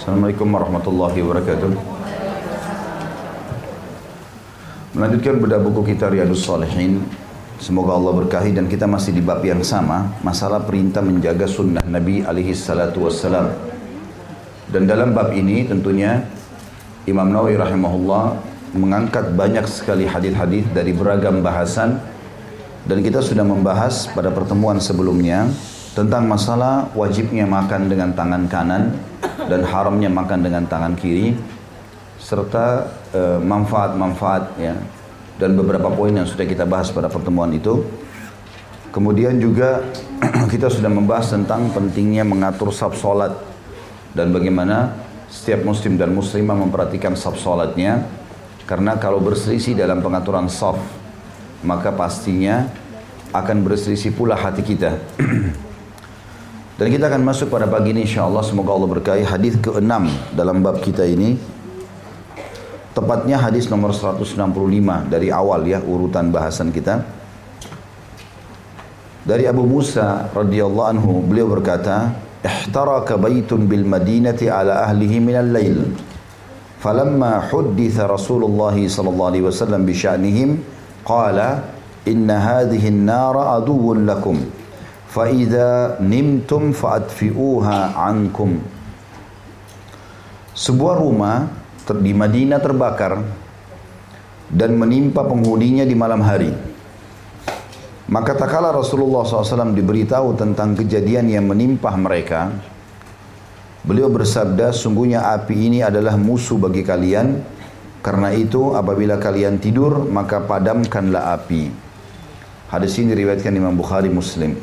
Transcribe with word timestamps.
Assalamualaikum 0.00 0.48
warahmatullahi 0.48 1.20
wabarakatuh. 1.20 1.70
Melanjutkan 4.96 5.36
bedah 5.36 5.60
buku 5.60 5.92
kita 5.92 6.08
Riyadus 6.08 6.40
Salihin. 6.40 7.04
Semoga 7.60 8.00
Allah 8.00 8.24
berkahi 8.24 8.56
dan 8.56 8.64
kita 8.64 8.88
masih 8.88 9.12
di 9.12 9.20
bab 9.20 9.44
yang 9.44 9.60
sama, 9.60 10.08
masalah 10.24 10.64
perintah 10.64 11.04
menjaga 11.04 11.44
sunnah 11.44 11.84
Nabi 11.84 12.24
alaihi 12.24 12.56
salatu 12.56 13.04
wassalam. 13.04 13.52
Dan 14.72 14.88
dalam 14.88 15.12
bab 15.12 15.36
ini 15.36 15.68
tentunya 15.68 16.24
Imam 17.04 17.28
Nawawi 17.28 17.60
rahimahullah 17.60 18.40
mengangkat 18.72 19.36
banyak 19.36 19.68
sekali 19.68 20.08
hadis-hadis 20.08 20.64
dari 20.72 20.96
beragam 20.96 21.44
bahasan 21.44 22.00
dan 22.88 23.04
kita 23.04 23.20
sudah 23.20 23.44
membahas 23.44 24.08
pada 24.16 24.32
pertemuan 24.32 24.80
sebelumnya 24.80 25.44
tentang 25.92 26.24
masalah 26.24 26.88
wajibnya 26.96 27.44
makan 27.44 27.92
dengan 27.92 28.16
tangan 28.16 28.48
kanan 28.48 29.09
dan 29.22 29.60
haramnya 29.64 30.08
makan 30.08 30.40
dengan 30.44 30.64
tangan 30.64 30.94
kiri 30.96 31.36
serta 32.20 32.86
eh, 33.16 33.38
manfaat-manfaat 33.40 34.44
ya 34.60 34.76
dan 35.40 35.56
beberapa 35.56 35.88
poin 35.88 36.12
yang 36.12 36.28
sudah 36.28 36.44
kita 36.44 36.68
bahas 36.68 36.92
pada 36.92 37.08
pertemuan 37.08 37.48
itu. 37.56 37.80
Kemudian 38.92 39.40
juga 39.40 39.80
kita 40.52 40.68
sudah 40.68 40.90
membahas 40.92 41.32
tentang 41.32 41.72
pentingnya 41.72 42.26
mengatur 42.26 42.74
sab 42.74 42.92
salat 42.98 43.32
dan 44.12 44.34
bagaimana 44.34 44.92
setiap 45.30 45.62
muslim 45.62 45.94
dan 45.94 46.10
muslimah 46.10 46.58
memperhatikan 46.58 47.14
sab 47.14 47.38
salatnya 47.38 48.04
karena 48.66 48.98
kalau 48.98 49.22
berselisih 49.22 49.78
dalam 49.78 50.02
pengaturan 50.02 50.50
saf 50.50 50.78
maka 51.62 51.94
pastinya 51.94 52.66
akan 53.30 53.62
berselisih 53.62 54.12
pula 54.12 54.34
hati 54.34 54.62
kita. 54.66 54.98
Dan 56.80 56.88
kita 56.88 57.12
akan 57.12 57.28
masuk 57.28 57.52
pada 57.52 57.68
pagi 57.68 57.92
ini 57.92 58.08
insyaAllah 58.08 58.40
semoga 58.40 58.72
Allah 58.72 58.88
berkahi 58.88 59.20
hadis 59.20 59.52
ke-6 59.60 59.92
dalam 60.32 60.64
bab 60.64 60.80
kita 60.80 61.04
ini. 61.04 61.36
Tepatnya 62.96 63.36
hadis 63.36 63.68
nomor 63.68 63.92
165 63.92 64.32
dari 65.12 65.28
awal 65.28 65.60
ya 65.68 65.84
urutan 65.84 66.32
bahasan 66.32 66.72
kita. 66.72 67.04
Dari 69.28 69.44
Abu 69.44 69.68
Musa 69.68 70.32
radhiyallahu 70.32 70.88
anhu 70.88 71.20
beliau 71.20 71.52
berkata, 71.52 72.16
"Ihtaraka 72.40 73.20
baitun 73.20 73.68
bil 73.68 73.84
Madinati 73.84 74.48
ala 74.48 74.88
ahlihi 74.88 75.20
min 75.20 75.36
al-lail." 75.36 75.84
Falamma 76.80 77.44
hudditha 77.52 78.08
Rasulullah 78.08 78.72
sallallahu 78.72 79.28
alaihi 79.28 79.44
wasallam 79.44 79.84
bi 79.84 79.92
sya'nihim 79.92 80.64
qala 81.04 81.60
inna 82.08 82.40
hadhihi 82.40 82.88
an-nara 82.88 83.60
aduwwun 83.60 84.08
lakum 84.08 84.59
faida 85.10 85.98
nimtum 85.98 86.70
faadfiuha 86.70 87.98
ankum. 87.98 88.62
Sebuah 90.54 91.02
rumah 91.02 91.50
di 91.90 92.14
Madinah 92.14 92.62
terbakar 92.62 93.18
dan 94.46 94.78
menimpa 94.78 95.26
penghuninya 95.26 95.82
di 95.82 95.96
malam 95.98 96.22
hari. 96.22 96.54
Maka 98.10 98.34
tak 98.34 98.50
kala 98.50 98.74
Rasulullah 98.74 99.22
SAW 99.22 99.74
diberitahu 99.74 100.34
tentang 100.34 100.74
kejadian 100.74 101.30
yang 101.30 101.46
menimpa 101.46 101.94
mereka, 101.94 102.50
beliau 103.86 104.10
bersabda, 104.10 104.74
sungguhnya 104.74 105.30
api 105.38 105.54
ini 105.54 105.78
adalah 105.78 106.18
musuh 106.18 106.58
bagi 106.58 106.82
kalian, 106.82 107.38
karena 108.02 108.34
itu 108.34 108.74
apabila 108.74 109.14
kalian 109.22 109.62
tidur, 109.62 110.10
maka 110.10 110.42
padamkanlah 110.42 111.38
api. 111.38 111.70
Hadis 112.66 112.98
ini 112.98 113.14
diriwayatkan 113.14 113.54
Imam 113.54 113.78
Bukhari 113.78 114.10
Muslim. 114.10 114.58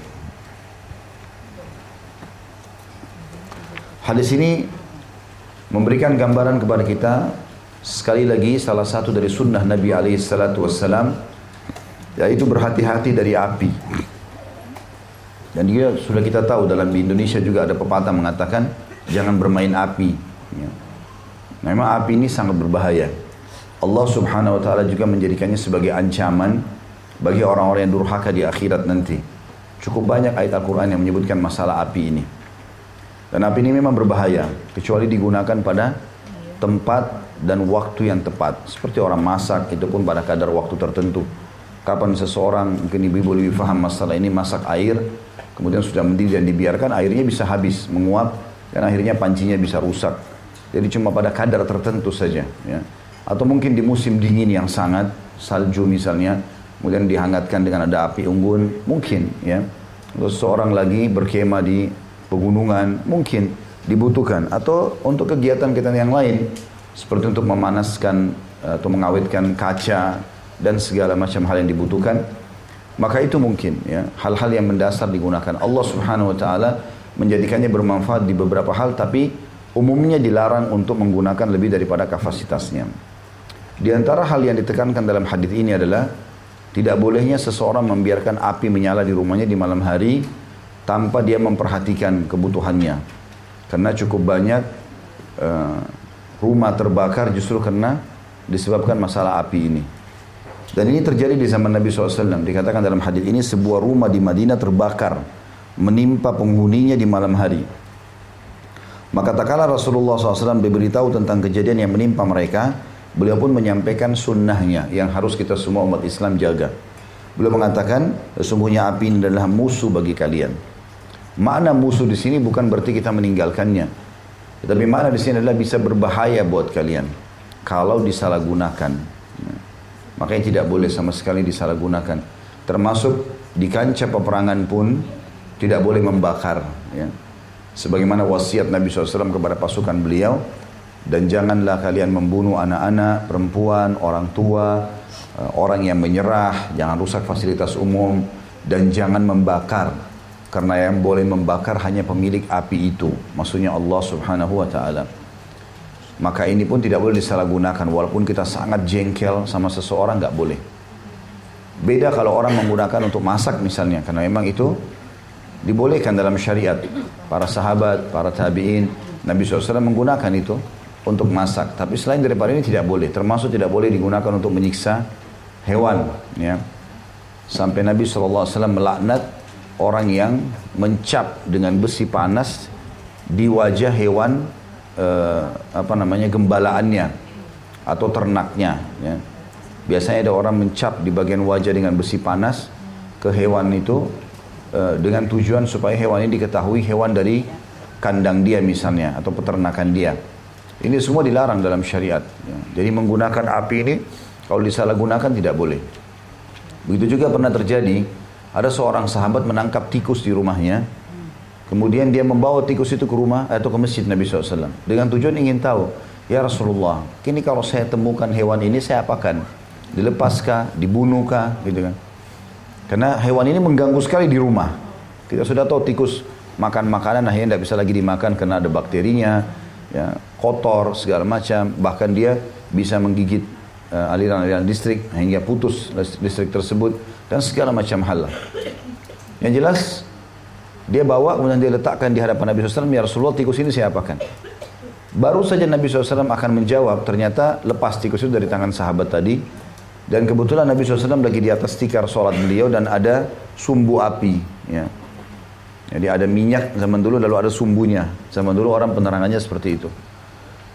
Hadis 4.07 4.31
ini 4.31 4.63
memberikan 5.67 6.15
gambaran 6.15 6.63
kepada 6.63 6.87
kita 6.87 7.13
sekali 7.83 8.23
lagi 8.23 8.55
salah 8.55 8.87
satu 8.87 9.11
dari 9.11 9.27
sunnah 9.27 9.67
Nabi 9.67 9.91
alaihi 9.91 10.15
salatu 10.15 10.63
wassalam 10.63 11.11
yaitu 12.15 12.47
berhati-hati 12.47 13.11
dari 13.11 13.35
api. 13.35 13.67
Dan 15.51 15.67
dia 15.67 15.91
sudah 15.99 16.23
kita 16.23 16.47
tahu 16.47 16.71
dalam 16.71 16.87
di 16.87 17.03
Indonesia 17.03 17.43
juga 17.43 17.67
ada 17.67 17.75
pepatah 17.75 18.15
mengatakan 18.15 18.71
jangan 19.11 19.35
bermain 19.35 19.75
api. 19.75 20.15
Ya. 20.55 20.71
Memang 21.67 21.99
api 21.99 22.15
ini 22.15 22.31
sangat 22.31 22.55
berbahaya. 22.55 23.11
Allah 23.83 24.05
subhanahu 24.07 24.55
wa 24.55 24.61
ta'ala 24.63 24.87
juga 24.87 25.03
menjadikannya 25.03 25.59
sebagai 25.59 25.91
ancaman 25.91 26.63
bagi 27.19 27.43
orang-orang 27.43 27.91
yang 27.91 27.99
durhaka 27.99 28.31
di 28.31 28.47
akhirat 28.47 28.87
nanti. 28.87 29.19
Cukup 29.83 30.07
banyak 30.07 30.31
ayat 30.31 30.55
Al-Quran 30.55 30.95
yang 30.95 31.03
menyebutkan 31.03 31.35
masalah 31.43 31.83
api 31.83 32.03
ini. 32.07 32.36
Dan 33.27 33.43
api 33.43 33.59
ini 33.59 33.75
memang 33.75 33.91
berbahaya, 33.91 34.47
kecuali 34.71 35.03
digunakan 35.03 35.57
pada 35.59 35.99
tempat 36.63 37.27
dan 37.43 37.67
waktu 37.67 38.07
yang 38.07 38.23
tepat. 38.23 38.65
Seperti 38.71 39.03
orang 39.03 39.19
masak, 39.19 39.67
itu 39.75 39.83
pun 39.85 40.07
pada 40.07 40.23
kadar 40.23 40.47
waktu 40.47 40.79
tertentu. 40.79 41.27
Kapan 41.83 42.15
seseorang, 42.15 42.87
mungkin 42.87 42.99
ibu-ibu 43.11 43.31
lebih 43.35 43.53
paham 43.59 43.83
masalah 43.83 44.15
ini, 44.15 44.31
masak 44.31 44.63
air, 44.71 44.95
kemudian 45.59 45.83
sudah 45.83 46.03
mendidih 46.07 46.39
dan 46.39 46.45
dibiarkan, 46.47 46.89
airnya 46.95 47.23
bisa 47.27 47.43
habis, 47.43 47.91
menguap, 47.91 48.35
dan 48.71 48.87
akhirnya 48.87 49.15
pancinya 49.15 49.55
bisa 49.59 49.79
rusak. 49.83 50.15
Jadi 50.71 50.87
cuma 50.91 51.11
pada 51.11 51.31
kadar 51.31 51.63
tertentu 51.63 52.11
saja. 52.11 52.43
Ya. 52.67 52.79
Atau 53.27 53.43
mungkin 53.43 53.75
di 53.75 53.83
musim 53.83 54.19
dingin 54.19 54.47
yang 54.51 54.67
sangat, 54.71 55.11
salju 55.35 55.83
misalnya, 55.83 56.39
kemudian 56.79 57.07
dihangatkan 57.07 57.63
dengan 57.63 57.87
ada 57.87 58.11
api 58.11 58.23
unggun, 58.23 58.87
mungkin 58.87 59.31
ya. 59.43 59.63
Terus 60.15 60.39
seorang 60.39 60.71
lagi 60.71 61.11
berkemah 61.11 61.61
di 61.61 61.91
pegunungan 62.27 63.03
mungkin 63.07 63.55
dibutuhkan. 63.87 64.51
Atau 64.51 64.99
untuk 65.03 65.31
kegiatan 65.35 65.71
kita 65.71 65.91
yang 65.91 66.11
lain 66.11 66.47
seperti 66.93 67.31
untuk 67.31 67.47
memanaskan 67.47 68.35
eh, 68.63 68.77
atau 68.79 68.89
mengawetkan 68.91 69.55
kaca 69.55 70.19
dan 70.57 70.75
segala 70.81 71.13
macam 71.13 71.45
hal 71.45 71.61
yang 71.61 71.69
dibutuhkan 71.69 72.25
maka 72.97 73.21
itu 73.21 73.37
mungkin 73.37 73.77
ya. 73.85 74.09
Hal-hal 74.17 74.49
yang 74.49 74.65
mendasar 74.73 75.07
digunakan. 75.13 75.53
Allah 75.61 75.83
Subhanahu 75.85 76.33
wa 76.33 76.37
taala 76.37 76.69
menjadikannya 77.17 77.69
bermanfaat 77.69 78.25
di 78.25 78.33
beberapa 78.33 78.73
hal 78.73 78.97
tapi 78.97 79.29
umumnya 79.77 80.17
dilarang 80.17 80.73
untuk 80.73 80.97
menggunakan 80.97 81.47
lebih 81.53 81.69
daripada 81.69 82.09
kapasitasnya. 82.09 82.89
Di 83.77 83.93
antara 83.93 84.25
hal 84.25 84.41
yang 84.41 84.57
ditekankan 84.57 85.05
dalam 85.05 85.29
hadis 85.29 85.53
ini 85.53 85.77
adalah 85.77 86.09
tidak 86.73 86.97
bolehnya 86.97 87.37
seseorang 87.37 87.85
membiarkan 87.85 88.41
api 88.41 88.73
menyala 88.73 89.05
di 89.05 89.13
rumahnya 89.13 89.45
di 89.45 89.53
malam 89.53 89.81
hari 89.85 90.25
tanpa 90.87 91.19
dia 91.19 91.35
memperhatikan 91.35 92.31
kebutuhannya. 92.31 92.95
Karena 93.67 93.91
cukup 93.91 94.23
banyak 94.23 94.63
uh, 95.43 95.83
rumah 96.39 96.71
terbakar 96.71 97.35
justru 97.35 97.59
karena 97.59 97.99
disebabkan 98.47 98.95
masalah 98.95 99.43
api 99.43 99.59
ini. 99.59 99.83
Dan 100.71 100.87
ini 100.87 101.03
terjadi 101.03 101.35
di 101.35 101.43
zaman 101.43 101.75
Nabi 101.75 101.91
SAW. 101.91 102.39
Dikatakan 102.47 102.79
dalam 102.79 103.03
hadis 103.03 103.27
ini 103.27 103.43
sebuah 103.43 103.83
rumah 103.83 104.07
di 104.07 104.23
Madinah 104.23 104.55
terbakar. 104.55 105.19
Menimpa 105.77 106.33
penghuninya 106.33 106.97
di 106.97 107.05
malam 107.05 107.37
hari. 107.37 107.61
Maka 109.13 109.29
tak 109.35 109.45
kala 109.45 109.69
Rasulullah 109.69 110.17
SAW 110.17 110.57
diberitahu 110.57 111.13
tentang 111.13 111.43
kejadian 111.43 111.85
yang 111.85 111.91
menimpa 111.93 112.25
mereka. 112.25 112.73
Beliau 113.13 113.37
pun 113.37 113.53
menyampaikan 113.53 114.13
sunnahnya 114.13 114.89
yang 114.93 115.09
harus 115.09 115.37
kita 115.37 115.53
semua 115.53 115.85
umat 115.85 116.05
Islam 116.05 116.37
jaga. 116.37 116.69
Beliau 117.37 117.53
mengatakan, 117.53 118.13
sesungguhnya 118.37 118.89
api 118.89 119.13
ini 119.13 119.17
adalah 119.21 119.45
musuh 119.45 119.89
bagi 119.93 120.17
kalian. 120.17 120.76
Makna 121.37 121.69
musuh 121.69 122.09
di 122.09 122.17
sini 122.17 122.41
bukan 122.41 122.65
berarti 122.65 122.97
kita 122.97 123.13
meninggalkannya. 123.13 123.85
Tetapi 124.65 124.83
makna 124.89 125.13
di 125.13 125.21
sini 125.21 125.37
adalah 125.37 125.53
bisa 125.53 125.77
berbahaya 125.77 126.41
buat 126.41 126.73
kalian 126.73 127.05
kalau 127.61 128.01
disalahgunakan. 128.01 129.17
Makanya 130.17 130.43
tidak 130.49 130.65
boleh 130.65 130.89
sama 130.89 131.13
sekali 131.13 131.45
disalahgunakan. 131.45 132.17
Termasuk 132.65 133.13
di 133.53 133.69
kancah 133.69 134.09
peperangan 134.09 134.65
pun 134.65 134.97
tidak 135.61 135.85
boleh 135.85 136.01
membakar. 136.01 136.65
Ya. 136.89 137.05
Sebagaimana 137.77 138.25
wasiat 138.25 138.73
Nabi 138.73 138.89
SAW 138.89 139.29
kepada 139.29 139.53
pasukan 139.53 139.93
beliau. 140.01 140.41
Dan 141.07 141.31
janganlah 141.31 141.79
kalian 141.79 142.11
membunuh 142.11 142.59
anak-anak, 142.59 143.31
perempuan, 143.31 143.95
orang 144.03 144.27
tua, 144.35 144.91
eh, 145.39 145.51
orang 145.55 145.87
yang 145.87 146.03
menyerah, 146.03 146.75
jangan 146.75 146.99
rusak 146.99 147.23
fasilitas 147.23 147.79
umum, 147.79 148.27
dan 148.67 148.91
jangan 148.91 149.23
membakar 149.23 149.95
karena 150.47 150.87
yang 150.87 151.03
boleh 151.03 151.27
membakar 151.27 151.75
hanya 151.83 152.07
pemilik 152.07 152.47
api 152.47 152.95
itu. 152.95 153.11
Maksudnya 153.35 153.75
Allah 153.75 153.99
subhanahu 153.99 154.63
wa 154.63 154.67
ta'ala. 154.67 155.03
Maka 156.17 156.49
ini 156.49 156.63
pun 156.63 156.79
tidak 156.81 157.03
boleh 157.03 157.19
disalahgunakan. 157.19 157.85
Walaupun 157.85 158.23
kita 158.25 158.47
sangat 158.47 158.87
jengkel 158.87 159.45
sama 159.45 159.67
seseorang, 159.69 160.17
nggak 160.17 160.33
boleh. 160.33 160.57
Beda 161.77 162.09
kalau 162.09 162.33
orang 162.33 162.57
menggunakan 162.57 163.05
untuk 163.05 163.21
masak 163.21 163.61
misalnya. 163.61 164.01
Karena 164.01 164.25
memang 164.25 164.47
itu 164.49 164.73
dibolehkan 165.61 166.17
dalam 166.17 166.33
syariat. 166.39 166.79
Para 167.29 167.45
sahabat, 167.45 168.09
para 168.09 168.33
tabi'in, 168.33 168.89
Nabi 169.27 169.45
SAW 169.45 169.83
menggunakan 169.83 170.31
itu 170.33 170.57
untuk 171.05 171.29
masak. 171.29 171.77
Tapi 171.77 171.93
selain 171.99 172.23
daripada 172.23 172.55
ini 172.55 172.65
tidak 172.65 172.87
boleh. 172.87 173.13
Termasuk 173.13 173.53
tidak 173.53 173.69
boleh 173.69 173.93
digunakan 173.93 174.31
untuk 174.33 174.49
menyiksa 174.49 175.05
hewan. 175.69 176.07
Ya. 176.33 176.57
Sampai 177.45 177.85
Nabi 177.85 178.09
SAW 178.09 178.49
melaknat 178.65 179.36
orang 179.77 180.09
yang 180.09 180.41
mencap 180.77 181.45
dengan 181.45 181.77
besi 181.77 182.09
panas 182.09 182.69
di 183.29 183.45
wajah 183.45 183.93
hewan 183.93 184.45
e, 184.97 185.07
apa 185.73 185.93
namanya 185.93 186.27
gembalaannya 186.31 187.13
atau 187.85 188.07
ternaknya. 188.09 188.81
Ya. 188.99 189.15
Biasanya 189.87 190.27
ada 190.27 190.33
orang 190.35 190.67
mencap 190.67 191.05
di 191.05 191.13
bagian 191.13 191.45
wajah 191.45 191.71
dengan 191.71 191.95
besi 191.95 192.19
panas 192.19 192.67
ke 193.21 193.29
hewan 193.29 193.71
itu 193.71 194.09
e, 194.73 194.97
dengan 194.99 195.29
tujuan 195.29 195.69
supaya 195.69 195.93
hewan 195.93 196.25
ini 196.25 196.41
diketahui 196.41 196.81
hewan 196.83 197.13
dari 197.13 197.45
kandang 198.01 198.41
dia 198.41 198.59
misalnya 198.59 199.15
atau 199.17 199.29
peternakan 199.29 199.93
dia. 199.93 200.17
Ini 200.77 200.97
semua 201.01 201.25
dilarang 201.25 201.61
dalam 201.61 201.81
syariat. 201.85 202.21
Ya. 202.45 202.81
Jadi 202.81 202.89
menggunakan 202.93 203.45
api 203.61 203.77
ini 203.81 203.95
kalau 204.49 204.61
disalahgunakan 204.65 205.31
tidak 205.37 205.53
boleh. 205.53 205.81
Begitu 206.87 207.19
juga 207.19 207.27
pernah 207.27 207.51
terjadi 207.51 208.26
ada 208.57 208.73
seorang 208.73 209.05
sahabat 209.05 209.45
menangkap 209.45 209.93
tikus 209.93 210.25
di 210.25 210.33
rumahnya. 210.33 210.81
Kemudian 211.69 212.09
dia 212.09 212.25
membawa 212.25 212.65
tikus 212.65 212.89
itu 212.89 213.05
ke 213.05 213.13
rumah 213.13 213.45
atau 213.51 213.69
ke 213.69 213.77
masjid 213.77 214.01
Nabi 214.01 214.25
SAW. 214.25 214.71
Dengan 214.87 215.05
tujuan 215.13 215.35
ingin 215.37 215.61
tahu, 215.61 215.93
Ya 216.27 216.43
Rasulullah, 216.43 217.07
kini 217.23 217.39
kalau 217.39 217.63
saya 217.63 217.87
temukan 217.87 218.27
hewan 218.33 218.59
ini 218.59 218.83
saya 218.83 218.99
apakan? 218.99 219.47
Dilepaskah? 219.95 220.75
Dibunuhkah? 220.75 221.63
Gitu 221.63 221.87
kan. 221.87 221.93
Karena 222.91 223.15
hewan 223.23 223.47
ini 223.47 223.59
mengganggu 223.63 223.99
sekali 224.03 224.27
di 224.27 224.35
rumah. 224.35 224.75
Kita 225.31 225.47
sudah 225.47 225.63
tahu 225.63 225.87
tikus 225.87 226.23
makan 226.59 226.91
makanan 226.91 227.27
akhirnya 227.31 227.55
tidak 227.55 227.61
bisa 227.63 227.75
lagi 227.79 227.93
dimakan 227.95 228.35
karena 228.35 228.59
ada 228.59 228.67
bakterinya, 228.67 229.43
ya, 229.91 230.19
kotor 230.39 230.99
segala 230.99 231.23
macam. 231.23 231.71
Bahkan 231.79 232.09
dia 232.11 232.35
bisa 232.75 232.99
menggigit 232.99 233.43
uh, 233.91 234.11
aliran-aliran 234.11 234.67
listrik 234.67 235.07
hingga 235.15 235.39
putus 235.39 235.95
listrik 236.19 236.51
tersebut 236.51 236.99
dan 237.27 237.39
segala 237.43 237.75
macam 237.75 237.99
hal. 238.03 238.31
Yang 239.43 239.53
jelas 239.53 239.79
dia 240.87 241.03
bawa 241.03 241.35
kemudian 241.35 241.59
dia 241.59 241.71
letakkan 241.75 242.15
di 242.15 242.23
hadapan 242.23 242.55
Nabi 242.55 242.63
SAW, 242.63 242.87
ya 242.87 243.03
Rasulullah 243.03 243.35
tikus 243.35 243.59
ini 243.59 243.69
saya 243.75 243.91
apakan? 243.91 244.23
Baru 245.17 245.43
saja 245.43 245.67
Nabi 245.67 245.91
SAW 245.91 246.29
akan 246.31 246.51
menjawab, 246.63 247.03
ternyata 247.03 247.59
lepas 247.67 247.99
tikus 247.99 248.23
itu 248.23 248.31
dari 248.31 248.47
tangan 248.47 248.71
sahabat 248.71 249.11
tadi. 249.11 249.39
Dan 250.07 250.23
kebetulan 250.23 250.63
Nabi 250.63 250.87
SAW 250.87 251.19
lagi 251.19 251.43
di 251.43 251.51
atas 251.51 251.75
tikar 251.75 252.07
sholat 252.07 252.31
beliau 252.39 252.71
dan 252.71 252.87
ada 252.87 253.27
sumbu 253.59 253.99
api. 253.99 254.39
Ya. 254.71 254.87
Jadi 255.91 256.07
ada 256.07 256.23
minyak 256.23 256.79
zaman 256.79 257.03
dulu 257.03 257.19
lalu 257.19 257.35
ada 257.35 257.51
sumbunya. 257.51 258.07
Zaman 258.31 258.55
dulu 258.55 258.71
orang 258.71 258.95
penerangannya 258.95 259.35
seperti 259.35 259.75
itu. 259.75 259.91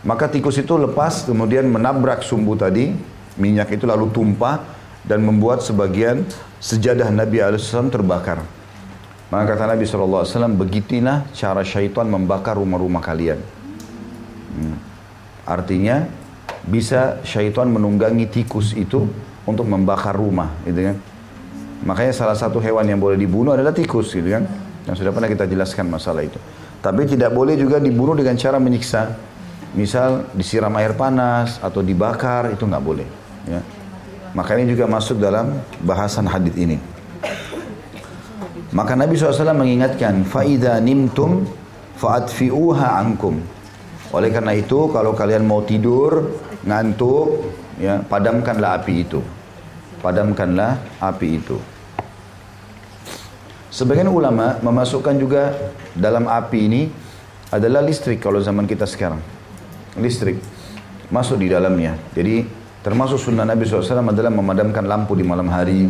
Maka 0.04 0.28
tikus 0.28 0.60
itu 0.60 0.76
lepas 0.76 1.24
kemudian 1.24 1.64
menabrak 1.64 2.20
sumbu 2.20 2.52
tadi. 2.60 2.92
Minyak 3.40 3.72
itu 3.72 3.88
lalu 3.88 4.12
tumpah 4.12 4.60
dan 5.02 5.22
membuat 5.22 5.62
sebagian 5.62 6.26
sejadah 6.62 7.10
Nabi 7.10 7.42
SAW 7.58 7.90
terbakar. 7.90 8.42
Maka 9.32 9.56
kata 9.56 9.64
Nabi 9.72 9.88
SAW, 9.88 10.28
begitulah 10.60 11.24
cara 11.32 11.64
syaitan 11.64 12.04
membakar 12.04 12.60
rumah-rumah 12.60 13.00
kalian. 13.00 13.40
Hmm. 14.52 14.76
Artinya, 15.48 16.04
bisa 16.68 17.18
syaitan 17.24 17.66
menunggangi 17.72 18.28
tikus 18.28 18.76
itu 18.76 19.08
untuk 19.48 19.64
membakar 19.64 20.14
rumah, 20.14 20.52
gitu 20.68 20.92
kan. 20.92 20.96
Makanya 21.82 22.12
salah 22.12 22.36
satu 22.36 22.60
hewan 22.60 22.84
yang 22.86 23.00
boleh 23.00 23.16
dibunuh 23.16 23.56
adalah 23.56 23.72
tikus, 23.72 24.12
gitu 24.12 24.28
kan. 24.28 24.44
Yang 24.84 25.00
sudah 25.00 25.12
pernah 25.16 25.32
kita 25.32 25.48
jelaskan 25.48 25.88
masalah 25.88 26.22
itu. 26.28 26.36
Tapi 26.84 27.08
tidak 27.08 27.32
boleh 27.32 27.56
juga 27.56 27.80
dibunuh 27.80 28.12
dengan 28.12 28.36
cara 28.36 28.60
menyiksa. 28.60 29.16
Misal 29.72 30.28
disiram 30.36 30.76
air 30.76 30.92
panas 30.92 31.56
atau 31.56 31.80
dibakar, 31.80 32.52
itu 32.52 32.68
nggak 32.68 32.84
boleh. 32.84 33.08
Ya. 33.48 33.64
Makanya 34.32 34.64
juga 34.72 34.88
masuk 34.88 35.20
dalam 35.20 35.60
bahasan 35.84 36.24
hadis 36.24 36.56
ini. 36.56 36.80
Maka 38.72 38.96
Nabi 38.96 39.20
SAW 39.20 39.52
mengingatkan, 39.52 40.24
faida 40.24 40.80
nimtum 40.80 41.44
faadfi'uha 42.00 42.96
ankum. 43.04 43.36
Oleh 44.16 44.32
karena 44.32 44.56
itu, 44.56 44.88
kalau 44.88 45.12
kalian 45.12 45.44
mau 45.44 45.60
tidur, 45.60 46.40
ngantuk, 46.64 47.52
ya, 47.76 48.00
padamkanlah 48.00 48.80
api 48.80 48.94
itu. 49.04 49.20
Padamkanlah 50.00 50.80
api 51.04 51.28
itu. 51.36 51.60
Sebagian 53.72 54.08
ulama 54.08 54.60
memasukkan 54.60 55.16
juga 55.16 55.52
dalam 55.92 56.28
api 56.28 56.58
ini 56.60 56.82
adalah 57.52 57.84
listrik 57.84 58.20
kalau 58.24 58.40
zaman 58.40 58.64
kita 58.64 58.88
sekarang. 58.88 59.20
Listrik 60.00 60.40
masuk 61.12 61.40
di 61.40 61.52
dalamnya. 61.52 61.96
Jadi 62.16 62.61
termasuk 62.82 63.18
sunnah 63.18 63.46
Nabi 63.46 63.62
SAW 63.64 64.02
adalah 64.02 64.30
memadamkan 64.30 64.84
lampu 64.84 65.14
di 65.14 65.22
malam 65.22 65.46
hari, 65.48 65.86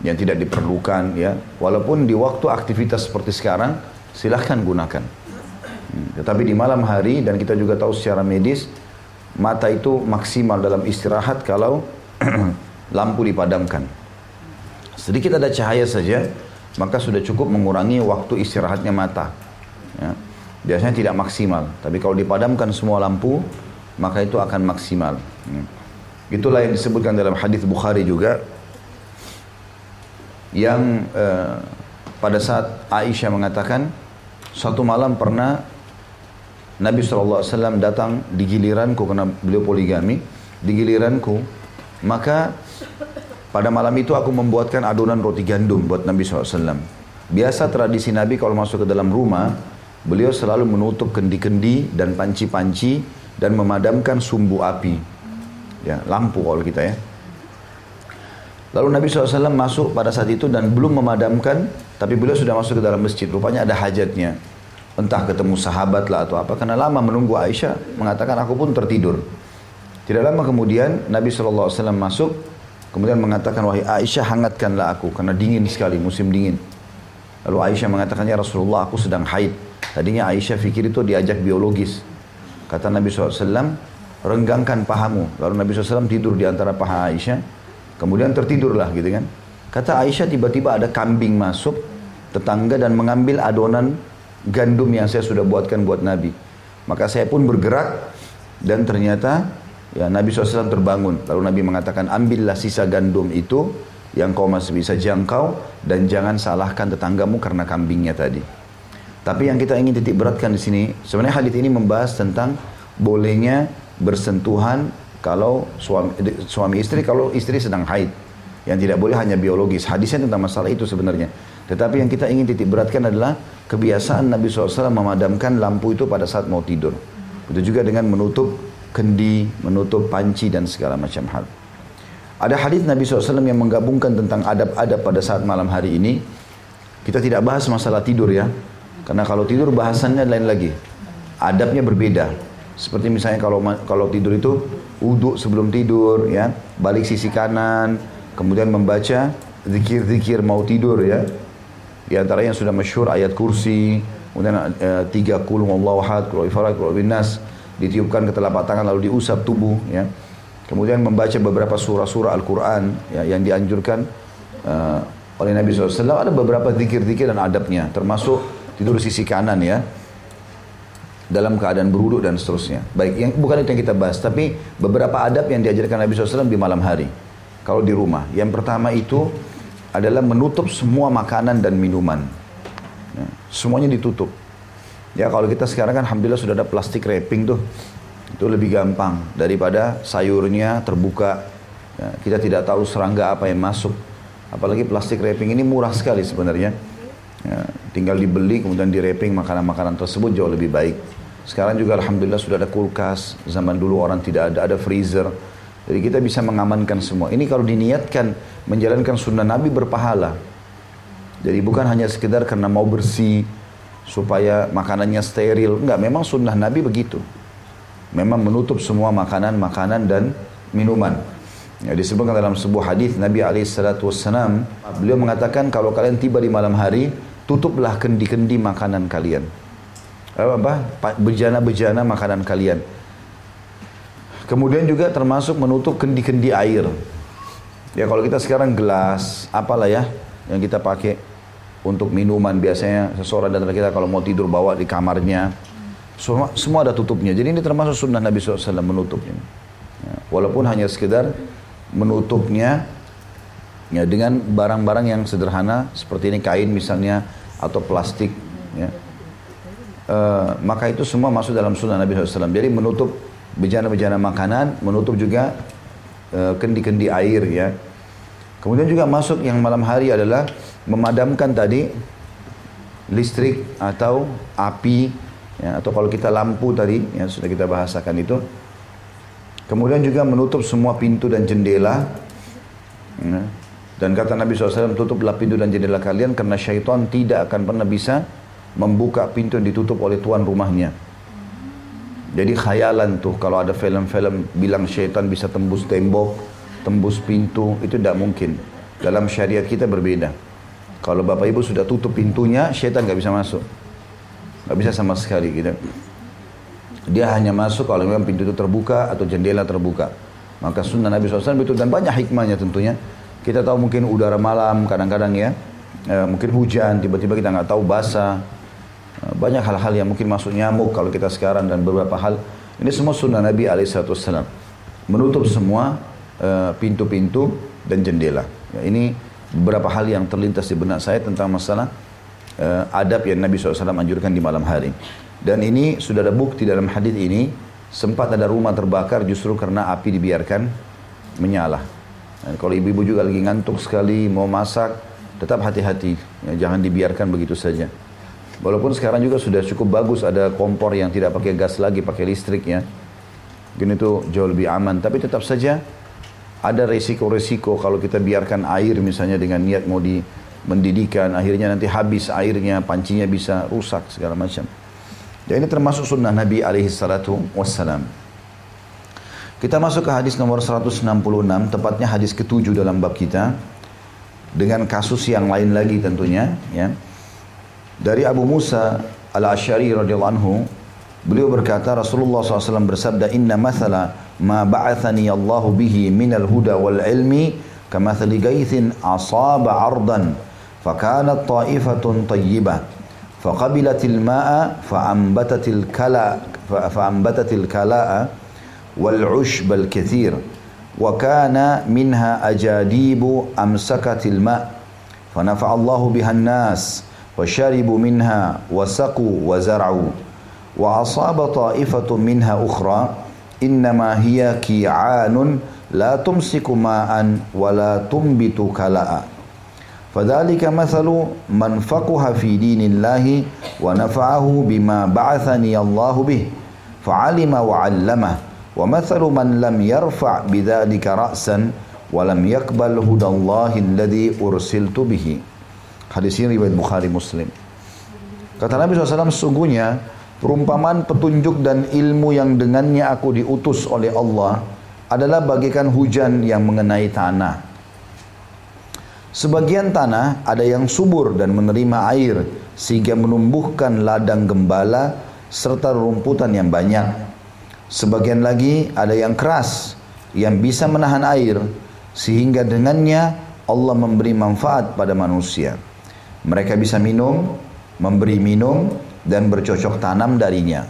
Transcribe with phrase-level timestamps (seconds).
[0.00, 3.76] yang tidak diperlukan ya walaupun di waktu aktivitas seperti sekarang
[4.16, 5.04] silahkan gunakan
[5.92, 8.64] hmm, tetapi di malam hari dan kita juga tahu secara medis
[9.36, 11.84] mata itu maksimal dalam istirahat kalau
[12.96, 13.84] lampu dipadamkan
[14.96, 16.32] sedikit ada cahaya saja
[16.80, 19.36] maka sudah cukup mengurangi waktu istirahatnya mata
[20.00, 20.16] ya.
[20.64, 23.44] biasanya tidak maksimal tapi kalau dipadamkan semua lampu
[24.00, 25.79] maka itu akan maksimal hmm.
[26.30, 28.40] Itulah yang disebutkan dalam hadis Bukhari juga
[30.54, 31.58] yang uh,
[32.22, 33.90] pada saat Aisyah mengatakan
[34.54, 35.62] satu malam pernah
[36.80, 37.44] Nabi SAW
[37.76, 40.16] datang di giliranku karena beliau poligami
[40.62, 41.38] di giliranku
[42.06, 42.56] maka
[43.50, 46.78] pada malam itu aku membuatkan adonan roti gandum buat Nabi SAW
[47.30, 49.54] biasa tradisi Nabi kalau masuk ke dalam rumah
[50.06, 53.04] beliau selalu menutup kendi-kendi dan panci-panci
[53.36, 55.09] dan memadamkan sumbu api
[55.86, 56.94] ya lampu kalau kita ya
[58.70, 61.66] Lalu Nabi SAW masuk pada saat itu dan belum memadamkan,
[61.98, 63.26] tapi beliau sudah masuk ke dalam masjid.
[63.26, 64.38] Rupanya ada hajatnya.
[64.94, 66.54] Entah ketemu sahabat lah atau apa.
[66.54, 69.18] Karena lama menunggu Aisyah, mengatakan aku pun tertidur.
[70.06, 72.30] Tidak lama kemudian Nabi SAW masuk,
[72.94, 76.54] kemudian mengatakan, wahai Aisyah hangatkanlah aku, karena dingin sekali, musim dingin.
[77.50, 79.50] Lalu Aisyah mengatakan, ya Rasulullah aku sedang haid.
[79.98, 82.06] Tadinya Aisyah fikir itu diajak biologis.
[82.70, 83.89] Kata Nabi SAW,
[84.20, 85.28] renggangkan pahamu.
[85.40, 87.38] Lalu Nabi SAW tidur di antara paha Aisyah.
[87.96, 89.24] Kemudian tertidurlah gitu kan.
[89.70, 91.76] Kata Aisyah tiba-tiba ada kambing masuk
[92.32, 93.96] tetangga dan mengambil adonan
[94.48, 96.32] gandum yang saya sudah buatkan buat Nabi.
[96.88, 98.16] Maka saya pun bergerak
[98.64, 99.46] dan ternyata
[99.94, 101.22] ya Nabi SAW terbangun.
[101.28, 103.68] Lalu Nabi mengatakan ambillah sisa gandum itu
[104.16, 105.54] yang kau masih bisa jangkau
[105.86, 108.42] dan jangan salahkan tetanggamu karena kambingnya tadi.
[109.20, 112.56] Tapi yang kita ingin titik beratkan di sini, sebenarnya hadis ini membahas tentang
[112.96, 113.68] bolehnya
[114.00, 114.88] bersentuhan
[115.20, 116.16] kalau suami,
[116.48, 118.08] suami istri kalau istri sedang haid.
[118.68, 119.88] Yang tidak boleh hanya biologis.
[119.88, 121.32] Hadisnya tentang masalah itu sebenarnya.
[121.68, 123.36] Tetapi yang kita ingin titik beratkan adalah
[123.68, 126.92] kebiasaan Nabi SAW memadamkan lampu itu pada saat mau tidur.
[127.48, 128.58] Itu juga dengan menutup
[128.90, 131.44] kendi menutup panci dan segala macam hal.
[132.40, 136.20] Ada hadis Nabi SAW yang menggabungkan tentang adab-adab pada saat malam hari ini.
[137.00, 138.48] Kita tidak bahas masalah tidur ya.
[139.04, 140.70] Karena kalau tidur bahasannya lain lagi.
[141.40, 142.49] Adabnya berbeda
[142.80, 144.56] seperti misalnya kalau kalau tidur itu
[145.04, 146.48] wudhu sebelum tidur ya,
[146.80, 148.00] balik sisi kanan,
[148.32, 149.36] kemudian membaca
[149.68, 151.28] zikir-zikir mau tidur ya.
[152.08, 154.00] Di antara yang sudah masyhur ayat kursi,
[154.32, 157.36] kemudian uh, tiga kulung Allah ahad, kul ifrat, kul binas
[157.76, 160.08] ditiupkan ke telapak tangan lalu diusap tubuh ya.
[160.64, 164.08] Kemudian membaca beberapa surah-surah Al-Quran ya, yang dianjurkan
[164.64, 165.04] uh,
[165.36, 165.92] oleh Nabi SAW.
[166.16, 168.40] Ada beberapa zikir-zikir dan adabnya, termasuk
[168.80, 169.84] tidur sisi kanan ya,
[171.30, 172.82] dalam keadaan beruduk dan seterusnya.
[172.92, 176.58] Baik, yang bukan itu yang kita bahas, tapi beberapa adab yang diajarkan Nabi SAW di
[176.58, 177.06] malam hari.
[177.62, 179.30] Kalau di rumah, yang pertama itu
[179.94, 182.26] adalah menutup semua makanan dan minuman.
[183.14, 184.30] Ya, semuanya ditutup.
[185.14, 187.58] Ya kalau kita sekarang kan alhamdulillah sudah ada plastik wrapping tuh.
[188.30, 191.46] Itu lebih gampang daripada sayurnya terbuka.
[191.98, 193.94] Ya, kita tidak tahu serangga apa yang masuk.
[194.50, 196.70] Apalagi plastik wrapping ini murah sekali sebenarnya.
[197.42, 197.58] Ya,
[197.90, 201.09] tinggal dibeli kemudian di wrapping makanan-makanan tersebut jauh lebih baik.
[201.48, 203.36] Sekarang juga alhamdulillah sudah ada kulkas.
[203.48, 205.28] Zaman dulu orang tidak ada, ada freezer.
[205.88, 207.32] Jadi kita bisa mengamankan semua.
[207.32, 208.36] Ini kalau diniatkan
[208.68, 210.36] menjalankan sunnah Nabi berpahala.
[211.40, 213.48] Jadi bukan hanya sekedar karena mau bersih,
[214.10, 215.80] supaya makanannya steril.
[215.80, 217.22] Enggak, memang sunnah Nabi begitu.
[218.10, 220.34] Memang menutup semua makanan-makanan dan
[220.74, 221.14] minuman.
[221.80, 224.68] Ya, disebutkan dalam sebuah hadis Nabi Alaihissalam
[225.00, 227.08] beliau mengatakan kalau kalian tiba di malam hari
[227.48, 229.48] tutuplah kendi-kendi makanan kalian
[230.38, 230.86] apa,
[231.18, 232.80] bejana-bejana makanan kalian.
[234.46, 236.86] Kemudian juga termasuk menutup kendi-kendi air.
[237.94, 240.06] Ya kalau kita sekarang gelas apalah ya
[240.50, 241.18] yang kita pakai
[241.86, 245.54] untuk minuman biasanya seseorang dan kita kalau mau tidur bawa di kamarnya.
[246.20, 247.32] Semua, semua ada tutupnya.
[247.32, 249.32] Jadi ini termasuk sunnah Nabi SAW menutupnya
[250.04, 251.32] ya, walaupun hanya sekedar
[251.96, 252.84] menutupnya
[253.90, 257.26] ya dengan barang-barang yang sederhana seperti ini kain misalnya
[257.58, 258.30] atau plastik
[258.78, 258.92] ya
[260.10, 260.16] e,
[260.66, 263.14] maka itu semua masuk dalam sunnah Nabi SAW jadi menutup
[263.54, 265.58] bejana-bejana makanan menutup juga
[266.30, 267.68] eh, kendi-kendi e, air ya.
[268.60, 270.44] Kemudian juga masuk yang malam hari adalah
[270.84, 271.88] memadamkan tadi
[273.08, 275.08] listrik atau api
[275.58, 278.36] ya, atau kalau kita lampu tadi yang sudah kita bahasakan itu.
[279.64, 282.02] Kemudian juga menutup semua pintu dan jendela
[283.22, 283.40] ya.
[284.02, 288.26] dan kata Nabi SAW tutuplah pintu dan jendela kalian karena syaitan tidak akan pernah bisa
[288.76, 290.92] membuka pintu yang ditutup oleh tuan rumahnya
[292.30, 296.38] jadi khayalan tuh kalau ada film-film bilang syaitan bisa tembus tembok
[296.86, 298.54] tembus pintu itu tidak mungkin
[299.02, 300.50] dalam syariat kita berbeda
[301.00, 303.64] kalau bapak ibu sudah tutup pintunya, syaitan nggak bisa masuk.
[304.68, 305.72] Nggak bisa sama sekali gitu.
[307.08, 310.12] Dia hanya masuk kalau memang pintu itu terbuka atau jendela terbuka.
[310.60, 312.92] Maka sunnah Nabi SAW itu dan banyak hikmahnya tentunya.
[313.40, 315.56] Kita tahu mungkin udara malam kadang-kadang ya,
[316.04, 318.36] e, mungkin hujan, tiba-tiba kita nggak tahu basah.
[319.18, 322.38] E, banyak hal-hal yang mungkin masuk nyamuk kalau kita sekarang dan beberapa hal.
[322.78, 324.46] Ini semua sunnah Nabi SAW.
[325.10, 325.98] Menutup semua
[326.38, 327.50] e, pintu-pintu
[327.82, 328.46] dan jendela.
[328.70, 329.10] Ya, ini
[329.50, 331.90] beberapa hal yang terlintas di benak saya tentang masalah
[332.60, 334.94] uh, adab yang Nabi SAW anjurkan di malam hari.
[335.40, 337.48] Dan ini sudah ada bukti dalam hadis ini
[337.90, 340.62] sempat ada rumah terbakar justru karena api dibiarkan
[341.40, 341.80] menyala.
[342.44, 344.96] Dan kalau ibu-ibu juga lagi ngantuk sekali mau masak,
[345.40, 346.14] tetap hati-hati,
[346.46, 347.88] ya, jangan dibiarkan begitu saja.
[348.60, 352.68] Walaupun sekarang juga sudah cukup bagus ada kompor yang tidak pakai gas lagi, pakai listrik
[352.68, 352.84] ya.
[353.76, 355.80] Mungkin itu jauh lebih aman, tapi tetap saja
[356.60, 360.20] ada resiko-resiko kalau kita biarkan air misalnya dengan niat mau di
[360.60, 364.68] mendidihkan akhirnya nanti habis airnya pancinya bisa rusak segala macam.
[365.48, 368.04] Dan ini termasuk sunnah Nabi alaihi salatu wassalam.
[369.56, 371.00] Kita masuk ke hadis nomor 166
[371.72, 373.56] tepatnya hadis ketujuh dalam bab kita.
[374.50, 376.90] Dengan kasus yang lain lagi tentunya ya
[378.00, 378.98] dari Abu Musa
[379.36, 380.52] al-Ashari radhiyallahu anhu
[381.28, 387.52] beliau berkata Rasulullah SAW bersabda inna mathala ما بعثني الله به من الهدى والعلم
[387.92, 388.72] كمثل غيث
[389.04, 390.34] أصاب عرضا
[390.84, 392.76] فكانت طائفة طيبة
[393.42, 394.48] فقبلت الماء
[394.90, 396.32] فأنبتت الكلاء
[396.68, 398.28] فأنبتت الكلاء
[398.96, 400.32] والعشب الكثير
[400.98, 401.56] وكان
[401.88, 403.22] منها أجاديب
[403.58, 404.70] أمسكت الماء
[405.34, 407.04] فنفع الله بها الناس
[407.40, 410.08] وشربوا منها وسقوا وزرعوا.
[410.76, 413.00] وأصاب طائفة منها أخرى
[413.62, 415.58] إنما هي كيعان
[415.96, 417.12] لا تمسك ماء
[417.56, 419.24] ولا تنبت كلاء.
[420.14, 421.08] فذلك مثل
[421.48, 423.44] من فقه في دين الله
[423.80, 426.42] ونفعه بما بعثني الله به
[427.08, 428.32] فعلم وعلمه.
[428.76, 431.70] ومثل من لم يرفع بذلك رأسا
[432.12, 435.26] ولم يقبل هدى الله الذي أرسلت به.
[436.10, 437.46] Hadis ini riwayat Bukhari Muslim
[438.58, 444.64] kata Nabi SAW sesungguhnya Perumpamaan petunjuk dan ilmu yang dengannya aku diutus oleh Allah
[445.12, 447.60] adalah bagikan hujan yang mengenai tanah.
[449.36, 455.12] Sebagian tanah ada yang subur dan menerima air sehingga menumbuhkan ladang gembala
[455.52, 457.04] serta rumputan yang banyak.
[457.92, 459.92] Sebagian lagi ada yang keras
[460.32, 461.60] yang bisa menahan air
[462.16, 463.36] sehingga dengannya
[463.68, 465.76] Allah memberi manfaat pada manusia.
[466.44, 467.56] Mereka bisa minum,
[468.00, 468.88] memberi minum
[469.24, 470.88] dan bercocok tanam darinya.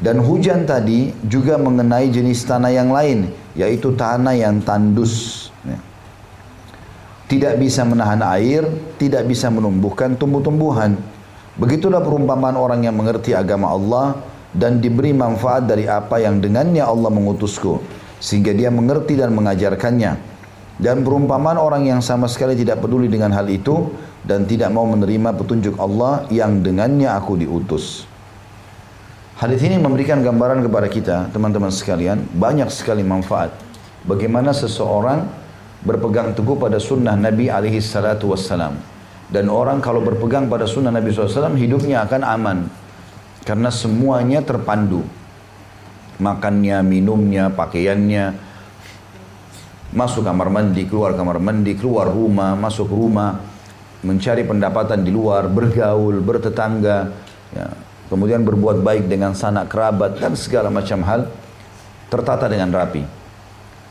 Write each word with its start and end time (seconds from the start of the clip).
Dan 0.00 0.16
hujan 0.24 0.64
tadi 0.64 1.12
juga 1.28 1.60
mengenai 1.60 2.08
jenis 2.08 2.48
tanah 2.48 2.72
yang 2.72 2.88
lain, 2.88 3.28
yaitu 3.52 3.92
tanah 3.92 4.32
yang 4.32 4.64
tandus. 4.64 5.48
Ya. 5.60 5.76
Tidak 7.28 7.54
bisa 7.60 7.84
menahan 7.84 8.24
air, 8.24 8.64
tidak 8.96 9.28
bisa 9.28 9.52
menumbuhkan 9.52 10.16
tumbuh-tumbuhan. 10.16 10.96
Begitulah 11.60 12.00
perumpamaan 12.00 12.56
orang 12.56 12.80
yang 12.80 12.96
mengerti 12.96 13.36
agama 13.36 13.76
Allah 13.76 14.16
dan 14.56 14.80
diberi 14.80 15.12
manfaat 15.12 15.68
dari 15.68 15.84
apa 15.84 16.18
yang 16.18 16.40
dengannya 16.40 16.82
Allah 16.82 17.12
mengutusku 17.12 17.78
sehingga 18.18 18.50
dia 18.50 18.68
mengerti 18.68 19.14
dan 19.14 19.30
mengajarkannya 19.32 20.12
dan 20.80 21.04
perumpamaan 21.04 21.60
orang 21.60 21.86
yang 21.86 22.00
sama 22.00 22.26
sekali 22.26 22.56
tidak 22.56 22.82
peduli 22.82 23.06
dengan 23.06 23.30
hal 23.36 23.46
itu 23.46 23.92
dan 24.24 24.44
tidak 24.44 24.68
mau 24.72 24.84
menerima 24.84 25.32
petunjuk 25.36 25.80
Allah 25.80 26.28
yang 26.28 26.60
dengannya 26.60 27.08
aku 27.08 27.40
diutus. 27.40 28.04
Hadis 29.40 29.64
ini 29.64 29.80
memberikan 29.80 30.20
gambaran 30.20 30.60
kepada 30.60 30.88
kita, 30.92 31.16
teman-teman 31.32 31.72
sekalian, 31.72 32.28
banyak 32.36 32.68
sekali 32.68 33.00
manfaat. 33.00 33.56
Bagaimana 34.04 34.52
seseorang 34.52 35.24
berpegang 35.80 36.36
teguh 36.36 36.60
pada 36.60 36.76
sunnah 36.76 37.16
Nabi 37.16 37.48
alaihi 37.48 37.80
salatu 37.80 38.32
wassalam. 38.32 38.76
Dan 39.30 39.46
orang 39.46 39.78
kalau 39.78 40.02
berpegang 40.02 40.50
pada 40.50 40.66
sunnah 40.66 40.90
Nabi 40.90 41.14
SAW 41.14 41.54
hidupnya 41.54 42.02
akan 42.02 42.22
aman. 42.26 42.58
Karena 43.46 43.70
semuanya 43.70 44.42
terpandu. 44.42 45.06
Makannya, 46.20 46.82
minumnya, 46.84 47.48
pakaiannya. 47.48 48.36
Masuk 49.94 50.26
kamar 50.26 50.50
mandi, 50.50 50.84
keluar 50.84 51.14
kamar 51.14 51.38
mandi, 51.38 51.72
keluar 51.78 52.10
rumah, 52.10 52.58
masuk 52.58 52.90
rumah. 52.90 53.49
Mencari 54.00 54.48
pendapatan 54.48 55.04
di 55.04 55.12
luar, 55.12 55.48
bergaul, 55.50 56.24
bertetangga. 56.24 57.12
Ya. 57.52 57.68
Kemudian 58.08 58.42
berbuat 58.42 58.82
baik 58.82 59.06
dengan 59.06 59.36
sanak 59.38 59.70
kerabat 59.70 60.18
dan 60.18 60.34
segala 60.34 60.66
macam 60.66 61.04
hal 61.06 61.30
tertata 62.10 62.50
dengan 62.50 62.74
rapi. 62.74 63.06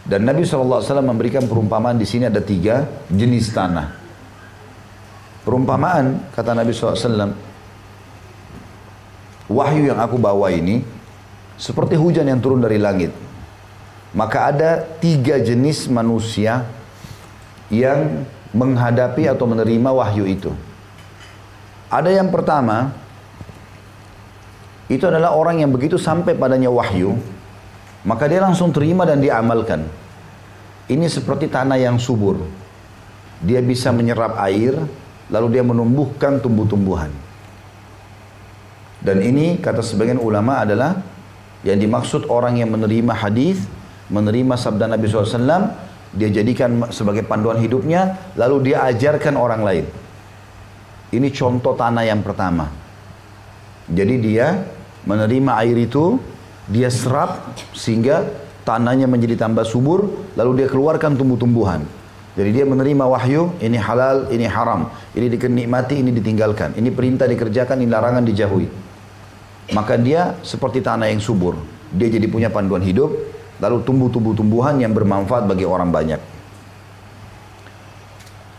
Dan 0.03 0.25
Nabi 0.25 0.43
SAW 0.43 0.83
memberikan 1.05 1.45
perumpamaan 1.45 1.95
di 1.95 2.03
sini 2.03 2.27
ada 2.27 2.41
tiga 2.41 2.83
jenis 3.07 3.53
tanah. 3.53 3.87
Perumpamaan 5.45 6.33
kata 6.35 6.51
Nabi 6.51 6.73
SAW 6.75 7.31
wahyu 9.49 9.89
yang 9.89 9.97
aku 10.03 10.19
bawa 10.19 10.51
ini 10.53 10.83
seperti 11.55 11.95
hujan 11.95 12.27
yang 12.27 12.43
turun 12.43 12.59
dari 12.59 12.75
langit. 12.75 13.11
Maka 14.13 14.49
ada 14.49 14.69
tiga 14.97 15.37
jenis 15.37 15.85
manusia 15.87 16.65
yang 17.69 18.25
menghadapi 18.53 19.29
atau 19.29 19.45
menerima 19.45 19.89
wahyu 19.93 20.25
itu. 20.25 20.51
Ada 21.89 22.13
yang 22.13 22.29
pertama, 22.29 22.93
itu 24.89 25.05
adalah 25.05 25.33
orang 25.33 25.61
yang 25.61 25.69
begitu 25.69 25.97
sampai 26.01 26.33
padanya 26.33 26.69
wahyu, 26.69 27.17
maka 28.05 28.25
dia 28.25 28.41
langsung 28.41 28.73
terima 28.73 29.05
dan 29.05 29.21
diamalkan. 29.21 29.85
Ini 30.89 31.05
seperti 31.05 31.45
tanah 31.45 31.77
yang 31.77 32.01
subur. 32.01 32.41
Dia 33.45 33.61
bisa 33.61 33.93
menyerap 33.93 34.37
air, 34.41 34.73
lalu 35.29 35.47
dia 35.57 35.63
menumbuhkan 35.65 36.41
tumbuh-tumbuhan. 36.41 37.13
Dan 38.99 39.23
ini 39.23 39.61
kata 39.61 39.79
sebagian 39.79 40.19
ulama 40.19 40.59
adalah 40.59 40.99
yang 41.63 41.79
dimaksud 41.79 42.27
orang 42.27 42.59
yang 42.59 42.73
menerima 42.73 43.13
hadis, 43.15 43.63
menerima 44.11 44.57
sabda 44.57 44.89
Nabi 44.89 45.05
SAW, 45.07 45.88
dia 46.13 46.29
jadikan 46.33 46.89
sebagai 46.89 47.25
panduan 47.25 47.61
hidupnya, 47.61 48.33
lalu 48.37 48.71
dia 48.71 48.85
ajarkan 48.89 49.35
orang 49.37 49.61
lain. 49.61 49.85
Ini 51.09 51.27
contoh 51.33 51.73
tanah 51.73 52.05
yang 52.05 52.21
pertama. 52.21 52.69
Jadi 53.89 54.15
dia 54.21 54.61
menerima 55.05 55.51
air 55.65 55.77
itu, 55.77 56.21
dia 56.69 56.93
serap 56.93 57.57
sehingga 57.73 58.29
tanahnya 58.61 59.09
menjadi 59.09 59.37
tambah 59.37 59.65
subur, 59.65 60.29
lalu 60.37 60.63
dia 60.63 60.67
keluarkan 60.69 61.17
tumbuh-tumbuhan. 61.17 61.81
Jadi 62.37 62.49
dia 62.53 62.65
menerima 62.65 63.09
wahyu, 63.09 63.57
ini 63.57 63.77
halal, 63.81 64.29
ini 64.29 64.45
haram, 64.45 64.93
ini 65.17 65.27
dikenikmati, 65.33 65.97
ini 65.97 66.13
ditinggalkan, 66.13 66.77
ini 66.77 66.93
perintah 66.93 67.25
dikerjakan, 67.25 67.81
ini 67.81 67.89
larangan 67.89 68.21
dijauhi 68.21 68.89
maka 69.73 69.97
dia 69.97 70.37
seperti 70.41 70.81
tanah 70.81 71.09
yang 71.13 71.21
subur. 71.21 71.57
Dia 71.93 72.09
jadi 72.09 72.25
punya 72.29 72.49
panduan 72.49 72.81
hidup, 72.81 73.13
lalu 73.59 73.83
tumbuh 73.83 74.09
tumbuh-tumbuhan 74.11 74.79
yang 74.79 74.91
bermanfaat 74.95 75.45
bagi 75.45 75.67
orang 75.67 75.91
banyak. 75.91 76.21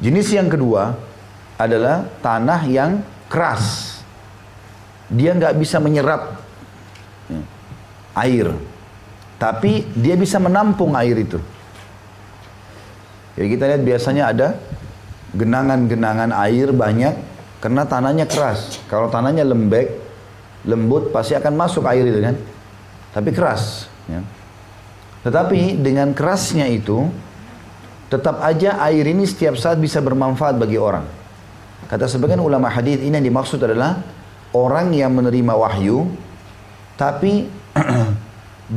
Jenis 0.01 0.33
yang 0.33 0.49
kedua 0.49 0.97
adalah 1.61 2.09
tanah 2.25 2.65
yang 2.65 3.05
keras. 3.29 3.99
Dia 5.13 5.35
nggak 5.35 5.59
bisa 5.59 5.83
menyerap 5.83 6.39
ya, 7.27 7.43
air, 8.15 8.47
tapi 9.37 9.85
dia 9.93 10.15
bisa 10.15 10.39
menampung 10.39 10.95
air 10.95 11.19
itu. 11.19 11.37
Jadi 13.35 13.47
kita 13.51 13.65
lihat 13.67 13.83
biasanya 13.83 14.25
ada 14.31 14.49
genangan-genangan 15.35 16.31
air 16.47 16.71
banyak 16.71 17.15
karena 17.59 17.83
tanahnya 17.85 18.25
keras. 18.31 18.79
Kalau 18.87 19.11
tanahnya 19.11 19.43
lembek, 19.43 19.91
lembut 20.65 21.09
pasti 21.11 21.33
akan 21.37 21.53
masuk 21.57 21.85
air 21.89 22.05
itu 22.05 22.21
kan 22.21 22.37
tapi 23.11 23.31
keras 23.35 23.89
ya. 24.07 24.21
Tetapi 25.21 25.77
dengan 25.77 26.17
kerasnya 26.17 26.65
itu 26.71 27.05
tetap 28.09 28.41
aja 28.41 28.81
air 28.89 29.05
ini 29.05 29.29
setiap 29.29 29.55
saat 29.55 29.77
bisa 29.77 30.01
bermanfaat 30.01 30.57
bagi 30.57 30.81
orang. 30.81 31.05
Kata 31.87 32.09
sebagian 32.09 32.41
ulama 32.41 32.71
hadis 32.73 32.99
ini 33.03 33.13
yang 33.13 33.27
dimaksud 33.29 33.61
adalah 33.61 34.01
orang 34.57 34.91
yang 34.97 35.13
menerima 35.13 35.55
wahyu 35.55 36.09
tapi 36.97 37.47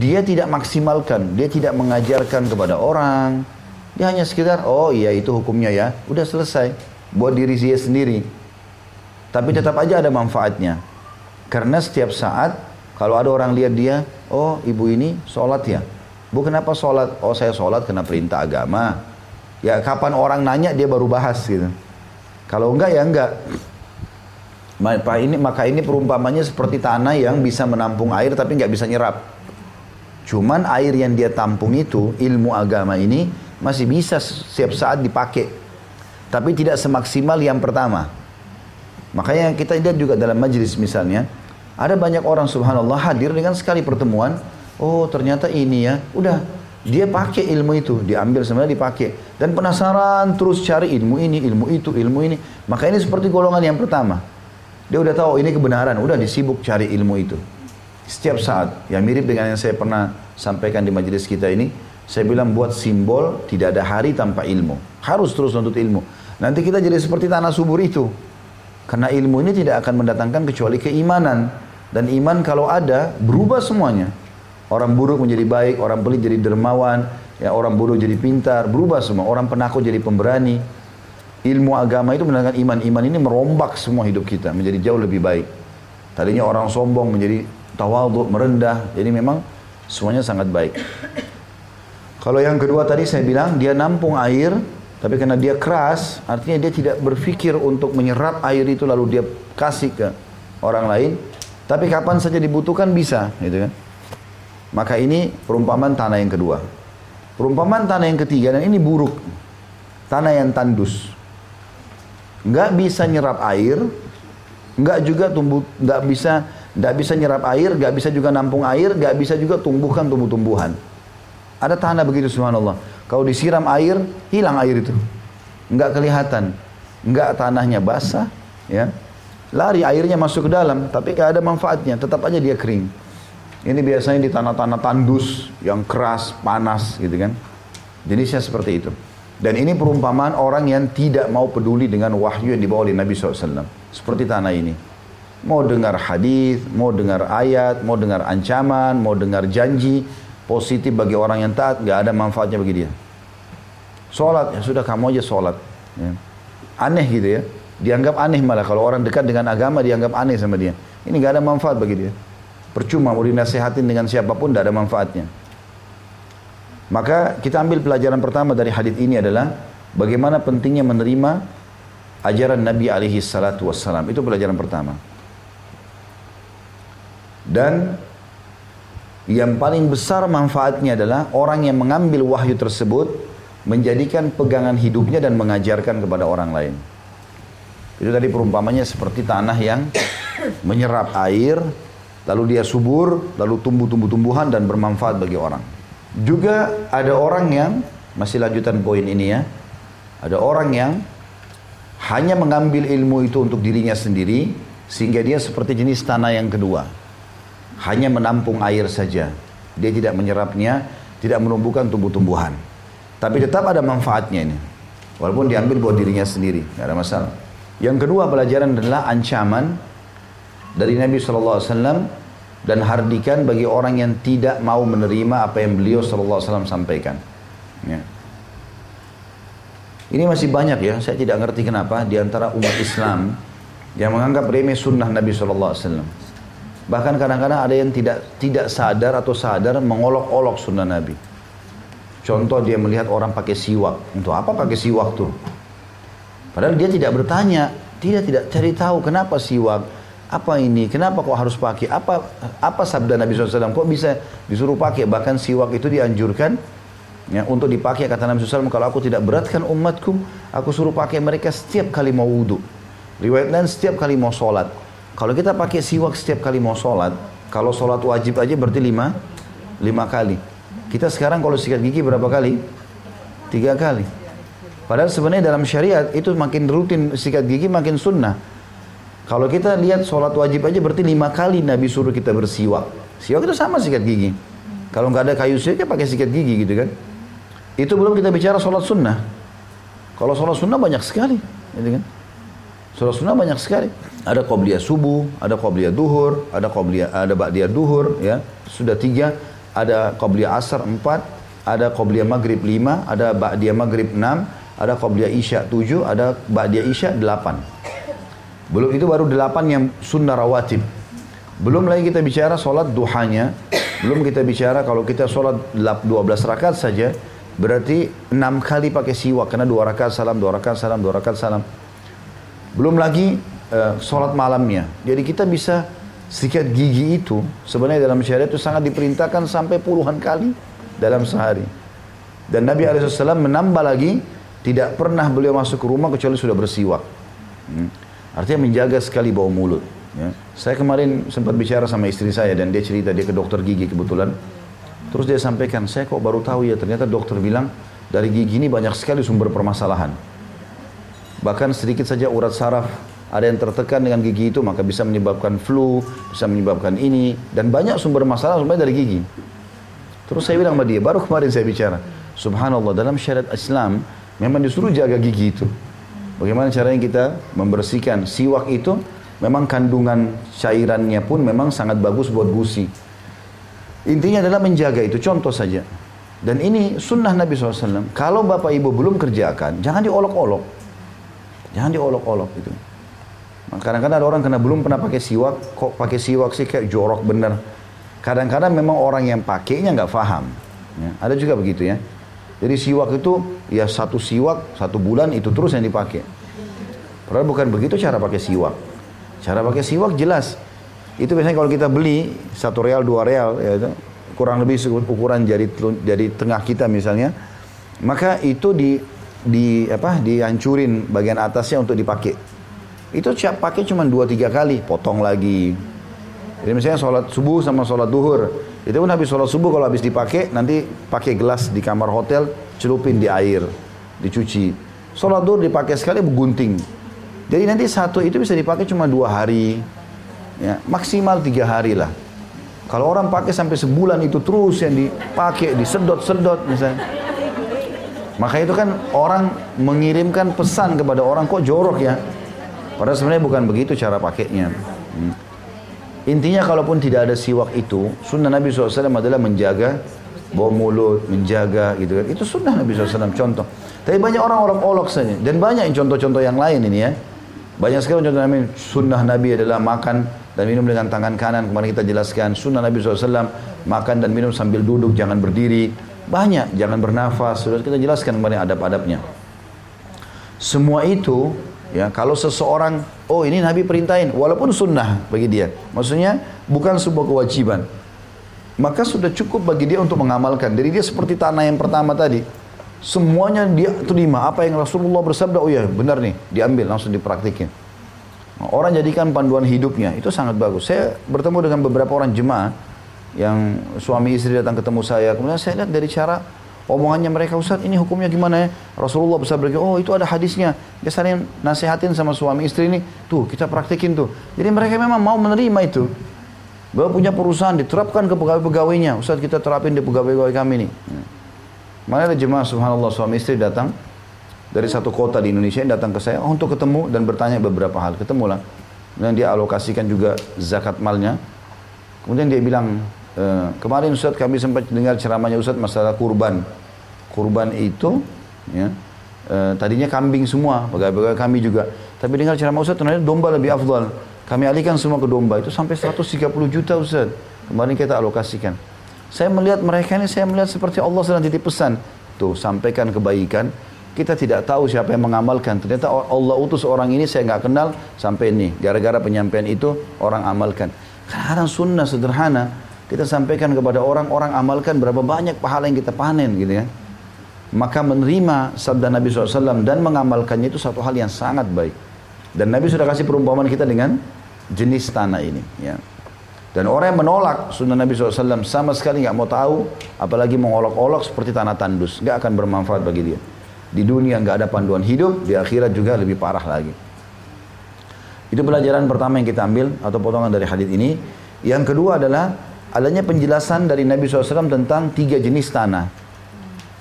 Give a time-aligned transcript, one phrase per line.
[0.03, 3.47] dia tidak maksimalkan dia tidak mengajarkan kepada orang.
[3.93, 5.93] Dia hanya sekedar oh iya itu hukumnya ya.
[6.09, 6.73] Udah selesai.
[7.13, 8.25] Buat diri dia sendiri.
[9.29, 10.81] Tapi tetap aja ada manfaatnya.
[11.49, 12.57] Karena setiap saat
[12.97, 13.95] kalau ada orang lihat dia,
[14.29, 15.81] oh ibu ini sholat ya.
[16.33, 17.21] Bu kenapa sholat?
[17.21, 19.05] Oh saya sholat kena perintah agama.
[19.61, 21.69] Ya kapan orang nanya dia baru bahas gitu.
[22.49, 23.31] Kalau enggak ya enggak.
[24.81, 29.21] Maka ini, maka ini perumpamannya seperti tanah yang bisa menampung air tapi nggak bisa nyerap.
[30.25, 33.29] Cuman air yang dia tampung itu, ilmu agama ini
[33.61, 35.47] masih bisa setiap saat dipakai.
[36.33, 38.09] Tapi tidak semaksimal yang pertama.
[39.13, 41.29] Makanya kita lihat juga dalam majelis misalnya,
[41.77, 44.41] ada banyak orang subhanallah hadir dengan sekali pertemuan.
[44.81, 46.01] Oh ternyata ini ya.
[46.13, 46.41] Udah
[46.83, 48.03] dia pakai ilmu itu.
[48.03, 49.39] Diambil sebenarnya dipakai.
[49.39, 52.35] Dan penasaran terus cari ilmu ini, ilmu itu, ilmu ini.
[52.67, 54.19] Maka ini seperti golongan yang pertama.
[54.91, 55.95] Dia udah tahu ini kebenaran.
[56.03, 57.39] Udah disibuk cari ilmu itu.
[58.03, 58.91] Setiap saat.
[58.91, 61.71] Yang mirip dengan yang saya pernah sampaikan di majelis kita ini.
[62.03, 64.75] Saya bilang buat simbol tidak ada hari tanpa ilmu.
[64.99, 66.03] Harus terus untuk ilmu.
[66.43, 68.11] Nanti kita jadi seperti tanah subur itu.
[68.83, 71.47] Karena ilmu ini tidak akan mendatangkan kecuali keimanan.
[71.95, 74.11] Dan iman kalau ada, berubah semuanya.
[74.73, 77.05] Orang buruk menjadi baik, orang pelit jadi dermawan,
[77.37, 79.29] ya orang bodoh jadi pintar, berubah semua.
[79.29, 80.57] Orang penakut jadi pemberani.
[81.45, 82.77] Ilmu agama itu mendatangkan iman.
[82.81, 85.45] Iman ini merombak semua hidup kita menjadi jauh lebih baik.
[86.17, 87.45] Tadinya orang sombong menjadi
[87.77, 88.89] tawadhu, merendah.
[88.97, 89.45] Jadi memang
[89.85, 90.73] semuanya sangat baik.
[92.25, 94.57] Kalau yang kedua tadi saya bilang dia nampung air
[95.03, 99.23] tapi karena dia keras, artinya dia tidak berpikir untuk menyerap air itu lalu dia
[99.59, 100.07] kasih ke
[100.63, 101.11] orang lain.
[101.67, 103.82] Tapi kapan saja dibutuhkan bisa, gitu kan?
[104.73, 106.57] Maka ini perumpamaan tanah yang kedua.
[107.37, 109.13] Perumpamaan tanah yang ketiga dan ini buruk.
[110.09, 111.09] Tanah yang tandus.
[112.43, 113.79] Nggak bisa nyerap air,
[114.75, 119.13] nggak juga tumbuh, nggak bisa nggak bisa nyerap air, nggak bisa juga nampung air, nggak
[119.13, 120.73] bisa juga tumbuhkan tumbuh-tumbuhan.
[121.61, 122.75] Ada tanah begitu subhanallah.
[123.05, 124.01] Kalau disiram air,
[124.33, 124.91] hilang air itu.
[125.69, 126.43] Nggak kelihatan.
[127.05, 128.27] Nggak tanahnya basah,
[128.65, 128.89] ya.
[129.53, 131.93] Lari airnya masuk ke dalam, tapi nggak ada manfaatnya.
[131.95, 132.89] Tetap aja dia kering.
[133.63, 137.31] Ini biasanya di tanah-tanah tandus yang keras, panas gitu kan.
[138.03, 138.91] Jenisnya seperti itu.
[139.39, 143.63] Dan ini perumpamaan orang yang tidak mau peduli dengan wahyu yang dibawa oleh Nabi SAW.
[143.91, 144.75] Seperti tanah ini.
[145.47, 150.03] Mau dengar hadis, mau dengar ayat, mau dengar ancaman, mau dengar janji
[150.47, 152.89] positif bagi orang yang taat, nggak ada manfaatnya bagi dia.
[154.11, 155.55] Sholat, ya sudah kamu aja sholat.
[155.99, 156.11] Ya.
[156.79, 157.41] Aneh gitu ya.
[157.83, 160.71] Dianggap aneh malah kalau orang dekat dengan agama dianggap aneh sama dia.
[161.03, 162.11] Ini nggak ada manfaat bagi dia.
[162.73, 165.25] Percuma mau dinasehatin dengan siapa pun tidak ada manfaatnya.
[166.89, 169.53] Maka kita ambil pelajaran pertama dari hadis ini adalah
[169.93, 171.31] bagaimana pentingnya menerima
[172.25, 174.09] ajaran Nabi alaihi salatu wassalam.
[174.09, 174.97] Itu pelajaran pertama.
[177.45, 177.93] Dan
[179.29, 183.07] yang paling besar manfaatnya adalah orang yang mengambil wahyu tersebut
[183.63, 186.73] menjadikan pegangan hidupnya dan mengajarkan kepada orang lain.
[188.01, 189.87] Itu tadi perumpamannya seperti tanah yang
[190.67, 191.61] menyerap air
[192.23, 195.59] Lalu dia subur, lalu tumbuh-tumbuh-tumbuhan dan bermanfaat bagi orang.
[196.23, 197.71] Juga ada orang yang,
[198.15, 199.43] masih lanjutan poin ini ya,
[200.23, 200.91] ada orang yang
[202.07, 204.55] hanya mengambil ilmu itu untuk dirinya sendiri,
[204.87, 206.87] sehingga dia seperti jenis tanah yang kedua.
[207.83, 209.27] Hanya menampung air saja.
[209.75, 210.87] Dia tidak menyerapnya,
[211.19, 212.55] tidak menumbuhkan tumbuh-tumbuhan.
[213.19, 214.57] Tapi tetap ada manfaatnya ini.
[215.19, 217.31] Walaupun diambil buat dirinya sendiri, tidak ada masalah.
[217.83, 219.75] Yang kedua pelajaran adalah ancaman
[220.73, 221.61] dari Nabi SAW
[222.63, 227.19] dan hardikan bagi orang yang tidak mau menerima apa yang beliau SAW sampaikan.
[227.83, 227.99] Ya.
[230.13, 233.33] Ini masih banyak ya, saya tidak ngerti kenapa di antara umat Islam
[233.97, 236.05] yang menganggap remeh sunnah Nabi SAW.
[236.83, 241.15] Bahkan kadang-kadang ada yang tidak tidak sadar atau sadar mengolok-olok sunnah Nabi.
[242.23, 244.15] Contoh dia melihat orang pakai siwak.
[244.15, 245.31] Untuk apa pakai siwak tuh?
[246.55, 249.83] Padahal dia tidak bertanya, tidak tidak cari tahu kenapa siwak,
[250.29, 250.87] apa ini?
[250.87, 251.91] Kenapa kok harus pakai?
[251.91, 252.23] Apa
[252.59, 253.73] apa sabda Nabi SAW?
[253.73, 255.07] Kok bisa disuruh pakai?
[255.07, 256.57] Bahkan siwak itu dianjurkan
[257.29, 258.71] ya, untuk dipakai kata Nabi SAW.
[258.71, 260.17] Kalau aku tidak beratkan umatku,
[260.49, 262.59] aku suruh pakai mereka setiap kali mau wudhu.
[263.21, 264.67] Riwayat lain setiap kali mau sholat.
[265.13, 267.13] Kalau kita pakai siwak setiap kali mau sholat,
[267.53, 269.13] kalau sholat wajib aja berarti lima,
[269.77, 270.41] lima kali.
[270.89, 272.57] Kita sekarang kalau sikat gigi berapa kali?
[273.53, 274.05] Tiga kali.
[274.89, 278.52] Padahal sebenarnya dalam syariat itu makin rutin sikat gigi makin sunnah.
[279.23, 282.91] Kalau kita lihat sholat wajib aja berarti lima kali Nabi suruh kita bersiwak.
[283.23, 284.35] Siwak itu sama sikat gigi.
[284.91, 286.89] Kalau nggak ada kayu siwak ya pakai sikat gigi gitu kan.
[287.79, 289.23] Itu belum kita bicara sholat sunnah.
[290.19, 291.39] Kalau sholat sunnah banyak sekali.
[291.73, 292.03] Gitu kan.
[292.99, 293.89] Sholat sunnah banyak sekali.
[294.27, 298.43] Ada qobliyah subuh, ada qobliyah duhur, ada qobliyah, ada ba'diyah duhur, ya.
[298.69, 299.33] Sudah tiga.
[299.73, 301.25] Ada qobliyah asar empat,
[301.65, 304.45] ada qobliyah maghrib lima, ada ba'diyah maghrib enam,
[304.77, 307.57] ada qobliyah isya tujuh, ada ba'diyah isya delapan.
[308.71, 310.79] Belum itu baru delapan yang sunnah rawatib.
[311.59, 313.51] Belum lagi kita bicara sholat duhanya.
[314.03, 316.03] Belum kita bicara kalau kita sholat 12
[316.43, 317.15] rakaat saja.
[317.53, 319.53] Berarti enam kali pakai siwak.
[319.53, 321.61] Karena dua rakaat salam, dua rakaat salam, dua rakaat salam.
[322.73, 323.37] Belum lagi
[323.69, 324.89] uh, sholat malamnya.
[325.05, 325.85] Jadi kita bisa
[326.27, 327.45] sikat gigi itu.
[327.69, 330.51] Sebenarnya dalam syariat itu sangat diperintahkan sampai puluhan kali
[330.97, 331.63] dalam sehari.
[332.49, 334.13] Dan Nabi SAW menambah lagi.
[334.63, 337.03] Tidak pernah beliau masuk ke rumah kecuali sudah bersiwak.
[337.67, 337.91] Hmm.
[338.33, 339.81] Artinya menjaga sekali bau mulut.
[340.17, 340.29] Ya.
[340.53, 344.33] Saya kemarin sempat bicara sama istri saya dan dia cerita dia ke dokter gigi kebetulan.
[345.13, 347.69] Terus dia sampaikan, saya kok baru tahu ya ternyata dokter bilang
[348.09, 350.13] dari gigi ini banyak sekali sumber permasalahan.
[351.45, 352.89] Bahkan sedikit saja urat saraf
[353.33, 357.97] ada yang tertekan dengan gigi itu maka bisa menyebabkan flu, bisa menyebabkan ini dan banyak
[357.97, 359.19] sumber masalah sebenarnya dari gigi.
[360.29, 361.97] Terus saya bilang sama dia, baru kemarin saya bicara,
[362.37, 364.01] subhanallah dalam syariat Islam
[364.37, 365.65] memang disuruh jaga gigi itu.
[366.41, 368.97] Bagaimana caranya kita membersihkan siwak itu?
[369.41, 372.87] Memang kandungan cairannya pun memang sangat bagus buat gusi.
[374.07, 375.83] Intinya adalah menjaga itu, contoh saja.
[376.43, 378.11] Dan ini sunnah Nabi SAW.
[378.11, 380.63] Kalau bapak ibu belum kerjakan, jangan diolok-olok.
[381.71, 382.71] Jangan diolok-olok itu.
[383.73, 387.57] Kadang-kadang ada orang karena belum pernah pakai siwak, kok pakai siwak sih kayak jorok bener.
[388.21, 390.45] Kadang-kadang memang orang yang pakainya nggak paham.
[390.99, 391.97] Ya, ada juga begitu ya.
[392.63, 396.23] Jadi siwak itu ya satu siwak satu bulan itu terus yang dipakai.
[397.27, 398.71] Padahal bukan begitu cara pakai siwak.
[399.43, 400.55] Cara pakai siwak jelas.
[401.19, 403.89] Itu biasanya kalau kita beli satu real dua real ya itu
[404.39, 404.79] kurang lebih
[405.11, 405.67] ukuran jari
[406.07, 407.35] jari tengah kita misalnya,
[407.99, 408.95] maka itu di
[409.43, 412.33] di apa dihancurin bagian atasnya untuk dipakai.
[413.13, 415.75] Itu siap pakai cuma dua tiga kali, potong lagi.
[416.63, 418.49] Jadi misalnya sholat subuh sama sholat duhur,
[418.83, 423.15] itu pun habis sholat subuh kalau habis dipakai nanti pakai gelas di kamar hotel celupin
[423.15, 423.63] di air,
[424.19, 424.75] dicuci.
[425.15, 426.75] Sholat duhur dipakai sekali gunting.
[427.47, 429.79] Jadi nanti satu itu bisa dipakai cuma dua hari,
[430.59, 432.11] ya, maksimal tiga hari lah.
[432.91, 436.99] Kalau orang pakai sampai sebulan itu terus yang dipakai, disedot-sedot misalnya.
[438.35, 442.19] Maka itu kan orang mengirimkan pesan kepada orang kok jorok ya.
[442.99, 444.73] Padahal sebenarnya bukan begitu cara pakainya.
[445.15, 445.52] Hmm.
[446.23, 449.99] Intinya kalaupun tidak ada siwak itu, sunnah Nabi SAW adalah menjaga
[450.55, 452.25] bau mulut, menjaga gitu kan.
[452.31, 453.65] Itu sunnah Nabi SAW contoh.
[454.07, 455.35] Tapi banyak orang olok-olok saja.
[455.43, 457.11] Dan banyak contoh-contoh yang lain ini ya.
[457.73, 461.67] Banyak sekali contoh Nabi, sunnah Nabi adalah makan dan minum dengan tangan kanan.
[461.67, 463.49] Kemarin kita jelaskan sunnah Nabi SAW
[463.83, 465.91] makan dan minum sambil duduk, jangan berdiri.
[466.29, 467.67] Banyak, jangan bernafas.
[467.67, 469.19] Sudah kita jelaskan kemarin adab-adabnya.
[470.55, 471.51] Semua itu
[471.91, 473.03] ya kalau seseorang
[473.33, 476.37] oh ini Nabi perintahin walaupun sunnah bagi dia maksudnya
[476.69, 477.89] bukan sebuah kewajiban
[478.77, 482.45] maka sudah cukup bagi dia untuk mengamalkan jadi dia seperti tanah yang pertama tadi
[483.03, 484.47] Semuanya dia terima.
[484.47, 487.67] Apa yang Rasulullah bersabda, oh ya benar nih, diambil langsung dipraktikin.
[488.63, 490.87] Orang jadikan panduan hidupnya, itu sangat bagus.
[490.87, 492.71] Saya bertemu dengan beberapa orang jemaah
[493.35, 495.35] yang suami istri datang ketemu saya.
[495.35, 496.39] Kemudian saya lihat dari cara
[496.87, 498.67] omongannya mereka, Ustaz ini hukumnya gimana ya?
[498.99, 500.75] Rasulullah bersabda, oh itu ada hadisnya.
[500.99, 502.99] Dia saling nasihatin sama suami istri ini,
[503.31, 504.31] tuh kita praktikin tuh.
[504.59, 506.07] Jadi mereka memang mau menerima itu.
[506.93, 509.17] Bahwa punya perusahaan diterapkan ke pegawai-pegawainya.
[509.17, 510.89] Ustaz kita terapin di pegawai-pegawai kami nih.
[512.05, 513.89] Mana ada jemaah subhanallah suami istri datang
[514.73, 517.95] dari satu kota di Indonesia yang datang ke saya oh, untuk ketemu dan bertanya beberapa
[517.97, 518.19] hal.
[518.19, 518.59] Ketemulah.
[519.13, 521.37] Kemudian dia alokasikan juga zakat malnya.
[522.25, 522.97] Kemudian dia bilang,
[523.37, 523.45] e,
[523.81, 526.61] kemarin Ustaz kami sempat dengar ceramahnya Ustaz masalah kurban.
[527.33, 528.21] Kurban itu
[528.71, 528.89] ya,
[529.49, 531.89] e, tadinya kambing semua, pegawai-pegawai kami juga.
[532.17, 534.09] Tapi dengar ceramah Ustaz ternyata domba lebih afdal.
[534.43, 537.31] Kami alihkan semua ke domba itu sampai 130 juta Ustaz.
[537.67, 538.75] Kemarin kita alokasikan.
[539.33, 541.97] Saya melihat mereka ini, saya melihat seperti Allah sedang titip pesan.
[542.37, 543.73] Tuh, sampaikan kebaikan.
[544.13, 545.81] Kita tidak tahu siapa yang mengamalkan.
[545.81, 548.69] Ternyata Allah utus orang ini saya nggak kenal sampai ini.
[548.77, 550.93] Gara-gara penyampaian itu orang amalkan.
[551.25, 552.69] Kadang sunnah sederhana
[553.13, 556.89] kita sampaikan kepada orang, orang amalkan berapa banyak pahala yang kita panen gitu ya.
[557.69, 561.93] Maka menerima sabda Nabi SAW dan mengamalkannya itu satu hal yang sangat baik.
[562.57, 564.17] Dan Nabi sudah kasih perumpamaan kita dengan
[564.73, 565.61] jenis tanah ini.
[565.77, 565.93] Ya.
[566.73, 569.85] Dan orang yang menolak sunnah Nabi SAW sama sekali nggak mau tahu,
[570.17, 573.39] apalagi mengolok-olok seperti tanah tandus, nggak akan bermanfaat bagi dia.
[573.93, 576.89] Di dunia nggak ada panduan hidup, di akhirat juga lebih parah lagi.
[578.49, 581.13] Itu pelajaran pertama yang kita ambil atau potongan dari hadis ini.
[581.61, 586.05] Yang kedua adalah adanya penjelasan dari Nabi SAW tentang tiga jenis tanah.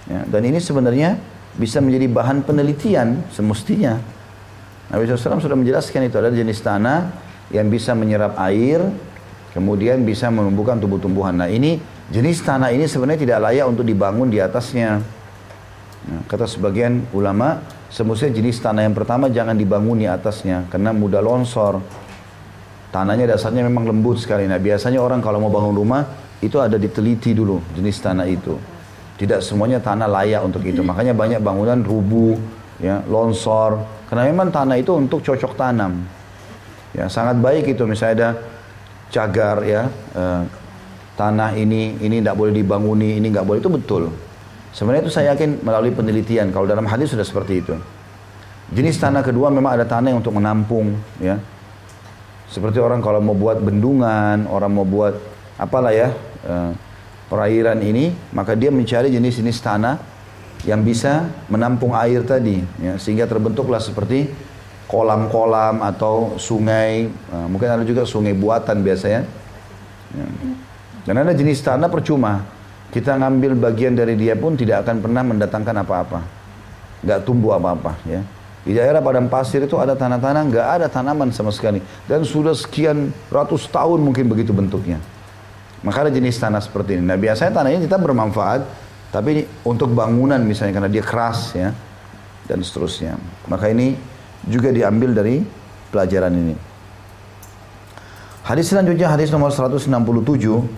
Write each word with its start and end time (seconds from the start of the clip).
Ya, 0.09 0.25
dan 0.27 0.43
ini 0.43 0.59
sebenarnya 0.59 1.21
bisa 1.61 1.85
menjadi 1.85 2.09
bahan 2.09 2.43
penelitian 2.49 3.21
semestinya. 3.29 4.01
Nabi 4.89 5.05
SAW 5.05 5.39
sudah 5.39 5.57
menjelaskan 5.57 6.09
itu 6.09 6.17
ada 6.17 6.33
jenis 6.33 6.65
tanah 6.65 7.13
yang 7.53 7.69
bisa 7.69 7.93
menyerap 7.93 8.35
air, 8.41 8.81
kemudian 9.53 10.01
bisa 10.03 10.33
menumbuhkan 10.33 10.81
tumbuh-tumbuhan. 10.81 11.37
Nah 11.37 11.49
ini 11.53 11.77
jenis 12.09 12.41
tanah 12.41 12.73
ini 12.73 12.89
sebenarnya 12.89 13.21
tidak 13.29 13.39
layak 13.53 13.67
untuk 13.69 13.85
dibangun 13.85 14.33
di 14.33 14.41
atasnya. 14.41 15.01
Nah, 16.03 16.21
kata 16.27 16.51
sebagian 16.51 17.07
ulama, 17.15 17.63
semestinya 17.87 18.35
jenis 18.35 18.59
tanah 18.59 18.83
yang 18.83 18.97
pertama 18.97 19.31
jangan 19.31 19.55
dibangun 19.55 20.03
di 20.03 20.09
atasnya 20.09 20.67
karena 20.73 20.91
mudah 20.91 21.23
longsor. 21.23 21.79
Tanahnya 22.93 23.25
dasarnya 23.25 23.65
memang 23.65 23.89
lembut 23.89 24.21
sekali. 24.21 24.45
Nah 24.45 24.61
biasanya 24.61 25.01
orang 25.01 25.25
kalau 25.25 25.41
mau 25.41 25.49
bangun 25.49 25.73
rumah 25.73 26.05
itu 26.45 26.61
ada 26.61 26.77
diteliti 26.77 27.33
dulu 27.33 27.59
jenis 27.73 27.97
tanah 28.05 28.29
itu. 28.29 28.61
Tidak 29.17 29.41
semuanya 29.41 29.81
tanah 29.81 30.07
layak 30.07 30.45
untuk 30.45 30.61
itu. 30.63 30.85
Makanya 30.85 31.17
banyak 31.17 31.41
bangunan 31.41 31.81
rubuh, 31.81 32.37
ya, 32.77 33.01
longsor. 33.09 33.81
Karena 34.13 34.29
memang 34.29 34.53
tanah 34.53 34.77
itu 34.77 34.93
untuk 34.93 35.25
cocok 35.25 35.57
tanam. 35.57 36.05
Ya, 36.93 37.09
sangat 37.09 37.41
baik 37.41 37.73
itu 37.73 37.89
misalnya 37.89 38.13
ada 38.13 38.29
cagar 39.13 39.61
ya 39.69 39.93
uh, 40.17 40.43
tanah 41.21 41.53
ini 41.53 42.01
ini 42.01 42.25
tidak 42.25 42.35
boleh 42.41 42.57
dibanguni 42.57 43.21
ini 43.21 43.29
nggak 43.29 43.45
boleh 43.45 43.61
itu 43.61 43.69
betul 43.69 44.09
sebenarnya 44.73 45.05
itu 45.05 45.13
saya 45.13 45.37
yakin 45.37 45.61
melalui 45.61 45.93
penelitian 45.93 46.49
kalau 46.49 46.65
dalam 46.65 46.89
hadis 46.89 47.13
sudah 47.13 47.23
seperti 47.23 47.61
itu 47.61 47.77
jenis 48.73 48.97
tanah 48.97 49.21
kedua 49.21 49.53
memang 49.53 49.77
ada 49.77 49.85
tanah 49.85 50.17
yang 50.17 50.25
untuk 50.25 50.33
menampung 50.33 50.97
ya 51.21 51.37
seperti 52.53 52.77
orang 52.79 53.01
kalau 53.01 53.25
mau 53.25 53.33
buat 53.33 53.59
bendungan 53.65 54.45
orang 54.47 54.71
mau 54.71 54.85
buat 54.85 55.17
apalah 55.57 55.91
ya 55.97 56.13
uh, 56.45 56.77
perairan 57.33 57.81
ini 57.81 58.13
maka 58.37 58.53
dia 58.53 58.69
mencari 58.69 59.09
jenis-jenis 59.09 59.59
tanah 59.65 59.97
yang 60.63 60.85
bisa 60.85 61.27
menampung 61.51 61.97
air 61.97 62.23
tadi 62.23 62.63
ya, 62.79 62.95
sehingga 63.01 63.27
terbentuklah 63.27 63.83
seperti 63.83 64.31
kolam-kolam 64.93 65.81
atau 65.81 66.37
sungai, 66.37 67.09
nah, 67.33 67.49
mungkin 67.49 67.73
ada 67.73 67.81
juga 67.81 68.05
sungai 68.05 68.37
buatan 68.37 68.85
biasanya. 68.85 69.25
Ya. 70.13 70.27
Dan 71.09 71.15
ada 71.17 71.33
jenis 71.33 71.65
tanah 71.65 71.89
percuma. 71.89 72.45
Kita 72.93 73.17
ngambil 73.17 73.57
bagian 73.57 73.97
dari 73.97 74.21
dia 74.21 74.37
pun 74.37 74.53
tidak 74.53 74.85
akan 74.85 75.01
pernah 75.01 75.25
mendatangkan 75.25 75.77
apa-apa. 75.81 76.21
Gak 77.09 77.25
tumbuh 77.25 77.57
apa-apa 77.57 77.97
ya. 78.05 78.21
Di 78.63 78.79
daerah 78.79 79.03
padang 79.03 79.27
pasir 79.27 79.67
itu 79.67 79.75
ada 79.75 79.99
tanah-tanah, 79.99 80.43
nggak 80.47 80.67
ada 80.79 80.87
tanaman 80.87 81.35
sama 81.35 81.51
sekali. 81.51 81.83
Dan 82.07 82.23
sudah 82.23 82.55
sekian 82.55 83.11
ratus 83.27 83.67
tahun 83.67 83.99
mungkin 83.99 84.31
begitu 84.31 84.55
bentuknya. 84.55 85.03
Maka 85.83 86.07
ada 86.07 86.13
jenis 86.15 86.39
tanah 86.39 86.63
seperti 86.63 86.95
ini. 86.95 87.03
Nah 87.03 87.19
biasanya 87.19 87.59
tanah 87.59 87.75
ini 87.75 87.83
kita 87.91 87.99
bermanfaat, 87.99 88.63
tapi 89.11 89.51
untuk 89.67 89.91
bangunan 89.91 90.39
misalnya 90.39 90.79
karena 90.79 90.91
dia 90.91 91.03
keras 91.03 91.59
ya, 91.59 91.75
dan 92.47 92.63
seterusnya. 92.63 93.19
Maka 93.51 93.67
ini 93.75 93.99
juga 94.47 94.71
diambil 94.71 95.11
dari 95.11 95.43
pelajaran 95.91 96.31
ini. 96.31 96.55
Hadis 98.47 98.71
selanjutnya 98.71 99.11
hadis 99.11 99.31
nomor 99.31 99.51
167, 99.51 99.91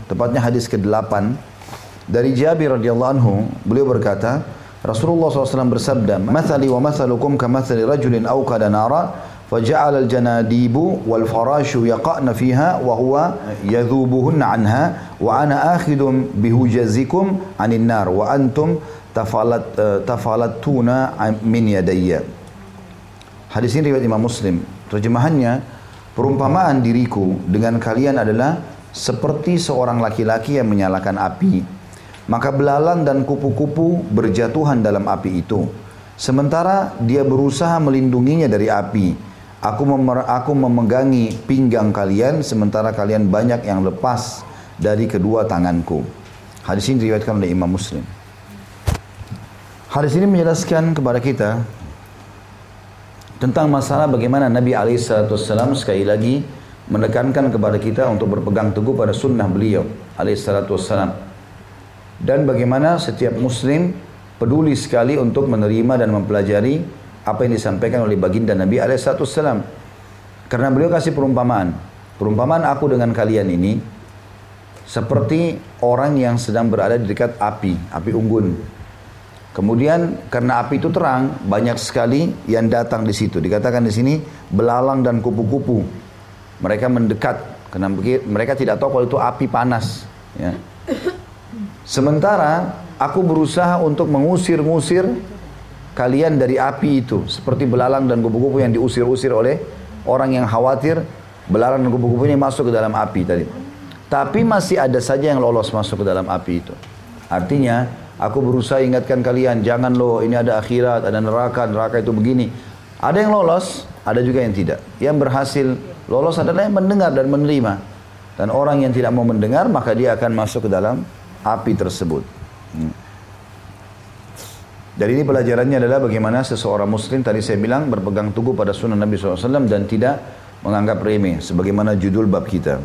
tepatnya 0.08 0.40
hadis 0.40 0.68
ke-8 0.68 1.12
dari 2.04 2.36
Jabir 2.36 2.76
radhiyallahu 2.76 3.12
anhu, 3.16 3.48
beliau 3.64 3.88
berkata, 3.88 4.44
Rasulullah 4.83 5.27
SAW 5.27 5.67
bersabda, 5.67 6.23
"Mathali 6.23 6.71
wa 6.71 6.79
mathalukum 6.79 7.35
kamathali 7.35 7.83
rajulin 7.83 8.23
awqada 8.23 8.71
nara, 8.71 9.29
فجعل 9.49 10.05
الجناديب 10.05 10.75
والفراش 11.09 11.75
يقعن 11.75 12.27
فيها 12.33 12.85
وهو 12.85 13.33
يذوبهن 13.65 14.41
عنها 14.43 14.83
وأنا 15.17 15.75
آخذ 15.75 16.01
بهجزكم 16.37 17.25
عن 17.59 17.69
النار 17.73 18.09
وأنتم 18.09 18.67
تفلت 19.15 19.65
تفلتون 20.05 20.89
من 21.43 21.63
يدي 21.67 22.09
Hadis 23.49 23.73
ini 23.73 23.89
riwayat 23.89 24.05
Imam 24.05 24.21
Muslim. 24.21 24.61
Terjemahannya, 24.93 25.65
perumpamaan 26.13 26.85
diriku 26.85 27.33
dengan 27.49 27.81
kalian 27.81 28.21
adalah 28.21 28.61
seperti 28.93 29.57
seorang 29.57 29.97
laki-laki 29.97 30.61
yang 30.61 30.69
menyalakan 30.69 31.17
api. 31.17 31.65
maka 32.24 32.48
belalang 32.52 33.04
dan 33.04 33.28
kupu-kupu 33.28 34.00
berjatuhan 34.08 34.80
dalam 34.80 35.04
api 35.04 35.44
itu. 35.44 35.68
Sementara 36.16 36.96
dia 37.04 37.20
berusaha 37.20 37.76
melindunginya 37.82 38.48
dari 38.48 38.72
api. 38.72 39.12
Aku, 39.60 39.82
memer, 39.84 40.24
aku 40.28 40.52
memegangi 40.52 41.36
pinggang 41.44 41.92
kalian 41.92 42.44
sementara 42.44 42.92
kalian 42.92 43.28
banyak 43.28 43.64
yang 43.64 43.84
lepas 43.84 44.44
dari 44.76 45.08
kedua 45.08 45.44
tanganku. 45.48 46.04
Hadis 46.64 46.88
ini 46.88 47.04
diriwayatkan 47.04 47.40
oleh 47.40 47.52
Imam 47.52 47.68
Muslim. 47.68 48.04
Hadis 49.92 50.16
ini 50.16 50.26
menjelaskan 50.26 50.96
kepada 50.96 51.20
kita 51.20 51.50
tentang 53.38 53.68
masalah 53.68 54.08
bagaimana 54.08 54.48
Nabi 54.48 54.72
Alaihissalam 54.72 55.76
sekali 55.76 56.02
lagi 56.08 56.40
menekankan 56.88 57.52
kepada 57.52 57.76
kita 57.76 58.08
untuk 58.08 58.32
berpegang 58.32 58.72
teguh 58.72 58.96
pada 58.96 59.12
sunnah 59.12 59.48
beliau 59.48 59.84
Alaihissalam 60.16 61.33
dan 62.24 62.48
bagaimana 62.48 62.96
setiap 62.96 63.36
Muslim 63.36 63.92
peduli 64.40 64.72
sekali 64.72 65.20
untuk 65.20 65.44
menerima 65.44 66.00
dan 66.00 66.08
mempelajari 66.08 66.80
apa 67.24 67.44
yang 67.44 67.52
disampaikan 67.52 68.08
oleh 68.08 68.16
baginda 68.16 68.56
Nabi 68.56 68.80
Alaihissalam. 68.80 69.60
Karena 70.48 70.68
beliau 70.72 70.88
kasih 70.88 71.12
perumpamaan. 71.12 71.76
Perumpamaan 72.16 72.64
aku 72.64 72.96
dengan 72.96 73.12
kalian 73.12 73.48
ini 73.52 73.76
seperti 74.88 75.56
orang 75.84 76.16
yang 76.16 76.36
sedang 76.40 76.72
berada 76.72 76.96
di 76.96 77.04
dekat 77.04 77.36
api, 77.36 77.76
api 77.92 78.10
unggun. 78.16 78.56
Kemudian 79.54 80.28
karena 80.32 80.64
api 80.64 80.80
itu 80.80 80.90
terang, 80.90 81.30
banyak 81.44 81.76
sekali 81.76 82.32
yang 82.48 82.72
datang 82.72 83.04
di 83.04 83.14
situ. 83.14 83.38
Dikatakan 83.38 83.84
di 83.84 83.92
sini 83.92 84.14
belalang 84.50 85.04
dan 85.04 85.20
kupu-kupu. 85.20 85.84
Mereka 86.58 86.88
mendekat 86.88 87.36
karena 87.68 87.90
mereka 88.24 88.56
tidak 88.56 88.80
tahu 88.80 88.98
kalau 88.98 89.06
itu 89.06 89.18
api 89.20 89.46
panas. 89.50 90.06
Ya. 90.38 90.54
Sementara 91.84 92.80
aku 92.96 93.20
berusaha 93.20 93.76
untuk 93.84 94.08
mengusir-ngusir 94.08 95.04
kalian 95.92 96.40
dari 96.40 96.56
api 96.56 97.04
itu 97.04 97.28
seperti 97.28 97.68
belalang 97.68 98.08
dan 98.08 98.24
kupu-kupu 98.24 98.64
yang 98.64 98.72
diusir-usir 98.72 99.30
oleh 99.30 99.60
orang 100.08 100.32
yang 100.32 100.48
khawatir 100.48 101.04
belalang 101.44 101.84
dan 101.84 101.92
kupu-kupu 101.92 102.24
ini 102.24 102.40
masuk 102.40 102.68
ke 102.68 102.72
dalam 102.72 102.92
api 102.96 103.20
tadi. 103.28 103.44
Tapi 104.08 104.40
masih 104.48 104.80
ada 104.80 104.96
saja 105.00 105.28
yang 105.36 105.44
lolos 105.44 105.68
masuk 105.76 106.00
ke 106.00 106.04
dalam 106.08 106.24
api 106.24 106.64
itu. 106.64 106.74
Artinya, 107.28 107.88
aku 108.16 108.40
berusaha 108.40 108.80
ingatkan 108.80 109.20
kalian, 109.20 109.60
jangan 109.60 109.92
lo 109.92 110.24
ini 110.24 110.38
ada 110.38 110.60
akhirat, 110.60 111.04
ada 111.04 111.18
neraka, 111.18 111.66
neraka 111.66 112.00
itu 112.00 112.14
begini. 112.14 112.48
Ada 113.00 113.26
yang 113.26 113.32
lolos, 113.34 113.84
ada 114.06 114.24
juga 114.24 114.40
yang 114.40 114.54
tidak. 114.54 114.80
Yang 115.02 115.16
berhasil 115.18 115.66
lolos 116.08 116.36
adalah 116.40 116.64
yang 116.64 116.76
mendengar 116.78 117.10
dan 117.12 117.26
menerima. 117.28 117.92
Dan 118.40 118.48
orang 118.48 118.86
yang 118.86 118.92
tidak 118.94 119.12
mau 119.12 119.26
mendengar, 119.26 119.66
maka 119.68 119.92
dia 119.92 120.14
akan 120.14 120.30
masuk 120.32 120.66
ke 120.66 120.70
dalam 120.70 121.02
api 121.44 121.72
tersebut. 121.76 122.24
Hmm. 122.74 122.92
Dari 124.94 125.10
ini 125.18 125.26
pelajarannya 125.26 125.82
adalah 125.82 126.06
bagaimana 126.06 126.46
seseorang 126.46 126.86
muslim 126.86 127.18
tadi 127.20 127.42
saya 127.42 127.58
bilang 127.58 127.90
berpegang 127.90 128.30
teguh 128.30 128.54
pada 128.54 128.70
sunnah 128.70 128.94
Nabi 128.94 129.18
SAW 129.18 129.66
dan 129.66 129.90
tidak 129.90 130.22
menganggap 130.62 131.02
remeh 131.02 131.42
sebagaimana 131.42 131.98
judul 131.98 132.30
bab 132.30 132.46
kita. 132.46 132.78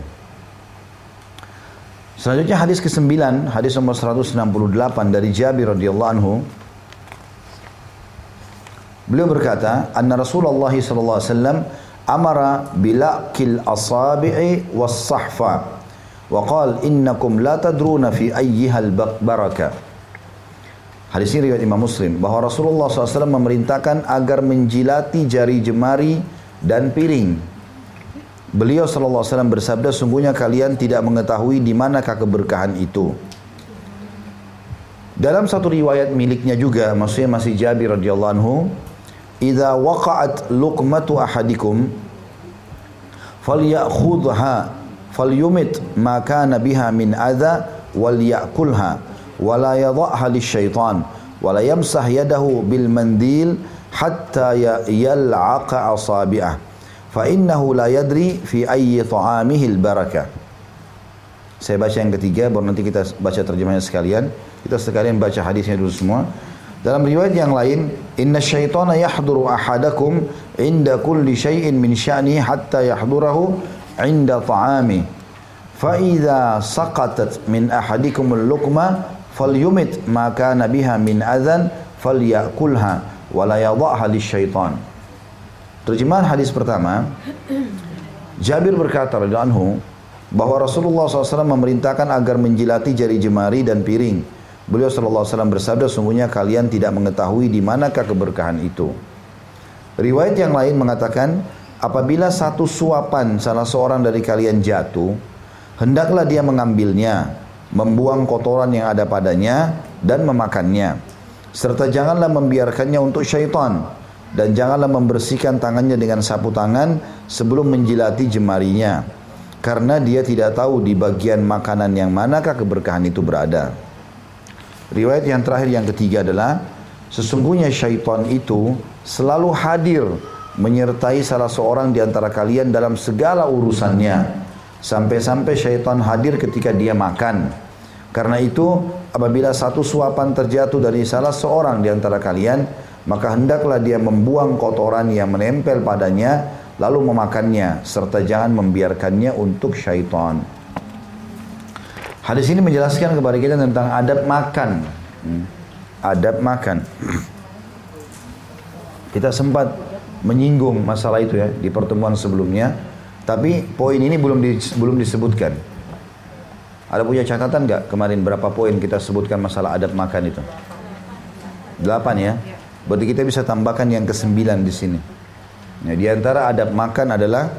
Selanjutnya 2.19 2.59
hadis 2.59 2.83
ke-9, 2.83 3.15
hadis 3.47 3.79
nomor 3.79 3.95
168 3.95 4.35
dari 5.07 5.29
Jabir 5.31 5.71
radhiyallahu 5.71 6.11
anhu. 6.11 6.43
Beliau 9.07 9.29
berkata, 9.29 9.93
"Anna 9.95 10.19
Rasulullah 10.19 10.73
sallallahu 10.73 11.17
alaihi 11.21 11.31
wasallam 11.31 11.57
amara 12.09 12.73
bilaqil 12.73 13.63
asabi'i 13.63 14.67
was-sahfa 14.73 15.78
wa 16.29 16.41
qala 16.45 16.85
innakum 16.85 17.41
la 17.41 17.57
tadruna 17.57 18.13
fi 18.13 18.29
ayyiha 18.31 18.77
al-barakah." 18.79 19.89
Hadis 21.09 21.33
ini 21.33 21.49
riwayat 21.49 21.65
Imam 21.65 21.81
Muslim 21.81 22.21
bahwa 22.21 22.45
Rasulullah 22.45 22.85
SAW 22.85 23.25
memerintahkan 23.25 24.05
agar 24.05 24.45
menjilati 24.45 25.25
jari 25.25 25.57
jemari 25.57 26.21
dan 26.61 26.93
piring. 26.93 27.33
Beliau 28.53 28.85
SAW 28.85 29.25
bersabda, 29.49 29.89
sungguhnya 29.89 30.37
kalian 30.37 30.77
tidak 30.77 31.01
mengetahui 31.01 31.65
di 31.65 31.73
manakah 31.73 32.13
keberkahan 32.13 32.77
itu. 32.77 33.13
Dalam 35.17 35.49
satu 35.49 35.67
riwayat 35.73 36.13
miliknya 36.13 36.53
juga, 36.53 36.93
maksudnya 36.93 37.41
masih 37.41 37.57
Jabir 37.57 37.97
radhiyallahu 37.97 38.33
anhu, 38.39 38.55
"Idza 39.41 39.75
waqa'at 39.75 40.53
luqmatu 40.53 41.17
ahadikum 41.17 41.89
falyakhudha 43.43 44.78
falyumit 45.19 45.83
ma 45.99 46.23
kana 46.23 46.63
biha 46.63 46.87
min 46.95 47.11
adza 47.11 47.67
wal 47.91 48.15
ya'kulha." 48.15 49.11
wala 49.39 49.75
yadha'ha 49.79 50.27
lisyaitan 50.35 51.03
wala 51.39 51.63
yamsah 51.63 52.03
yadahu 52.11 52.59
bil 52.67 52.91
mandil 52.91 53.55
hatta 53.87 54.51
yal'aqa 54.83 55.95
asabi'ah. 55.95 56.59
Fa 57.07 57.23
innahu 57.23 57.71
la 57.71 57.87
yadri 57.87 58.35
fi 58.43 58.67
ayyi 58.67 58.99
ta'amihi 58.99 59.65
al 59.71 59.79
barakah 59.79 60.27
saya 61.59 61.75
baca 61.75 61.97
yang 61.99 62.15
ketiga 62.15 62.47
baru 62.47 62.71
nanti 62.71 62.87
kita 62.87 63.03
baca 63.19 63.43
terjemahnya 63.43 63.83
sekalian. 63.83 64.31
Kita 64.63 64.79
sekalian 64.79 65.19
baca 65.19 65.43
hadisnya 65.43 65.75
dulu 65.75 65.91
semua. 65.91 66.23
Dalam 66.79 67.03
riwayat 67.03 67.35
yang 67.35 67.51
lain 67.51 67.91
inna 68.15 68.39
syaitana 68.39 68.95
yahduru 68.95 69.51
ahadakum 69.51 70.23
inda 70.55 70.95
kulli 71.03 71.35
syai'in 71.35 71.75
min 71.75 71.91
sya'ni 71.99 72.39
hatta 72.39 72.79
yahdurahu 72.87 73.59
inda 74.05 74.39
ta'ami 74.39 75.03
fa 75.75 75.99
idza 75.99 76.59
saqatat 76.63 77.47
min 77.47 77.71
ahadikum 77.71 78.31
al-luqma 78.35 79.17
falyumit 79.35 80.03
maka 80.07 80.55
nabiha 80.55 80.99
min 80.99 81.23
adzan 81.23 81.71
falyakulha 81.99 83.03
wala 83.31 83.55
yadhaha 83.59 84.05
lisyaitan. 84.11 84.75
Terjemahan 85.87 86.27
hadis 86.27 86.51
pertama, 86.51 87.07
Jabir 88.45 88.75
berkata 88.75 89.19
radhiyallahu 89.19 89.79
bahwa 90.29 90.61
Rasulullah 90.61 91.09
SAW 91.09 91.43
memerintahkan 91.43 92.07
agar 92.13 92.37
menjilati 92.37 92.93
jari 92.93 93.17
jemari 93.17 93.65
dan 93.65 93.81
piring. 93.81 94.21
Beliau 94.69 94.85
SAW 94.93 95.25
bersabda, 95.49 95.89
sungguhnya 95.89 96.29
kalian 96.29 96.69
tidak 96.69 96.93
mengetahui 96.93 97.49
di 97.49 97.57
manakah 97.57 98.05
keberkahan 98.05 98.61
itu. 98.61 98.93
Riwayat 99.97 100.37
yang 100.37 100.53
lain 100.53 100.77
mengatakan, 100.77 101.41
apabila 101.79 102.27
satu 102.29 102.67
suapan 102.67 103.39
salah 103.39 103.63
seorang 103.63 104.03
dari 104.03 104.19
kalian 104.19 104.59
jatuh, 104.59 105.15
hendaklah 105.79 106.27
dia 106.27 106.43
mengambilnya 106.43 107.39
membuang 107.71 108.27
kotoran 108.27 108.69
yang 108.75 108.91
ada 108.91 109.07
padanya 109.07 109.79
dan 110.03 110.27
memakannya. 110.27 110.99
Serta 111.49 111.89
janganlah 111.89 112.29
membiarkannya 112.29 112.99
untuk 113.01 113.25
syaitan 113.25 113.81
dan 114.37 114.53
janganlah 114.53 114.85
membersihkan 114.85 115.57
tangannya 115.57 115.97
dengan 115.97 116.21
sapu 116.21 116.53
tangan 116.53 117.01
sebelum 117.25 117.73
menjilati 117.73 118.29
jemarinya 118.29 119.01
karena 119.59 119.97
dia 119.99 120.21
tidak 120.21 120.55
tahu 120.55 120.85
di 120.85 120.93
bagian 120.93 121.43
makanan 121.43 121.91
yang 121.97 122.13
manakah 122.13 122.53
keberkahan 122.53 123.09
itu 123.09 123.19
berada. 123.19 123.73
Riwayat 124.93 125.25
yang 125.25 125.41
terakhir 125.41 125.69
yang 125.69 125.85
ketiga 125.89 126.21
adalah 126.25 126.61
sesungguhnya 127.09 127.69
syaitan 127.69 128.25
itu 128.29 128.77
selalu 129.01 129.49
hadir 129.53 130.05
menyertai 130.57 131.21
salah 131.21 131.51
seorang 131.51 131.93
di 131.93 132.01
antara 132.01 132.33
kalian 132.33 132.73
dalam 132.73 132.97
segala 132.97 133.45
urusannya 133.45 134.47
Sampai-sampai 134.79 135.59
syaitan 135.59 135.99
hadir 135.99 136.39
ketika 136.39 136.71
dia 136.71 136.95
makan. 136.95 137.51
Karena 138.15 138.39
itu 138.39 138.79
apabila 139.11 139.51
satu 139.51 139.83
suapan 139.83 140.31
terjatuh 140.31 140.79
dari 140.79 141.03
salah 141.03 141.35
seorang 141.35 141.83
di 141.83 141.91
antara 141.91 142.15
kalian, 142.15 142.63
maka 143.03 143.35
hendaklah 143.35 143.83
dia 143.83 143.99
membuang 143.99 144.55
kotoran 144.55 145.11
yang 145.11 145.35
menempel 145.35 145.83
padanya 145.83 146.47
lalu 146.79 147.11
memakannya 147.11 147.83
serta 147.83 148.23
jangan 148.23 148.55
membiarkannya 148.55 149.35
untuk 149.35 149.75
syaitan. 149.75 150.39
Hadis 152.23 152.47
ini 152.47 152.63
menjelaskan 152.63 153.19
kepada 153.19 153.35
kita 153.35 153.59
tentang 153.59 153.91
adab 153.91 154.23
makan. 154.23 154.69
Hmm. 155.27 155.43
Adab 155.99 156.39
makan. 156.39 156.77
Kita 159.13 159.33
sempat 159.33 159.73
menyinggung 160.25 160.83
masalah 160.83 161.23
itu 161.23 161.39
ya 161.39 161.47
di 161.47 161.71
pertemuan 161.71 162.15
sebelumnya 162.15 162.75
tapi 163.29 163.61
poin 163.61 164.01
ini 164.01 164.17
belum 164.17 164.41
di, 164.41 164.57
belum 164.57 164.97
disebutkan. 164.97 165.53
Ada 166.89 167.05
punya 167.05 167.21
catatan 167.21 167.69
nggak 167.69 167.81
kemarin 167.93 168.25
berapa 168.25 168.49
poin 168.49 168.73
kita 168.81 168.97
sebutkan 168.97 169.37
masalah 169.37 169.77
adab 169.77 169.93
makan 169.93 170.33
itu? 170.33 170.41
Delapan 171.77 172.15
ya. 172.17 172.33
Berarti 172.89 173.05
kita 173.05 173.21
bisa 173.21 173.45
tambahkan 173.45 173.85
yang 173.85 174.09
kesembilan 174.09 174.65
di 174.65 174.73
sini. 174.73 174.99
Ya, 175.85 175.93
di 175.93 176.09
antara 176.09 176.49
adab 176.49 176.73
makan 176.73 177.21
adalah 177.21 177.53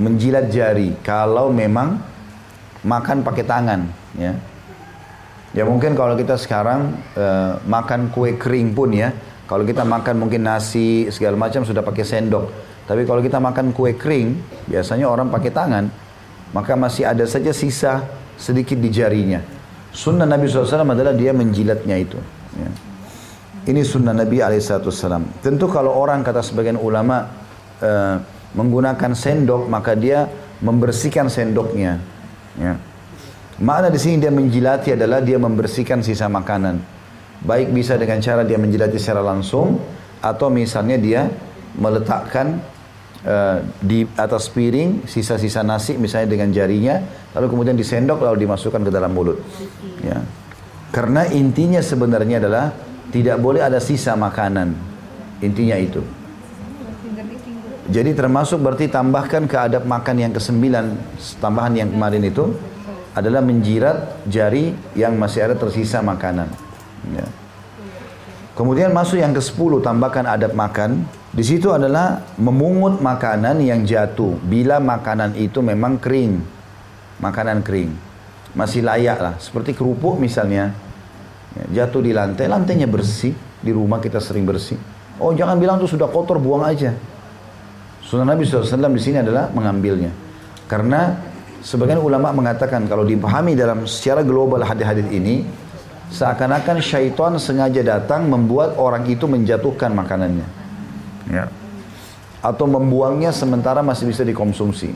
menjilat 0.00 0.48
jari 0.48 0.96
kalau 1.04 1.52
memang 1.52 2.00
makan 2.80 3.20
pakai 3.20 3.44
tangan 3.44 3.80
ya. 4.16 4.32
Ya 5.52 5.68
mungkin 5.68 5.92
kalau 5.92 6.16
kita 6.16 6.40
sekarang 6.40 6.96
uh, 7.20 7.60
makan 7.68 8.08
kue 8.16 8.40
kering 8.40 8.72
pun 8.72 8.96
ya, 8.96 9.12
kalau 9.46 9.62
kita 9.62 9.86
makan 9.86 10.18
mungkin 10.18 10.42
nasi 10.42 11.06
segala 11.14 11.38
macam 11.38 11.62
sudah 11.62 11.82
pakai 11.86 12.02
sendok. 12.02 12.50
Tapi 12.86 13.02
kalau 13.06 13.22
kita 13.22 13.38
makan 13.38 13.74
kue 13.74 13.94
kering, 13.94 14.38
biasanya 14.70 15.10
orang 15.10 15.30
pakai 15.30 15.50
tangan, 15.50 15.90
maka 16.54 16.74
masih 16.78 17.06
ada 17.06 17.26
saja 17.26 17.50
sisa 17.50 18.06
sedikit 18.38 18.78
di 18.78 18.90
jarinya. 18.90 19.42
Sunnah 19.90 20.26
Nabi 20.28 20.46
SAW 20.46 20.86
adalah 20.86 21.14
dia 21.14 21.34
menjilatnya 21.34 21.96
itu. 21.98 22.18
Ya. 22.58 22.70
Ini 23.66 23.82
sunnah 23.82 24.14
Nabi 24.14 24.38
SAW. 24.38 25.42
Tentu 25.42 25.66
kalau 25.66 25.94
orang 25.98 26.22
kata 26.22 26.42
sebagian 26.42 26.78
ulama 26.78 27.26
uh, 27.82 28.22
menggunakan 28.54 29.14
sendok, 29.14 29.66
maka 29.66 29.98
dia 29.98 30.30
membersihkan 30.62 31.26
sendoknya. 31.26 31.98
Ya. 32.58 32.78
Makna 33.58 33.88
di 33.90 33.98
sini 33.98 34.22
dia 34.22 34.30
menjilati 34.30 34.94
adalah 34.94 35.24
dia 35.24 35.40
membersihkan 35.40 36.04
sisa 36.06 36.30
makanan. 36.30 36.95
Baik 37.46 37.70
bisa 37.70 37.94
dengan 37.94 38.18
cara 38.18 38.42
dia 38.42 38.58
menjilati 38.58 38.98
secara 38.98 39.22
langsung 39.22 39.78
atau 40.18 40.50
misalnya 40.50 40.98
dia 40.98 41.30
meletakkan 41.78 42.58
uh, 43.22 43.62
di 43.78 44.02
atas 44.18 44.50
piring 44.50 45.06
sisa-sisa 45.06 45.62
nasi 45.62 45.94
misalnya 45.94 46.34
dengan 46.34 46.50
jarinya 46.50 46.98
lalu 47.38 47.46
kemudian 47.54 47.78
disendok 47.78 48.18
lalu 48.26 48.42
dimasukkan 48.42 48.82
ke 48.82 48.90
dalam 48.90 49.14
mulut. 49.14 49.38
Ya. 50.02 50.26
Karena 50.90 51.28
intinya 51.30 51.78
sebenarnya 51.78 52.42
adalah 52.42 52.74
tidak 53.14 53.38
boleh 53.38 53.62
ada 53.62 53.78
sisa 53.78 54.18
makanan. 54.18 54.74
Intinya 55.38 55.76
itu. 55.78 56.02
Jadi 57.86 58.18
termasuk 58.18 58.58
berarti 58.58 58.90
tambahkan 58.90 59.46
ke 59.46 59.54
adab 59.54 59.86
makan 59.86 60.16
yang 60.18 60.32
kesembilan 60.34 60.98
tambahan 61.38 61.78
yang 61.78 61.94
kemarin 61.94 62.24
itu 62.26 62.50
adalah 63.14 63.38
menjirat 63.40 64.26
jari 64.26 64.74
yang 64.98 65.14
masih 65.14 65.46
ada 65.46 65.54
tersisa 65.54 66.02
makanan. 66.02 66.65
Ya. 67.12 67.26
Kemudian 68.56 68.90
masuk 68.96 69.20
yang 69.20 69.36
ke-10 69.36 69.84
tambahkan 69.84 70.24
adab 70.24 70.56
makan. 70.56 71.04
Di 71.36 71.44
situ 71.44 71.68
adalah 71.68 72.24
memungut 72.40 73.04
makanan 73.04 73.60
yang 73.60 73.84
jatuh 73.84 74.40
bila 74.40 74.80
makanan 74.80 75.36
itu 75.36 75.60
memang 75.60 76.00
kering. 76.00 76.40
Makanan 77.20 77.60
kering. 77.60 77.92
Masih 78.56 78.80
layak 78.80 79.20
lah. 79.20 79.34
Seperti 79.36 79.76
kerupuk 79.76 80.16
misalnya. 80.16 80.72
Ya, 81.52 81.84
jatuh 81.84 82.00
di 82.00 82.16
lantai, 82.16 82.48
lantainya 82.48 82.88
bersih. 82.88 83.36
Di 83.60 83.72
rumah 83.76 84.00
kita 84.00 84.16
sering 84.24 84.48
bersih. 84.48 84.80
Oh 85.20 85.36
jangan 85.36 85.60
bilang 85.60 85.76
itu 85.76 85.92
sudah 85.92 86.08
kotor, 86.08 86.40
buang 86.40 86.64
aja. 86.64 86.96
Sunnah 88.00 88.32
Nabi 88.32 88.48
SAW 88.48 88.92
di 88.96 89.02
sini 89.02 89.20
adalah 89.20 89.52
mengambilnya. 89.52 90.12
Karena 90.64 91.12
Sebagian 91.66 91.98
ulama 91.98 92.30
mengatakan 92.30 92.86
kalau 92.86 93.02
dipahami 93.02 93.58
dalam 93.58 93.90
secara 93.90 94.22
global 94.22 94.62
hadis-hadis 94.62 95.10
ini, 95.10 95.42
seakan-akan 96.10 96.78
syaitan 96.78 97.34
sengaja 97.40 97.82
datang 97.82 98.30
membuat 98.30 98.78
orang 98.78 99.06
itu 99.10 99.26
menjatuhkan 99.26 99.90
makanannya. 99.90 100.46
Ya. 101.30 101.50
Atau 102.44 102.70
membuangnya 102.70 103.34
sementara 103.34 103.82
masih 103.82 104.06
bisa 104.06 104.22
dikonsumsi. 104.22 104.94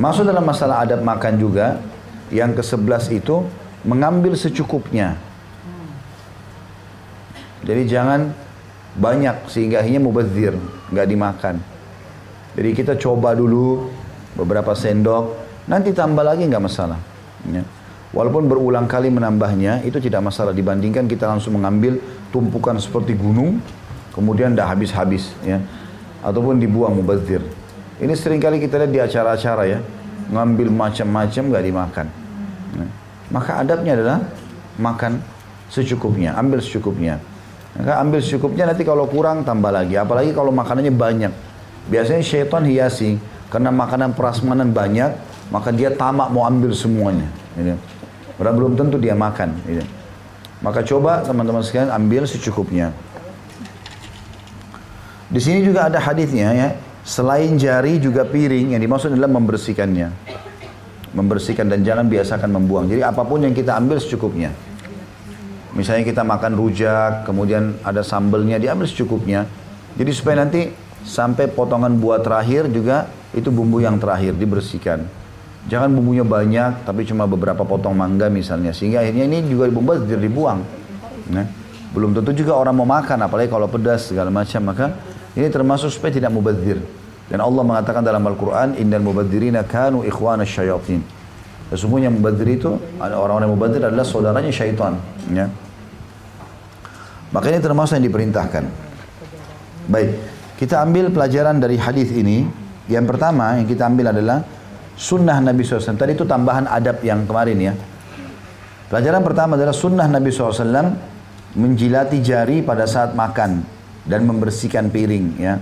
Masuk 0.00 0.24
dalam 0.24 0.42
masalah 0.42 0.88
adab 0.88 1.04
makan 1.04 1.36
juga, 1.36 1.76
yang 2.32 2.56
ke-11 2.56 3.12
itu 3.12 3.44
mengambil 3.84 4.32
secukupnya. 4.32 5.20
Jadi 7.62 7.82
jangan 7.86 8.32
banyak 8.96 9.52
sehingga 9.52 9.84
akhirnya 9.84 10.00
mubazir, 10.00 10.56
nggak 10.88 11.06
dimakan. 11.06 11.56
Jadi 12.56 12.70
kita 12.72 12.96
coba 12.96 13.36
dulu 13.36 13.92
beberapa 14.32 14.72
sendok, 14.72 15.36
nanti 15.68 15.92
tambah 15.92 16.24
lagi 16.24 16.48
nggak 16.48 16.64
masalah. 16.64 16.98
Ya. 17.52 17.62
Walaupun 18.12 18.44
berulang 18.44 18.84
kali 18.84 19.08
menambahnya, 19.08 19.80
itu 19.88 19.96
tidak 19.96 20.20
masalah 20.28 20.52
dibandingkan 20.52 21.08
kita 21.08 21.24
langsung 21.24 21.56
mengambil 21.56 21.96
tumpukan 22.28 22.76
seperti 22.76 23.16
gunung, 23.16 23.56
kemudian 24.12 24.52
dah 24.52 24.68
habis-habis, 24.68 25.32
ya, 25.40 25.56
ataupun 26.20 26.60
dibuang 26.60 26.92
mubazir. 26.92 27.40
Ini 27.96 28.12
sering 28.12 28.36
kali 28.36 28.60
kita 28.60 28.84
lihat 28.84 28.92
di 28.92 29.00
acara-acara 29.00 29.64
ya, 29.64 29.80
ngambil 30.28 30.68
macam-macam 30.68 31.42
nggak 31.56 31.64
dimakan. 31.64 32.06
Ya. 32.76 32.86
Maka 33.32 33.50
adabnya 33.64 33.92
adalah 33.96 34.18
makan 34.76 35.24
secukupnya, 35.72 36.36
ambil 36.36 36.60
secukupnya. 36.60 37.16
Maka 37.72 37.96
ambil 38.04 38.20
secukupnya 38.20 38.68
nanti 38.68 38.84
kalau 38.84 39.08
kurang 39.08 39.40
tambah 39.40 39.72
lagi, 39.72 39.96
apalagi 39.96 40.36
kalau 40.36 40.52
makanannya 40.52 40.92
banyak. 40.92 41.32
Biasanya 41.88 42.20
syaitan 42.20 42.68
hiasi 42.68 43.16
karena 43.48 43.72
makanan 43.72 44.12
prasmanan 44.12 44.68
banyak, 44.68 45.16
maka 45.48 45.72
dia 45.72 45.88
tamak 45.96 46.28
mau 46.28 46.44
ambil 46.44 46.76
semuanya. 46.76 47.32
Gitu. 47.56 47.72
Padahal 48.36 48.56
belum 48.56 48.72
tentu 48.78 48.96
dia 48.96 49.12
makan. 49.12 49.54
Gitu. 49.66 49.84
Maka 50.62 50.86
coba 50.86 51.26
teman-teman 51.26 51.60
sekalian 51.60 51.90
ambil 51.90 52.22
secukupnya. 52.24 52.94
Di 55.32 55.40
sini 55.40 55.64
juga 55.64 55.88
ada 55.88 55.98
hadisnya 55.98 56.52
ya. 56.52 56.68
Selain 57.02 57.58
jari 57.58 57.98
juga 57.98 58.22
piring 58.22 58.78
yang 58.78 58.82
dimaksud 58.82 59.10
adalah 59.10 59.32
membersihkannya. 59.32 60.08
Membersihkan 61.12 61.66
dan 61.66 61.82
jangan 61.82 62.06
biasakan 62.06 62.52
membuang. 62.52 62.86
Jadi 62.86 63.02
apa 63.02 63.26
pun 63.26 63.42
yang 63.42 63.52
kita 63.52 63.74
ambil 63.74 63.98
secukupnya. 63.98 64.54
Misalnya 65.72 66.04
kita 66.04 66.22
makan 66.22 66.52
rujak, 66.52 67.24
kemudian 67.24 67.80
ada 67.80 68.04
sambelnya, 68.04 68.60
diambil 68.60 68.84
secukupnya. 68.86 69.48
Jadi 69.96 70.10
supaya 70.12 70.44
nanti 70.44 70.68
sampai 71.02 71.48
potongan 71.50 71.96
buah 71.96 72.22
terakhir 72.22 72.70
juga 72.70 73.08
itu 73.32 73.48
bumbu 73.48 73.80
yang 73.80 73.96
terakhir 73.96 74.36
dibersihkan. 74.36 75.21
Jangan 75.70 75.94
bumbunya 75.94 76.26
banyak 76.26 76.82
tapi 76.82 77.06
cuma 77.06 77.26
beberapa 77.30 77.62
potong 77.62 77.94
mangga 77.94 78.26
misalnya 78.26 78.74
sehingga 78.74 78.98
akhirnya 78.98 79.30
ini 79.30 79.46
juga 79.46 79.70
bumbu 79.70 79.94
dibuang. 80.06 80.58
Nah, 81.30 81.46
belum 81.94 82.18
tentu 82.18 82.34
juga 82.34 82.58
orang 82.58 82.74
mau 82.74 82.88
makan 82.88 83.22
apalagi 83.22 83.46
kalau 83.46 83.70
pedas 83.70 84.10
segala 84.10 84.32
macam 84.32 84.74
maka 84.74 84.90
ini 85.38 85.46
termasuk 85.48 85.88
supaya 85.94 86.12
tidak 86.12 86.34
mubadzir. 86.34 86.82
Dan 87.32 87.40
Allah 87.40 87.64
mengatakan 87.64 88.04
dalam 88.04 88.20
Al-Quran, 88.28 88.76
Innal 88.76 89.00
mubadzirina 89.00 89.64
kanu 89.64 90.04
ikhwana 90.04 90.44
syayatin. 90.44 91.00
Sesungguhnya 91.72 92.12
mubadzir 92.12 92.44
itu, 92.44 92.76
orang-orang 93.00 93.48
yang 93.48 93.54
mubadzir 93.56 93.80
adalah 93.80 94.04
saudaranya 94.04 94.52
syaitan. 94.52 95.00
Ya. 95.32 95.48
Maka 97.32 97.48
ini 97.48 97.64
termasuk 97.64 97.96
yang 97.96 98.04
diperintahkan. 98.12 98.64
Baik. 99.88 100.10
Kita 100.60 100.84
ambil 100.84 101.08
pelajaran 101.08 101.56
dari 101.56 101.80
hadis 101.80 102.12
ini. 102.12 102.44
Yang 102.92 103.16
pertama 103.16 103.56
yang 103.56 103.64
kita 103.64 103.88
ambil 103.88 104.12
adalah 104.12 104.44
sunnah 105.02 105.42
Nabi 105.42 105.66
SAW. 105.66 105.98
Tadi 105.98 106.14
itu 106.14 106.22
tambahan 106.22 106.70
adab 106.70 107.02
yang 107.02 107.26
kemarin 107.26 107.58
ya. 107.58 107.74
Pelajaran 108.86 109.26
pertama 109.26 109.58
adalah 109.58 109.74
sunnah 109.74 110.06
Nabi 110.06 110.30
SAW 110.30 110.94
menjilati 111.58 112.22
jari 112.22 112.62
pada 112.62 112.86
saat 112.86 113.18
makan 113.18 113.66
dan 114.06 114.22
membersihkan 114.22 114.94
piring 114.94 115.26
ya. 115.42 115.58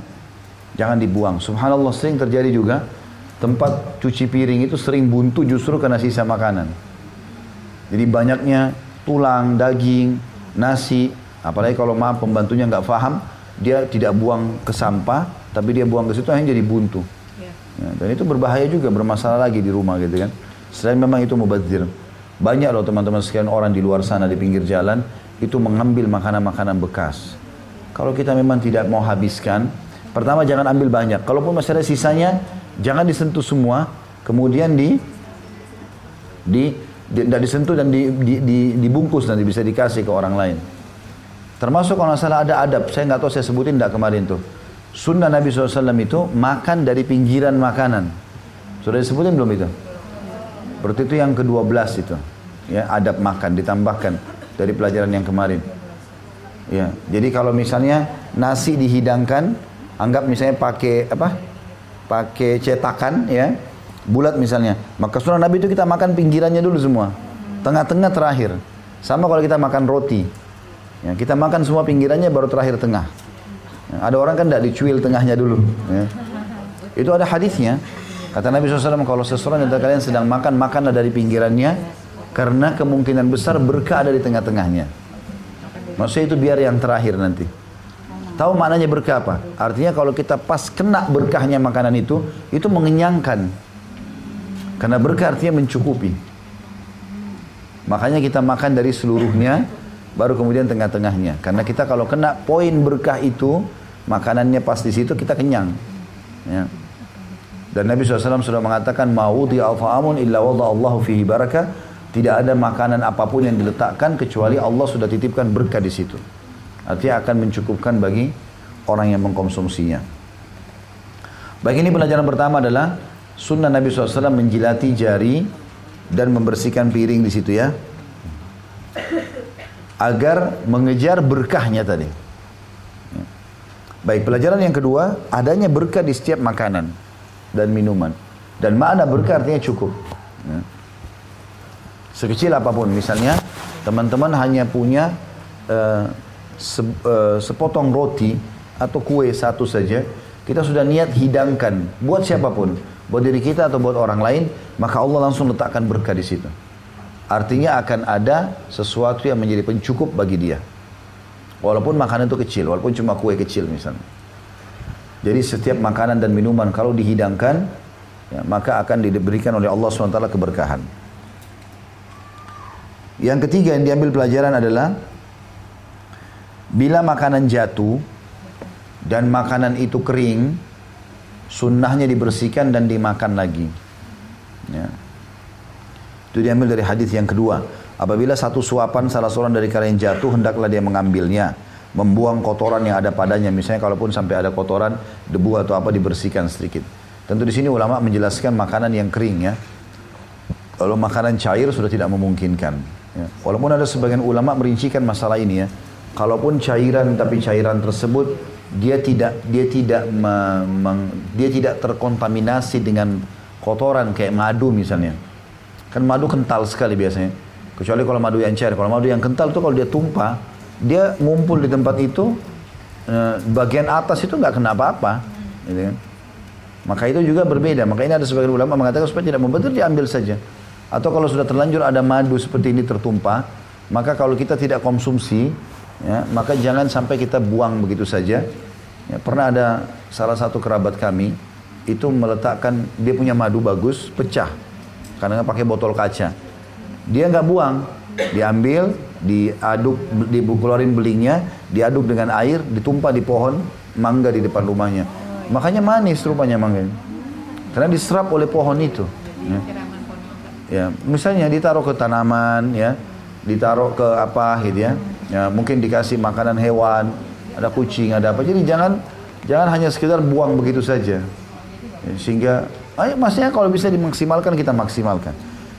Jangan 0.76 1.00
dibuang. 1.00 1.40
Subhanallah 1.40 1.90
sering 1.96 2.20
terjadi 2.20 2.52
juga 2.52 2.84
tempat 3.40 4.02
cuci 4.04 4.28
piring 4.28 4.68
itu 4.68 4.76
sering 4.76 5.08
buntu 5.08 5.48
justru 5.48 5.80
karena 5.80 5.96
sisa 5.96 6.22
makanan. 6.22 6.68
Jadi 7.90 8.04
banyaknya 8.06 8.76
tulang, 9.02 9.58
daging, 9.58 10.20
nasi, 10.54 11.10
apalagi 11.42 11.74
kalau 11.74 11.96
maaf 11.96 12.22
pembantunya 12.22 12.68
nggak 12.68 12.86
paham, 12.86 13.18
dia 13.58 13.82
tidak 13.88 14.14
buang 14.14 14.62
ke 14.62 14.70
sampah, 14.70 15.26
tapi 15.50 15.74
dia 15.74 15.88
buang 15.88 16.06
ke 16.06 16.14
situ 16.14 16.30
hanya 16.30 16.54
jadi 16.54 16.62
buntu. 16.62 17.02
Ya. 17.80 17.90
Dan 17.96 18.08
itu 18.12 18.22
berbahaya 18.28 18.68
juga, 18.68 18.92
bermasalah 18.92 19.48
lagi 19.48 19.64
di 19.64 19.72
rumah 19.72 19.96
gitu 19.96 20.20
kan. 20.20 20.30
Selain 20.70 21.00
memang 21.00 21.24
itu 21.24 21.32
mubazir. 21.34 21.88
Banyak 22.40 22.70
loh 22.72 22.84
teman-teman 22.84 23.20
sekian 23.20 23.48
orang 23.48 23.72
di 23.72 23.80
luar 23.84 24.00
sana 24.04 24.24
di 24.28 24.36
pinggir 24.36 24.64
jalan 24.64 25.04
itu 25.40 25.56
mengambil 25.56 26.08
makanan-makanan 26.08 26.76
bekas. 26.80 27.36
Kalau 27.96 28.12
kita 28.16 28.36
memang 28.36 28.60
tidak 28.60 28.88
mau 28.88 29.00
habiskan, 29.04 29.68
pertama 30.12 30.44
jangan 30.44 30.68
ambil 30.72 30.88
banyak. 30.92 31.20
Kalaupun 31.24 31.56
masih 31.56 31.76
ada 31.76 31.84
sisanya, 31.84 32.40
jangan 32.80 33.04
disentuh 33.04 33.44
semua, 33.44 33.88
kemudian 34.24 34.72
di 34.76 35.00
di 36.44 36.72
tidak 37.10 37.40
disentuh 37.42 37.74
dan 37.74 37.90
di, 37.90 38.06
di, 38.22 38.34
di, 38.40 38.58
dibungkus 38.78 39.26
nanti 39.26 39.42
bisa 39.42 39.60
dikasih 39.60 40.06
ke 40.06 40.12
orang 40.12 40.34
lain. 40.38 40.56
Termasuk 41.60 41.98
kalau 41.98 42.16
salah 42.16 42.40
ada 42.46 42.64
adab, 42.64 42.88
saya 42.88 43.04
nggak 43.10 43.20
tahu 43.20 43.30
saya 43.32 43.44
sebutin 43.44 43.76
tidak 43.76 43.92
kemarin 43.92 44.24
tuh. 44.24 44.40
Sunnah 44.90 45.30
Nabi 45.30 45.54
SAW 45.54 45.94
itu 46.02 46.26
makan 46.34 46.82
dari 46.82 47.06
pinggiran 47.06 47.54
makanan. 47.56 48.10
Sudah 48.82 48.98
disebutin 48.98 49.38
belum 49.38 49.50
itu? 49.54 49.68
Berarti 50.82 51.02
itu 51.06 51.14
yang 51.20 51.36
ke-12 51.36 51.88
itu. 52.00 52.16
Ya, 52.70 52.86
adab 52.90 53.18
makan 53.22 53.54
ditambahkan 53.58 54.14
dari 54.58 54.72
pelajaran 54.74 55.10
yang 55.10 55.26
kemarin. 55.26 55.60
Ya, 56.70 56.94
jadi 57.10 57.28
kalau 57.34 57.50
misalnya 57.50 58.06
nasi 58.34 58.78
dihidangkan, 58.78 59.58
anggap 59.98 60.26
misalnya 60.26 60.54
pakai 60.58 61.10
apa? 61.10 61.34
Pakai 62.06 62.58
cetakan 62.62 63.30
ya, 63.30 63.54
bulat 64.06 64.38
misalnya. 64.38 64.78
Maka 64.98 65.18
sunnah 65.22 65.38
Nabi 65.38 65.62
itu 65.62 65.70
kita 65.70 65.86
makan 65.86 66.14
pinggirannya 66.14 66.62
dulu 66.62 66.78
semua. 66.78 67.14
Tengah-tengah 67.62 68.10
terakhir. 68.10 68.50
Sama 69.02 69.26
kalau 69.30 69.42
kita 69.42 69.58
makan 69.58 69.84
roti. 69.86 70.26
Ya, 71.00 71.14
kita 71.14 71.38
makan 71.38 71.62
semua 71.62 71.82
pinggirannya 71.86 72.28
baru 72.28 72.50
terakhir 72.50 72.76
tengah. 72.78 73.08
Ada 73.98 74.14
orang 74.14 74.38
kan 74.38 74.46
tidak 74.46 74.62
dicuil 74.70 75.02
tengahnya 75.02 75.34
dulu. 75.34 75.58
Ya. 75.90 76.04
Itu 76.94 77.10
ada 77.10 77.26
hadisnya. 77.26 77.82
Kata 78.30 78.54
Nabi 78.54 78.70
SAW, 78.70 79.02
kalau 79.02 79.26
seseorang 79.26 79.66
dari 79.66 79.82
kalian 79.82 79.98
sedang 79.98 80.30
makan, 80.30 80.54
makanlah 80.54 80.94
dari 80.94 81.10
pinggirannya. 81.10 81.98
Karena 82.30 82.78
kemungkinan 82.78 83.26
besar 83.26 83.58
berkah 83.58 84.06
ada 84.06 84.14
di 84.14 84.22
tengah-tengahnya. 84.22 84.86
Maksudnya 85.98 86.24
itu 86.30 86.36
biar 86.38 86.58
yang 86.62 86.78
terakhir 86.78 87.18
nanti. 87.18 87.42
Tahu 88.38 88.54
maknanya 88.54 88.86
berkah 88.86 89.20
apa? 89.20 89.42
Artinya 89.58 89.90
kalau 89.90 90.14
kita 90.14 90.38
pas 90.38 90.70
kena 90.70 91.10
berkahnya 91.10 91.58
makanan 91.58 91.92
itu, 91.98 92.22
itu 92.54 92.70
mengenyangkan. 92.70 93.50
Karena 94.80 94.96
berkah 94.96 95.34
artinya 95.34 95.60
mencukupi. 95.60 96.14
Makanya 97.90 98.22
kita 98.22 98.40
makan 98.40 98.78
dari 98.78 98.94
seluruhnya, 98.94 99.66
baru 100.14 100.38
kemudian 100.38 100.64
tengah-tengahnya. 100.70 101.42
Karena 101.42 101.66
kita 101.66 101.84
kalau 101.84 102.06
kena 102.06 102.38
poin 102.46 102.72
berkah 102.80 103.18
itu, 103.20 103.66
makanannya 104.06 104.60
pas 104.64 104.80
di 104.80 104.92
situ 104.94 105.12
kita 105.12 105.36
kenyang. 105.36 105.72
Ya. 106.48 106.64
Dan 107.70 107.86
Nabi 107.86 108.02
SAW 108.02 108.42
sudah 108.42 108.58
mengatakan 108.58 109.14
ma'udi 109.14 109.62
al-fa'amun 109.62 110.18
illa 110.18 110.42
wada 110.42 110.66
Allahu 110.70 110.98
fihi 111.06 111.22
barakah. 111.22 111.90
Tidak 112.10 112.42
ada 112.42 112.58
makanan 112.58 113.06
apa 113.06 113.22
pun 113.30 113.46
yang 113.46 113.54
diletakkan 113.54 114.18
kecuali 114.18 114.58
Allah 114.58 114.82
sudah 114.90 115.06
titipkan 115.06 115.46
berkah 115.54 115.78
di 115.78 115.94
situ. 115.94 116.18
Artinya 116.82 117.22
akan 117.22 117.46
mencukupkan 117.46 118.02
bagi 118.02 118.34
orang 118.90 119.14
yang 119.14 119.22
mengkonsumsinya. 119.22 120.02
Baik 121.62 121.86
ini 121.86 121.94
pelajaran 121.94 122.26
pertama 122.26 122.58
adalah 122.58 122.98
sunnah 123.38 123.70
Nabi 123.70 123.94
SAW 123.94 124.26
menjilati 124.34 124.90
jari 124.90 125.46
dan 126.10 126.34
membersihkan 126.34 126.90
piring 126.90 127.22
di 127.22 127.30
situ 127.30 127.54
ya. 127.54 127.70
Agar 130.02 130.66
mengejar 130.66 131.22
berkahnya 131.22 131.86
tadi. 131.86 132.10
Baik, 134.00 134.24
pelajaran 134.24 134.64
yang 134.64 134.72
kedua, 134.72 135.28
adanya 135.28 135.68
berkah 135.68 136.00
di 136.00 136.16
setiap 136.16 136.40
makanan 136.40 136.88
dan 137.52 137.68
minuman. 137.68 138.16
Dan 138.56 138.80
makna 138.80 139.04
berkah 139.04 139.40
artinya 139.40 139.60
cukup. 139.60 139.92
Ya. 140.48 140.60
Sekecil 142.16 142.52
apa 142.52 142.72
pun, 142.72 142.88
misalnya 142.88 143.36
teman-teman 143.84 144.32
hanya 144.36 144.64
punya 144.64 145.12
uh, 145.68 146.08
se, 146.56 146.80
uh, 146.80 147.36
sepotong 147.40 147.92
roti 147.92 148.36
atau 148.80 149.04
kue 149.04 149.28
satu 149.36 149.68
saja, 149.68 150.00
kita 150.48 150.64
sudah 150.64 150.80
niat 150.80 151.12
hidangkan 151.12 151.84
buat 152.00 152.24
siapa 152.24 152.48
pun, 152.52 152.80
buat 153.12 153.20
diri 153.20 153.44
kita 153.44 153.68
atau 153.68 153.76
buat 153.76 154.00
orang 154.00 154.20
lain, 154.20 154.42
maka 154.80 154.96
Allah 154.96 155.28
langsung 155.28 155.52
letakkan 155.52 155.84
berkah 155.84 156.16
di 156.16 156.24
situ. 156.24 156.48
Artinya 157.28 157.76
akan 157.84 158.08
ada 158.08 158.56
sesuatu 158.72 159.28
yang 159.28 159.36
menjadi 159.36 159.60
pencukup 159.60 160.08
bagi 160.16 160.40
dia. 160.40 160.58
Walaupun 161.60 161.96
makanan 162.00 162.28
itu 162.28 162.40
kecil, 162.40 162.72
walaupun 162.72 162.96
cuma 162.96 163.12
kue 163.20 163.36
kecil 163.36 163.68
misalnya. 163.68 164.00
Jadi 165.20 165.40
setiap 165.44 165.76
makanan 165.76 166.16
dan 166.16 166.32
minuman 166.32 166.72
kalau 166.72 166.96
dihidangkan, 166.96 167.68
ya, 168.32 168.40
maka 168.48 168.80
akan 168.80 169.04
diberikan 169.04 169.52
oleh 169.52 169.68
Allah 169.68 169.92
SWT 169.92 170.16
keberkahan. 170.32 170.80
Yang 173.20 173.38
ketiga 173.48 173.76
yang 173.76 173.84
diambil 173.84 174.08
pelajaran 174.16 174.56
adalah, 174.56 174.96
bila 176.72 177.04
makanan 177.04 177.52
jatuh 177.52 178.00
dan 179.04 179.28
makanan 179.28 179.76
itu 179.76 180.00
kering, 180.00 180.56
sunnahnya 181.52 182.08
dibersihkan 182.08 182.72
dan 182.72 182.88
dimakan 182.88 183.36
lagi. 183.36 183.68
Ya. 184.72 184.88
Itu 186.32 186.40
diambil 186.40 186.72
dari 186.72 186.80
hadis 186.80 187.12
yang 187.12 187.28
kedua. 187.28 187.60
Apabila 188.00 188.32
satu 188.32 188.64
suapan 188.64 189.12
salah 189.12 189.28
seorang 189.28 189.52
dari 189.52 189.68
kalian 189.68 190.00
jatuh, 190.00 190.32
hendaklah 190.32 190.72
dia 190.72 190.80
mengambilnya. 190.80 191.52
Membuang 191.92 192.40
kotoran 192.40 192.80
yang 192.80 192.96
ada 192.96 193.12
padanya. 193.12 193.52
Misalnya 193.52 193.84
kalaupun 193.84 194.08
sampai 194.08 194.40
ada 194.40 194.48
kotoran, 194.56 194.96
debu 195.28 195.60
atau 195.60 195.76
apa 195.76 195.92
dibersihkan 195.92 196.48
sedikit. 196.48 196.80
Tentu 197.28 197.44
di 197.44 197.52
sini 197.52 197.68
ulama 197.68 198.00
menjelaskan 198.00 198.56
makanan 198.56 198.96
yang 198.96 199.12
kering 199.12 199.36
ya. 199.44 199.52
Kalau 200.80 200.96
makanan 200.96 201.36
cair 201.36 201.68
sudah 201.68 201.92
tidak 201.92 202.08
memungkinkan. 202.08 202.74
Ya. 203.12 203.26
Walaupun 203.44 203.68
ada 203.68 203.84
sebagian 203.84 204.24
ulama 204.24 204.56
merincikan 204.56 205.04
masalah 205.04 205.36
ini 205.36 205.60
ya. 205.60 205.68
Kalaupun 206.16 206.56
cairan 206.56 207.20
tapi 207.20 207.36
cairan 207.42 207.84
tersebut 207.84 208.32
dia 208.80 208.96
tidak 209.02 209.44
dia 209.50 209.66
tidak 209.68 210.08
dia 211.36 211.48
tidak 211.52 211.74
terkontaminasi 211.84 212.80
dengan 212.80 213.20
kotoran 213.60 214.16
kayak 214.16 214.32
madu 214.32 214.72
misalnya. 214.72 215.12
Kan 215.92 216.08
madu 216.08 216.30
kental 216.30 216.64
sekali 216.64 216.96
biasanya. 216.96 217.49
Kecuali 217.80 218.04
kalau 218.04 218.20
madu 218.20 218.44
yang 218.44 218.52
cair. 218.52 218.76
Kalau 218.76 218.92
madu 218.92 219.08
yang 219.08 219.24
kental 219.24 219.48
itu 219.48 219.58
kalau 219.64 219.72
dia 219.72 219.88
tumpah, 219.88 220.36
dia 220.84 221.16
ngumpul 221.16 221.64
di 221.64 221.68
tempat 221.72 221.96
itu, 221.96 222.36
eh, 223.08 223.40
bagian 223.56 223.88
atas 223.88 224.20
itu 224.20 224.36
nggak 224.36 224.60
kena 224.60 224.76
apa-apa. 224.76 225.24
Gitu 225.64 225.80
kan? 225.88 225.94
Maka 226.84 227.08
itu 227.08 227.24
juga 227.24 227.48
berbeda. 227.48 227.88
Maka 227.88 228.04
ini 228.04 228.20
ada 228.20 228.28
sebagian 228.28 228.52
ulama 228.52 228.76
mengatakan 228.76 229.08
supaya 229.08 229.32
tidak 229.32 229.40
membetul 229.40 229.72
diambil 229.72 230.04
saja. 230.04 230.36
Atau 230.92 231.08
kalau 231.08 231.24
sudah 231.24 231.48
terlanjur 231.48 231.80
ada 231.80 232.04
madu 232.04 232.36
seperti 232.36 232.76
ini 232.76 232.84
tertumpah, 232.84 233.48
maka 233.88 234.12
kalau 234.12 234.36
kita 234.36 234.60
tidak 234.60 234.84
konsumsi, 234.84 235.48
ya, 236.04 236.28
maka 236.36 236.52
jangan 236.60 236.84
sampai 236.84 237.16
kita 237.16 237.40
buang 237.40 237.80
begitu 237.80 238.04
saja. 238.04 238.44
Ya, 239.08 239.16
pernah 239.24 239.48
ada 239.48 239.66
salah 240.12 240.36
satu 240.36 240.60
kerabat 240.60 241.00
kami 241.00 241.32
itu 241.88 242.06
meletakkan 242.12 242.84
dia 243.00 243.16
punya 243.16 243.32
madu 243.32 243.58
bagus 243.58 244.12
pecah 244.12 244.52
karena 245.16 245.40
pakai 245.40 245.64
botol 245.64 245.96
kaca. 245.96 246.49
Dia 247.08 247.30
nggak 247.32 247.46
buang, 247.46 247.86
diambil, 248.36 248.92
diaduk, 249.20 249.96
dikeluarin 250.28 250.92
belingnya, 250.96 251.44
diaduk 251.68 252.08
dengan 252.08 252.32
air, 252.32 252.60
ditumpah 252.64 253.12
di 253.12 253.20
pohon 253.20 253.60
mangga 253.96 254.32
di 254.32 254.40
depan 254.40 254.64
rumahnya. 254.64 255.04
Makanya 255.52 255.82
manis 255.84 256.22
rupanya 256.24 256.56
mangga. 256.56 256.88
Karena 257.74 257.88
diserap 257.90 258.32
oleh 258.32 258.50
pohon 258.50 258.76
itu. 258.80 259.04
Ya. 259.40 259.60
ya, 260.68 260.84
misalnya 261.06 261.48
ditaruh 261.48 261.82
ke 261.82 261.94
tanaman, 261.96 262.74
ya, 262.76 262.94
ditaruh 263.46 263.94
ke 263.94 264.06
apa 264.20 264.60
gitu 264.66 264.78
ya. 264.90 264.92
Ya, 265.30 265.46
mungkin 265.46 265.78
dikasih 265.78 266.18
makanan 266.18 266.58
hewan, 266.58 267.14
ada 267.54 267.70
kucing, 267.70 268.10
ada 268.10 268.34
apa. 268.34 268.42
Jadi 268.42 268.66
jangan 268.66 268.98
jangan 269.46 269.68
hanya 269.70 269.88
sekedar 269.88 270.18
buang 270.18 270.58
begitu 270.58 270.82
saja. 270.82 271.22
Ya, 272.00 272.12
sehingga, 272.18 272.66
ayo 272.98 273.14
maksudnya 273.14 273.54
kalau 273.54 273.70
bisa 273.70 273.86
dimaksimalkan 273.86 274.58
kita 274.58 274.74
maksimalkan. 274.74 275.32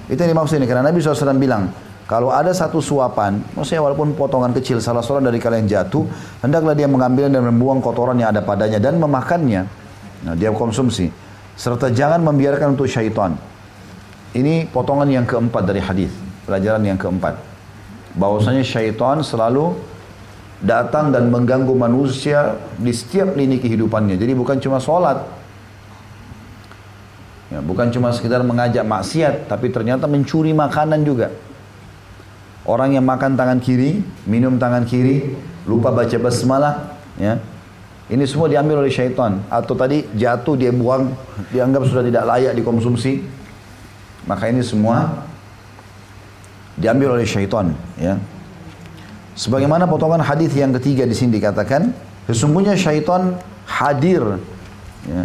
Itu 0.08 0.18
yang 0.22 0.34
dimaksud 0.38 0.58
ini. 0.58 0.66
Karena 0.66 0.88
Nabi 0.88 1.04
SAW 1.04 1.36
bilang, 1.38 1.70
kalau 2.10 2.28
ada 2.28 2.52
satu 2.52 2.84
suapan, 2.84 3.40
maksudnya 3.56 3.86
walaupun 3.88 4.12
potongan 4.20 4.52
kecil, 4.52 4.84
salah 4.84 5.00
seorang 5.00 5.32
dari 5.32 5.40
kalian 5.40 5.64
jatuh, 5.64 6.04
hendaklah 6.44 6.76
dia 6.76 6.90
mengambil 6.90 7.32
dan 7.32 7.40
membuang 7.48 7.80
kotoran 7.80 8.20
yang 8.20 8.36
ada 8.36 8.44
padanya 8.44 8.84
dan 8.84 9.00
memakannya. 9.00 9.64
Nah, 10.28 10.36
dia 10.36 10.52
konsumsi. 10.52 11.08
Serta 11.56 11.88
jangan 11.88 12.20
membiarkan 12.20 12.76
untuk 12.76 12.90
syaitan. 12.92 13.40
Ini 14.32 14.68
potongan 14.72 15.08
yang 15.08 15.24
keempat 15.24 15.64
dari 15.64 15.80
hadis, 15.84 16.12
pelajaran 16.48 16.84
yang 16.84 17.00
keempat. 17.00 17.36
Bahwasanya 18.16 18.64
syaitan 18.64 19.24
selalu 19.24 19.76
datang 20.62 21.10
dan 21.16 21.32
mengganggu 21.32 21.74
manusia 21.74 22.60
di 22.78 22.94
setiap 22.94 23.34
lini 23.34 23.58
kehidupannya. 23.58 24.16
Jadi 24.16 24.32
bukan 24.36 24.60
cuma 24.62 24.78
sholat, 24.78 25.24
Ya, 27.52 27.60
bukan 27.60 27.92
cuma 27.92 28.16
sekedar 28.16 28.40
mengajak 28.48 28.88
maksiat, 28.88 29.52
tapi 29.52 29.68
ternyata 29.76 30.08
mencuri 30.08 30.56
makanan 30.56 31.04
juga. 31.04 31.36
Orang 32.64 32.96
yang 32.96 33.04
makan 33.04 33.36
tangan 33.36 33.60
kiri, 33.60 34.00
minum 34.24 34.56
tangan 34.56 34.88
kiri, 34.88 35.36
lupa 35.68 35.92
baca 35.92 36.16
basmalah, 36.16 36.96
ya. 37.20 37.44
Ini 38.08 38.24
semua 38.24 38.48
diambil 38.48 38.80
oleh 38.84 38.92
syaitan. 38.92 39.44
Atau 39.52 39.76
tadi 39.76 40.08
jatuh 40.16 40.56
dia 40.56 40.72
buang, 40.72 41.12
dianggap 41.52 41.84
sudah 41.92 42.04
tidak 42.08 42.24
layak 42.24 42.56
dikonsumsi. 42.56 43.24
Maka 44.28 44.48
ini 44.48 44.64
semua 44.64 45.28
diambil 46.80 47.20
oleh 47.20 47.28
syaitan, 47.28 47.76
ya. 48.00 48.16
Sebagaimana 49.36 49.92
potongan 49.92 50.24
hadis 50.24 50.56
yang 50.56 50.72
ketiga 50.80 51.04
di 51.04 51.16
sini 51.16 51.36
dikatakan, 51.36 51.92
sesungguhnya 52.32 52.80
syaitan 52.80 53.36
hadir 53.66 54.40
ya, 55.08 55.24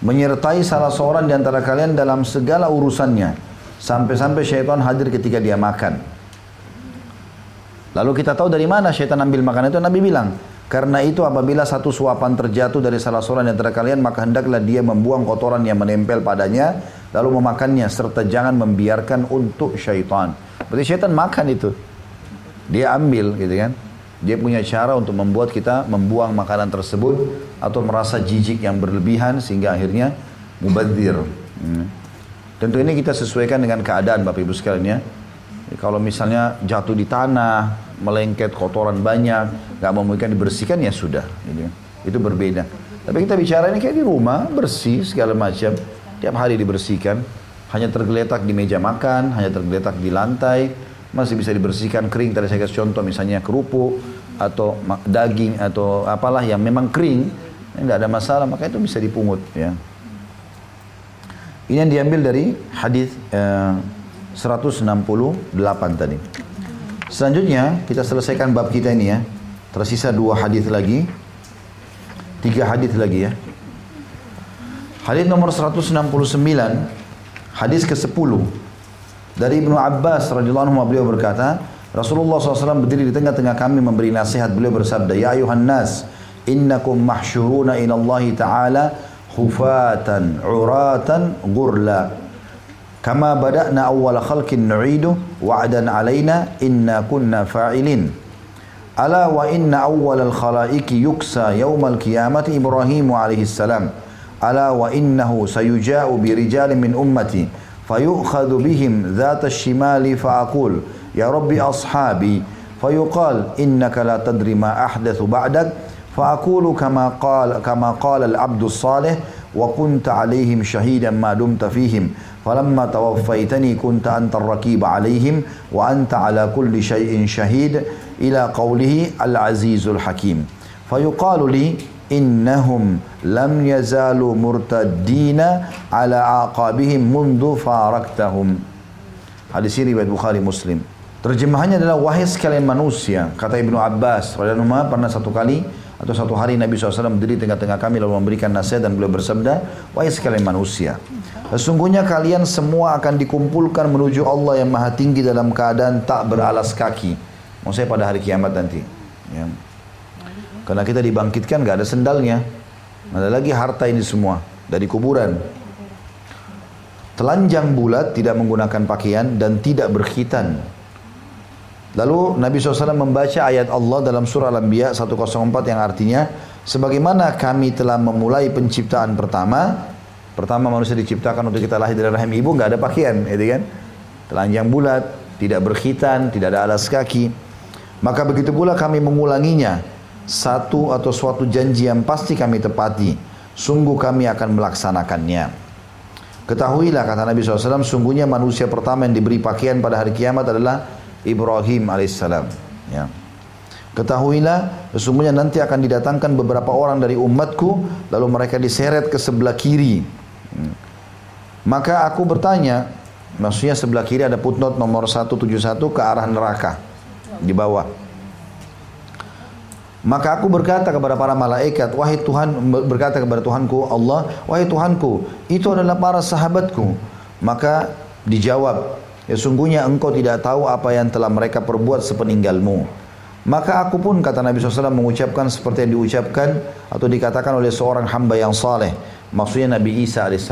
menyertai 0.00 0.64
salah 0.64 0.88
seorang 0.88 1.28
di 1.28 1.34
antara 1.36 1.60
kalian 1.60 1.92
dalam 1.92 2.24
segala 2.24 2.72
urusannya 2.72 3.36
sampai-sampai 3.80 4.44
syaitan 4.44 4.80
hadir 4.80 5.08
ketika 5.12 5.40
dia 5.40 5.56
makan. 5.56 6.00
Lalu 7.90 8.22
kita 8.22 8.38
tahu 8.38 8.48
dari 8.48 8.64
mana 8.70 8.94
syaitan 8.94 9.18
ambil 9.18 9.42
makanan 9.42 9.74
itu 9.74 9.80
Nabi 9.82 9.98
bilang, 9.98 10.28
karena 10.70 11.02
itu 11.02 11.26
apabila 11.26 11.66
satu 11.66 11.90
suapan 11.90 12.38
terjatuh 12.38 12.78
dari 12.78 13.02
salah 13.02 13.18
seorang 13.18 13.50
di 13.50 13.52
antara 13.58 13.74
kalian 13.74 13.98
maka 13.98 14.22
hendaklah 14.22 14.62
dia 14.62 14.78
membuang 14.86 15.26
kotoran 15.26 15.66
yang 15.66 15.82
menempel 15.82 16.22
padanya 16.22 16.78
lalu 17.10 17.42
memakannya 17.42 17.90
serta 17.90 18.22
jangan 18.22 18.54
membiarkan 18.54 19.26
untuk 19.26 19.74
syaitan. 19.74 20.30
Berarti 20.70 20.84
syaitan 20.86 21.10
makan 21.10 21.46
itu. 21.50 21.74
Dia 22.70 22.94
ambil 22.94 23.34
gitu 23.34 23.50
kan. 23.58 23.74
Dia 24.20 24.36
punya 24.36 24.60
cara 24.60 24.96
untuk 25.00 25.16
membuat 25.16 25.48
kita 25.48 25.88
membuang 25.88 26.36
makanan 26.36 26.68
tersebut 26.68 27.32
atau 27.56 27.80
merasa 27.80 28.20
jijik 28.20 28.60
yang 28.60 28.76
berlebihan 28.76 29.40
sehingga 29.40 29.72
akhirnya 29.72 30.12
mubadzir. 30.60 31.16
Hmm. 31.60 31.88
Tentu 32.60 32.76
ini 32.76 32.92
kita 32.92 33.16
sesuaikan 33.16 33.56
dengan 33.64 33.80
keadaan 33.80 34.20
Bapak 34.20 34.44
Ibu 34.44 34.52
sekalian 34.52 34.84
ya. 34.84 34.98
Kalau 35.80 35.96
misalnya 35.96 36.60
jatuh 36.60 36.92
di 36.92 37.08
tanah, 37.08 37.96
melengket 38.04 38.52
kotoran 38.52 39.00
banyak, 39.00 39.78
nggak 39.80 39.92
memungkinkan 39.96 40.36
dibersihkan 40.36 40.76
ya 40.84 40.92
sudah. 40.92 41.24
Gitu. 41.48 41.64
Itu 42.04 42.18
berbeda. 42.20 42.68
Tapi 43.08 43.24
kita 43.24 43.40
bicara 43.40 43.72
ini 43.72 43.80
kayak 43.80 43.96
di 43.96 44.04
rumah 44.04 44.44
bersih 44.52 45.00
segala 45.08 45.32
macam, 45.32 45.72
tiap 46.20 46.34
hari 46.36 46.60
dibersihkan. 46.60 47.24
Hanya 47.70 47.86
tergeletak 47.86 48.42
di 48.42 48.50
meja 48.50 48.82
makan, 48.82 49.30
hanya 49.38 49.48
tergeletak 49.54 49.94
di 50.02 50.10
lantai, 50.10 50.74
masih 51.10 51.34
bisa 51.34 51.50
dibersihkan 51.50 52.06
kering. 52.06 52.34
Tadi 52.34 52.46
saya 52.46 52.60
kasih 52.62 52.86
contoh 52.86 53.02
misalnya 53.02 53.42
kerupuk 53.42 53.98
atau 54.40 54.78
daging 55.04 55.60
atau 55.60 56.06
apalah 56.08 56.40
yang 56.40 56.62
memang 56.62 56.88
kering, 56.88 57.28
tidak 57.76 57.96
ada 58.00 58.08
masalah, 58.08 58.46
maka 58.48 58.66
itu 58.70 58.78
bisa 58.80 58.96
dipungut 59.02 59.42
ya. 59.52 59.74
Ini 61.70 61.86
yang 61.86 61.90
diambil 61.90 62.34
dari 62.34 62.50
hadis 62.74 63.14
eh, 63.30 63.74
168 64.34 64.82
tadi. 65.94 66.18
Selanjutnya 67.10 67.82
kita 67.86 68.02
selesaikan 68.06 68.50
bab 68.54 68.70
kita 68.70 68.90
ini 68.90 69.06
ya. 69.10 69.18
Tersisa 69.70 70.10
dua 70.10 70.34
hadis 70.34 70.66
lagi. 70.66 71.06
Tiga 72.42 72.66
hadis 72.66 72.94
lagi 72.98 73.30
ya. 73.30 73.32
Hadis 75.06 75.26
nomor 75.26 75.50
169 75.54 75.94
hadis 77.54 77.82
ke-10 77.86 78.30
dari 79.40 79.64
Ibnu 79.64 79.72
Abbas 79.72 80.28
radhiyallahu 80.28 80.68
anhu 80.68 80.84
beliau 80.84 81.08
berkata, 81.08 81.56
Rasulullah 81.96 82.36
SAW 82.36 82.84
berdiri 82.84 83.08
di 83.08 83.12
tengah-tengah 83.16 83.56
kami 83.56 83.80
memberi 83.80 84.12
nasihat. 84.12 84.52
Beliau 84.52 84.76
bersabda, 84.76 85.16
Ya 85.16 85.32
ayuhan 85.32 85.64
nas, 85.64 86.04
innakum 86.44 87.00
mahsyuruna 87.00 87.80
ila 87.80 87.96
Allah 87.96 88.22
Ta'ala 88.36 88.84
hufatan 89.32 90.44
uratan 90.44 91.40
gurla 91.54 92.12
kama 93.00 93.32
bada'na 93.38 93.88
awwal 93.88 94.20
khalqin 94.20 94.68
nu'idu 94.68 95.16
wa'dan 95.40 95.88
alaina 95.88 96.60
inna 96.60 97.00
kunna 97.08 97.48
fa'ilin. 97.48 98.12
Ala 99.00 99.32
wa 99.32 99.48
inna 99.48 99.88
awwal 99.88 100.20
al 100.20 100.34
khalaiki 100.36 101.00
yuksa 101.00 101.56
yawm 101.56 101.80
al 101.88 101.96
qiyamati 101.96 102.52
ibrahim 102.52 103.08
alaihi 103.08 103.48
salam. 103.48 103.88
Ala 104.36 104.76
wa 104.76 104.92
innahu 104.92 105.48
sayuja'u 105.48 106.12
bi 106.20 106.36
rijalin 106.36 106.76
min 106.76 106.92
ummati 106.92 107.48
fayu'khadhu 107.90 108.62
bihim 108.62 109.18
dhat 109.18 109.42
ash-shimali 109.42 110.14
fa'aqul 110.14 110.78
ya 111.18 111.26
rabbi 111.34 111.58
ashabi 111.58 112.38
fayuqal 112.78 113.58
innaka 113.58 114.06
la 114.06 114.22
tadri 114.22 114.54
ma 114.54 114.70
ahdathu 114.86 115.26
ba'dak 115.26 115.90
فأقول 116.10 116.74
كما 116.74 117.22
قال 117.22 117.62
كما 117.62 117.90
قال 118.02 118.34
العبد 118.34 118.62
الصالح 118.62 119.14
وكنت 119.56 120.08
عليهم 120.08 120.62
شهيدا 120.62 121.10
ما 121.10 121.38
دمت 121.38 121.64
فيهم. 121.64 122.10
فلما 122.44 122.86
توفيتني 122.86 123.74
كنت 123.74 124.06
أنت 124.06 124.34
الركيب 124.34 124.84
عليهم 124.84 125.42
وأنت 125.72 126.14
على 126.14 126.50
كل 126.56 126.82
شيء 126.82 127.26
شهيد. 127.26 127.82
إلى 128.20 128.50
قوله 128.54 129.10
العزيز 129.22 129.88
الحكيم. 129.88 130.46
فيقال 130.90 131.40
لي 131.52 131.78
innahum 132.10 132.98
lam 133.22 133.52
yazalu 133.64 134.34
murtaddina 134.34 135.70
ala 135.88 136.50
aqabihim 136.50 137.00
mundu 137.00 137.54
faraktahum. 137.54 138.58
Hadis 139.54 139.78
ini 139.78 139.94
riwayat 139.94 140.10
Bukhari 140.10 140.42
Muslim. 140.42 140.82
Terjemahannya 141.20 141.78
adalah 141.78 142.00
wahai 142.00 142.24
sekalian 142.24 142.64
manusia, 142.64 143.28
kata 143.36 143.60
Ibnu 143.60 143.76
Abbas 143.76 144.40
radhiyallahu 144.40 144.88
pernah 144.88 145.10
satu 145.12 145.28
kali 145.28 145.60
atau 146.00 146.16
satu 146.16 146.32
hari 146.32 146.56
Nabi 146.56 146.80
SAW 146.80 147.12
berdiri 147.20 147.36
tengah-tengah 147.36 147.76
kami 147.76 148.00
lalu 148.00 148.16
memberikan 148.16 148.48
nasihat 148.48 148.88
dan 148.88 148.96
beliau 148.96 149.12
bersabda, 149.12 149.60
wahai 149.92 150.08
sekalian 150.08 150.40
manusia, 150.40 150.96
sesungguhnya 151.52 152.08
kalian 152.08 152.48
semua 152.48 152.96
akan 152.96 153.20
dikumpulkan 153.20 153.84
menuju 153.92 154.24
Allah 154.24 154.64
yang 154.64 154.72
maha 154.72 154.96
tinggi 154.96 155.20
dalam 155.20 155.52
keadaan 155.52 156.08
tak 156.08 156.24
beralas 156.24 156.72
kaki. 156.72 157.12
Maksudnya 157.68 157.88
pada 157.92 158.08
hari 158.08 158.24
kiamat 158.24 158.56
nanti. 158.56 158.80
Ya. 159.36 159.44
Karena 160.70 160.86
kita 160.86 161.02
dibangkitkan 161.02 161.66
gak 161.66 161.82
ada 161.82 161.86
sendalnya. 161.86 162.38
Ada 163.10 163.26
lagi 163.26 163.50
harta 163.50 163.90
ini 163.90 164.06
semua 164.06 164.38
dari 164.70 164.86
kuburan. 164.86 165.34
Telanjang 167.18 167.74
bulat 167.74 168.14
tidak 168.14 168.38
menggunakan 168.38 168.86
pakaian 168.86 169.34
dan 169.34 169.58
tidak 169.58 169.90
berkhitan 169.90 170.62
Lalu 171.98 172.38
Nabi 172.38 172.62
SAW 172.62 172.94
membaca 172.94 173.50
ayat 173.50 173.66
Allah 173.66 173.98
dalam 174.06 174.22
surah 174.22 174.54
Al-Anbiya 174.54 174.94
104 174.94 175.26
yang 175.66 175.80
artinya 175.82 176.22
sebagaimana 176.62 177.34
kami 177.34 177.74
telah 177.74 177.98
memulai 177.98 178.46
penciptaan 178.54 179.18
pertama 179.18 179.90
pertama 180.38 180.70
manusia 180.70 180.94
diciptakan 180.94 181.50
untuk 181.50 181.58
kita 181.58 181.82
lahir 181.82 181.98
dari 181.98 182.14
rahim 182.14 182.30
ibu 182.30 182.54
nggak 182.54 182.68
ada 182.70 182.78
pakaian 182.78 183.26
gitu 183.26 183.58
kan 183.58 183.62
telanjang 184.30 184.70
bulat 184.70 185.02
tidak 185.42 185.66
berkhitan 185.66 186.30
tidak 186.30 186.54
ada 186.54 186.70
alas 186.70 186.86
kaki 186.86 187.26
maka 188.06 188.22
begitu 188.22 188.54
pula 188.54 188.78
kami 188.78 189.02
mengulanginya 189.02 189.82
satu 190.30 190.94
atau 190.94 191.10
suatu 191.10 191.42
janji 191.50 191.90
yang 191.90 192.06
pasti 192.06 192.38
kami 192.38 192.62
tepati 192.62 193.18
sungguh 193.58 193.98
kami 193.98 194.30
akan 194.30 194.54
melaksanakannya 194.54 195.50
ketahuilah 196.46 197.02
kata 197.02 197.26
Nabi 197.26 197.42
SAW 197.42 197.82
sungguhnya 197.82 198.30
manusia 198.30 198.70
pertama 198.70 199.10
yang 199.10 199.18
diberi 199.18 199.42
pakaian 199.42 199.82
pada 199.82 199.98
hari 199.98 200.14
kiamat 200.14 200.46
adalah 200.46 201.00
Ibrahim 201.24 201.84
alaihissalam. 201.88 202.48
Ya. 202.88 203.04
Ketahuilah, 203.90 204.90
sesungguhnya 204.94 205.34
nanti 205.34 205.58
akan 205.58 205.82
didatangkan 205.82 206.38
beberapa 206.38 206.70
orang 206.70 207.02
dari 207.02 207.18
umatku, 207.18 207.84
lalu 208.08 208.26
mereka 208.30 208.56
diseret 208.56 209.10
ke 209.10 209.18
sebelah 209.18 209.58
kiri. 209.58 210.00
Hmm. 210.54 210.74
Maka 211.66 212.06
aku 212.06 212.22
bertanya, 212.22 212.88
maksudnya 213.36 213.74
sebelah 213.74 214.06
kiri 214.06 214.24
ada 214.24 214.38
footnote 214.38 214.78
nomor 214.78 215.10
171 215.10 215.76
ke 215.90 216.00
arah 216.00 216.24
neraka 216.24 216.78
di 217.42 217.50
bawah. 217.50 217.99
Maka 220.00 220.40
aku 220.40 220.48
berkata 220.48 220.88
kepada 220.88 221.12
para 221.12 221.36
malaikat, 221.36 221.92
wahai 221.92 222.16
Tuhan 222.24 222.56
berkata 222.88 223.20
kepada 223.20 223.44
Tuhanku 223.44 223.92
Allah, 223.92 224.32
wahai 224.48 224.64
Tuhanku, 224.64 225.28
itu 225.52 225.68
adalah 225.68 225.96
para 226.00 226.24
sahabatku. 226.24 226.96
Maka 227.44 227.92
dijawab, 228.24 228.96
Ya 229.30 229.38
sungguhnya 229.38 229.86
engkau 229.86 230.10
tidak 230.10 230.42
tahu 230.42 230.66
apa 230.66 230.90
yang 230.90 231.06
telah 231.06 231.30
mereka 231.30 231.62
perbuat 231.62 232.02
sepeninggalmu. 232.02 232.82
Maka 233.46 233.86
aku 233.86 234.02
pun 234.02 234.18
kata 234.18 234.42
Nabi 234.42 234.58
SAW 234.58 234.90
mengucapkan 234.90 235.46
seperti 235.46 235.86
yang 235.86 236.02
diucapkan 236.02 236.58
atau 236.90 237.06
dikatakan 237.06 237.54
oleh 237.54 237.70
seorang 237.70 238.10
hamba 238.10 238.34
yang 238.34 238.50
saleh. 238.50 238.90
Maksudnya 239.30 239.78
Nabi 239.78 240.02
Isa 240.02 240.26
AS. 240.26 240.50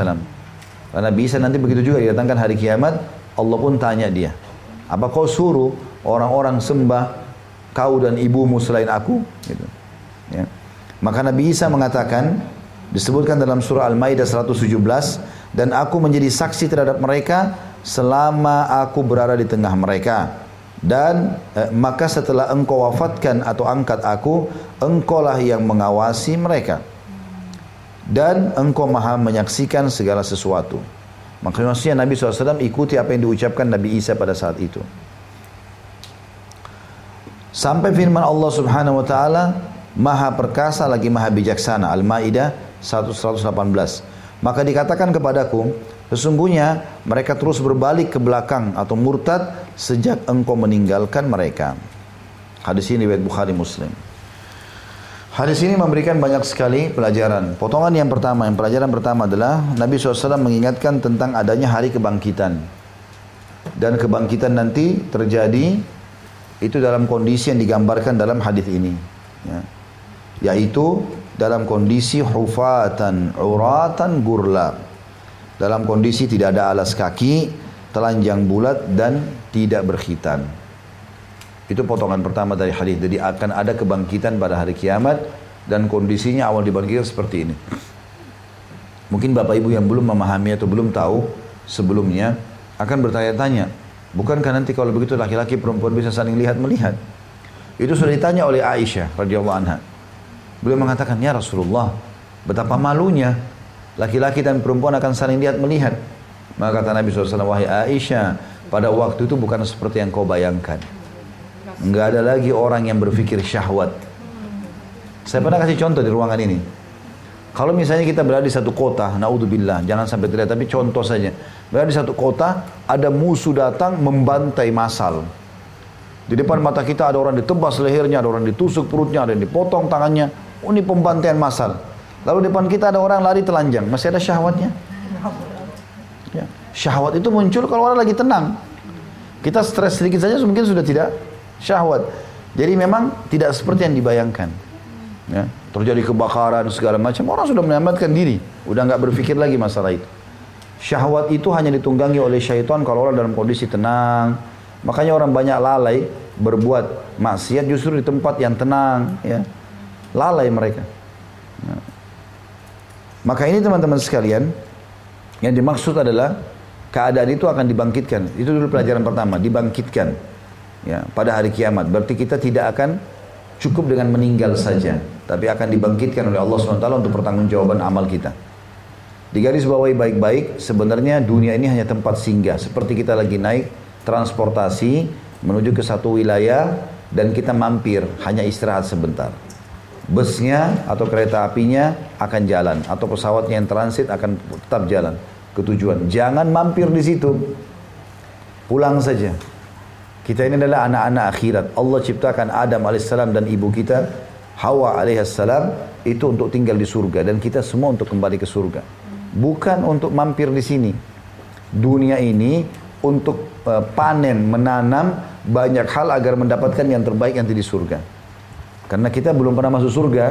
Nabi 0.95 1.21
Isa 1.27 1.43
nanti 1.43 1.59
begitu 1.59 1.91
juga 1.91 1.99
didatangkan 1.99 2.39
hari 2.39 2.55
kiamat. 2.55 3.03
Allah 3.35 3.59
pun 3.59 3.83
tanya 3.83 4.07
dia. 4.15 4.31
Apa 4.87 5.11
kau 5.11 5.27
suruh 5.27 5.75
orang-orang 6.07 6.63
sembah 6.63 7.28
kau 7.79 8.03
dan 8.03 8.19
ibumu 8.19 8.59
selain 8.59 8.91
aku? 8.91 9.23
Gitu. 9.47 9.67
Ya. 10.35 10.51
Maka 10.99 11.23
Nabi 11.23 11.55
Isa 11.55 11.71
mengatakan 11.71 12.43
disebutkan 12.91 13.39
dalam 13.39 13.63
surah 13.63 13.87
Al-Maidah 13.87 14.27
117 14.27 15.55
dan 15.55 15.71
aku 15.71 16.03
menjadi 16.03 16.27
saksi 16.27 16.67
terhadap 16.67 16.99
mereka 16.99 17.55
selama 17.87 18.67
aku 18.83 19.07
berada 19.07 19.39
di 19.39 19.47
tengah 19.47 19.71
mereka 19.79 20.43
dan 20.83 21.39
eh, 21.55 21.71
maka 21.71 22.07
setelah 22.11 22.51
engkau 22.51 22.87
wafatkan 22.87 23.43
atau 23.43 23.67
angkat 23.67 24.03
aku 24.03 24.51
engkaulah 24.83 25.39
yang 25.39 25.63
mengawasi 25.63 26.39
mereka 26.39 26.83
dan 28.09 28.57
engkau 28.57 28.89
maha 28.89 29.21
menyaksikan 29.21 29.93
segala 29.93 30.25
sesuatu 30.25 30.81
maka 31.39 31.63
maksudnya 31.63 32.03
Nabi 32.03 32.19
SAW 32.19 32.59
ikuti 32.63 32.99
apa 32.99 33.15
yang 33.15 33.31
diucapkan 33.31 33.69
Nabi 33.69 34.01
Isa 34.01 34.19
pada 34.19 34.35
saat 34.35 34.59
itu 34.59 34.83
sampai 37.51 37.95
firman 37.95 38.25
Allah 38.25 38.51
Subhanahu 38.53 39.01
Wa 39.03 39.07
Taala 39.07 39.45
maha 39.97 40.33
perkasa 40.35 40.85
lagi 40.87 41.09
maha 41.09 41.29
bijaksana 41.33 41.91
Al-Maidah 41.93 42.55
118 42.81 43.43
maka 44.45 44.61
dikatakan 44.63 45.11
kepadaku 45.11 45.75
Sesungguhnya 46.09 46.89
mereka 47.05 47.37
terus 47.37 47.61
berbalik 47.61 48.17
ke 48.17 48.19
belakang 48.21 48.73
atau 48.73 48.97
murtad 48.97 49.69
sejak 49.77 50.25
engkau 50.25 50.57
meninggalkan 50.57 51.29
mereka. 51.29 51.77
Hadis 52.65 52.89
ini 52.89 53.05
riwayat 53.05 53.21
Bukhari 53.21 53.53
Muslim. 53.53 53.93
Hadis 55.37 55.61
ini 55.61 55.77
memberikan 55.77 56.17
banyak 56.17 56.43
sekali 56.49 56.89
pelajaran. 56.89 57.55
Potongan 57.61 57.93
yang 57.93 58.09
pertama, 58.09 58.49
yang 58.49 58.57
pelajaran 58.57 58.89
pertama 58.89 59.29
adalah 59.29 59.61
Nabi 59.77 60.01
SAW 60.01 60.41
mengingatkan 60.41 60.99
tentang 60.99 61.37
adanya 61.37 61.69
hari 61.71 61.93
kebangkitan. 61.93 62.59
Dan 63.77 64.01
kebangkitan 64.01 64.57
nanti 64.57 64.99
terjadi 65.13 65.77
itu 66.59 66.83
dalam 66.83 67.07
kondisi 67.07 67.55
yang 67.55 67.61
digambarkan 67.63 68.19
dalam 68.19 68.43
hadis 68.43 68.67
ini. 68.67 68.95
Ya. 69.47 69.61
Yaitu 70.39 71.03
dalam 71.39 71.67
kondisi 71.67 72.23
hufatan, 72.23 73.35
uratan, 73.39 74.23
gurla 74.23 74.89
dalam 75.59 75.83
kondisi 75.83 76.31
tidak 76.31 76.55
ada 76.55 76.71
alas 76.71 76.95
kaki, 76.95 77.51
telanjang 77.91 78.47
bulat 78.47 78.95
dan 78.95 79.27
tidak 79.51 79.91
berkhitan. 79.91 80.47
Itu 81.67 81.83
potongan 81.83 82.23
pertama 82.23 82.55
dari 82.55 82.71
hadis. 82.71 82.97
Jadi 83.03 83.19
akan 83.19 83.51
ada 83.51 83.75
kebangkitan 83.75 84.39
pada 84.39 84.63
hari 84.63 84.73
kiamat 84.73 85.19
dan 85.67 85.91
kondisinya 85.91 86.47
awal 86.47 86.63
dibangkitkan 86.63 87.05
seperti 87.05 87.37
ini. 87.45 87.55
Mungkin 89.11 89.35
Bapak 89.35 89.59
Ibu 89.59 89.75
yang 89.75 89.85
belum 89.85 90.15
memahami 90.15 90.55
atau 90.55 90.71
belum 90.71 90.95
tahu 90.95 91.27
sebelumnya 91.67 92.39
akan 92.79 93.11
bertanya-tanya, 93.11 93.67
bukankah 94.19 94.51
nanti 94.51 94.75
kalau 94.75 94.91
begitu 94.91 95.15
laki-laki 95.15 95.55
perempuan 95.55 95.95
bisa 95.95 96.11
saling 96.11 96.35
lihat 96.35 96.59
melihat? 96.59 96.99
Itu 97.79 97.95
sudah 97.95 98.11
ditanya 98.11 98.43
oleh 98.43 98.59
Aisyah 98.59 99.15
radhiyallahu 99.15 99.55
anha. 99.55 99.79
Beliau 100.59 100.83
mengatakan, 100.83 101.15
"Ya 101.23 101.31
Rasulullah, 101.31 101.95
betapa 102.43 102.75
malunya 102.75 103.39
laki-laki 103.95 104.43
dan 104.43 104.59
perempuan 104.59 104.99
akan 104.99 105.15
saling 105.15 105.39
lihat 105.39 105.63
melihat." 105.63 105.95
Maka 106.59 106.83
kata 106.83 106.91
Nabi 106.91 107.15
SAW, 107.15 107.47
"Wahai 107.47 107.71
Aisyah, 107.71 108.35
pada 108.69 108.93
waktu 108.93 109.25
itu 109.25 109.35
bukan 109.35 109.65
seperti 109.65 110.05
yang 110.05 110.13
kau 110.13 110.29
bayangkan. 110.29 110.77
Enggak 111.81 112.15
ada 112.15 112.37
lagi 112.37 112.53
orang 112.53 112.89
yang 112.89 113.01
berpikir 113.01 113.41
syahwat. 113.41 113.93
Saya 115.25 115.41
pernah 115.45 115.61
kasih 115.61 115.77
contoh 115.77 116.05
di 116.05 116.11
ruangan 116.13 116.41
ini. 116.41 116.59
Kalau 117.57 117.75
misalnya 117.75 118.07
kita 118.07 118.23
berada 118.23 118.47
di 118.47 118.55
satu 118.55 118.71
kota, 118.71 119.19
naudzubillah, 119.19 119.83
jangan 119.83 120.07
sampai 120.07 120.31
terlihat, 120.31 120.53
tapi 120.53 120.69
contoh 120.71 121.03
saja. 121.03 121.35
Berada 121.69 121.89
di 121.91 121.97
satu 121.97 122.15
kota, 122.15 122.65
ada 122.87 123.09
musuh 123.11 123.53
datang 123.57 123.99
membantai 123.99 124.71
masal. 124.71 125.27
Di 126.29 126.37
depan 126.37 126.61
mata 126.61 126.85
kita 126.85 127.09
ada 127.09 127.17
orang 127.17 127.41
ditebas 127.41 127.81
lehernya, 127.81 128.21
ada 128.21 128.29
orang 128.29 128.45
ditusuk 128.45 128.93
perutnya, 128.93 129.25
ada 129.25 129.33
yang 129.33 129.41
dipotong 129.41 129.89
tangannya. 129.89 130.29
Oh, 130.61 130.71
ini 130.71 130.85
pembantaian 130.85 131.41
massal. 131.41 131.81
Lalu 132.29 132.53
depan 132.53 132.69
kita 132.69 132.93
ada 132.93 133.01
orang 133.01 133.25
lari 133.25 133.41
telanjang. 133.41 133.89
Masih 133.89 134.13
ada 134.13 134.21
syahwatnya? 134.21 134.69
Ya. 136.37 136.45
Syahwat 136.77 137.17
itu 137.17 137.33
muncul 137.33 137.65
kalau 137.65 137.89
orang 137.89 138.05
lagi 138.05 138.13
tenang. 138.13 138.61
Kita 139.41 139.65
stres 139.65 139.97
sedikit 139.97 140.21
saja 140.21 140.37
mungkin 140.45 140.69
sudah 140.69 140.85
tidak 140.85 141.17
syahwat. 141.65 142.05
Jadi 142.53 142.77
memang 142.77 143.15
tidak 143.33 143.57
seperti 143.57 143.89
yang 143.89 143.97
dibayangkan. 143.97 144.68
Ya. 145.29 145.45
Terjadi 145.77 146.01
kebakaran 146.09 146.69
segala 146.73 146.97
macam. 146.97 147.29
Orang 147.29 147.47
sudah 147.49 147.61
menyelamatkan 147.61 148.09
diri. 148.09 148.41
Udah 148.65 148.89
nggak 148.89 149.01
berpikir 149.09 149.37
lagi 149.37 149.61
masalah 149.61 149.93
itu. 149.93 150.09
Syahwat 150.79 151.29
itu 151.35 151.51
hanya 151.53 151.75
ditunggangi 151.75 152.23
oleh 152.23 152.39
syaitan 152.39 152.87
kalau 152.87 153.11
orang 153.11 153.19
dalam 153.19 153.33
kondisi 153.35 153.67
tenang, 153.67 154.39
Makanya 154.87 155.13
orang 155.19 155.35
banyak 155.35 155.59
lalai 155.59 156.07
berbuat 156.39 157.19
maksiat 157.19 157.67
justru 157.67 157.99
di 157.99 158.05
tempat 158.07 158.39
yang 158.39 158.55
tenang, 158.55 159.19
ya. 159.27 159.43
Lalai 160.15 160.47
mereka. 160.55 160.87
Nah. 161.67 161.83
Maka 163.27 163.51
ini 163.51 163.59
teman-teman 163.59 163.99
sekalian, 163.99 164.47
yang 165.43 165.55
dimaksud 165.55 165.99
adalah 165.99 166.39
keadaan 166.95 167.27
itu 167.35 167.51
akan 167.51 167.67
dibangkitkan. 167.67 168.39
Itu 168.39 168.55
dulu 168.55 168.71
pelajaran 168.71 169.03
pertama, 169.03 169.43
dibangkitkan. 169.43 170.15
Ya, 170.87 171.03
pada 171.11 171.35
hari 171.35 171.51
kiamat. 171.51 171.91
Berarti 171.91 172.15
kita 172.15 172.39
tidak 172.39 172.79
akan 172.79 173.03
cukup 173.59 173.91
dengan 173.91 174.15
meninggal 174.15 174.55
saja, 174.55 174.99
tapi 175.27 175.51
akan 175.51 175.69
dibangkitkan 175.75 176.31
oleh 176.31 176.39
Allah 176.39 176.59
SWT 176.59 176.87
untuk 177.03 177.13
pertanggungjawaban 177.15 177.83
amal 177.83 178.07
kita. 178.07 178.31
Di 179.29 179.45
garis 179.45 179.69
bawahi 179.69 179.93
baik-baik, 179.93 180.57
sebenarnya 180.57 181.21
dunia 181.21 181.53
ini 181.53 181.69
hanya 181.69 181.85
tempat 181.85 182.17
singgah. 182.17 182.57
Seperti 182.57 182.97
kita 182.97 183.13
lagi 183.13 183.37
naik 183.37 183.69
transportasi 184.09 185.05
menuju 185.45 185.77
ke 185.77 185.85
satu 185.85 186.17
wilayah 186.17 186.81
dan 187.13 187.37
kita 187.37 187.53
mampir 187.53 188.09
hanya 188.25 188.41
istirahat 188.41 188.89
sebentar. 188.89 189.29
Busnya 190.09 190.89
atau 190.89 191.05
kereta 191.05 191.45
apinya 191.45 191.93
akan 192.17 192.43
jalan 192.49 192.81
atau 192.89 193.05
pesawatnya 193.05 193.61
yang 193.61 193.69
transit 193.69 194.09
akan 194.09 194.41
tetap 194.65 194.89
jalan 194.89 195.15
ke 195.53 195.61
tujuan. 195.61 196.09
Jangan 196.09 196.49
mampir 196.49 196.89
di 196.89 197.03
situ. 197.05 197.37
Pulang 198.65 198.97
saja. 199.05 199.37
Kita 200.29 200.45
ini 200.45 200.61
adalah 200.61 200.85
anak-anak 200.85 201.25
akhirat. 201.33 201.65
Allah 201.73 201.99
ciptakan 202.05 202.53
Adam 202.53 202.85
alaihissalam 202.85 203.33
dan 203.33 203.49
ibu 203.49 203.73
kita 203.73 204.05
Hawa 204.61 205.01
alaihissalam 205.01 205.73
itu 206.05 206.21
untuk 206.29 206.53
tinggal 206.53 206.77
di 206.77 206.85
surga 206.85 207.25
dan 207.25 207.41
kita 207.41 207.65
semua 207.65 207.97
untuk 207.97 208.13
kembali 208.13 208.37
ke 208.37 208.45
surga. 208.45 208.85
Bukan 209.33 209.89
untuk 209.89 210.13
mampir 210.13 210.53
di 210.53 210.61
sini. 210.61 210.93
Dunia 211.73 212.21
ini 212.21 212.61
untuk 213.01 213.65
uh, 213.65 213.81
panen, 213.97 214.53
menanam 214.53 215.17
banyak 215.49 215.89
hal 215.89 216.13
agar 216.13 216.37
mendapatkan 216.37 216.85
yang 216.85 217.01
terbaik 217.01 217.33
nanti 217.33 217.57
di 217.57 217.65
surga. 217.65 217.97
Karena 218.85 219.09
kita 219.09 219.33
belum 219.33 219.57
pernah 219.57 219.81
masuk 219.81 219.93
surga, 219.97 220.27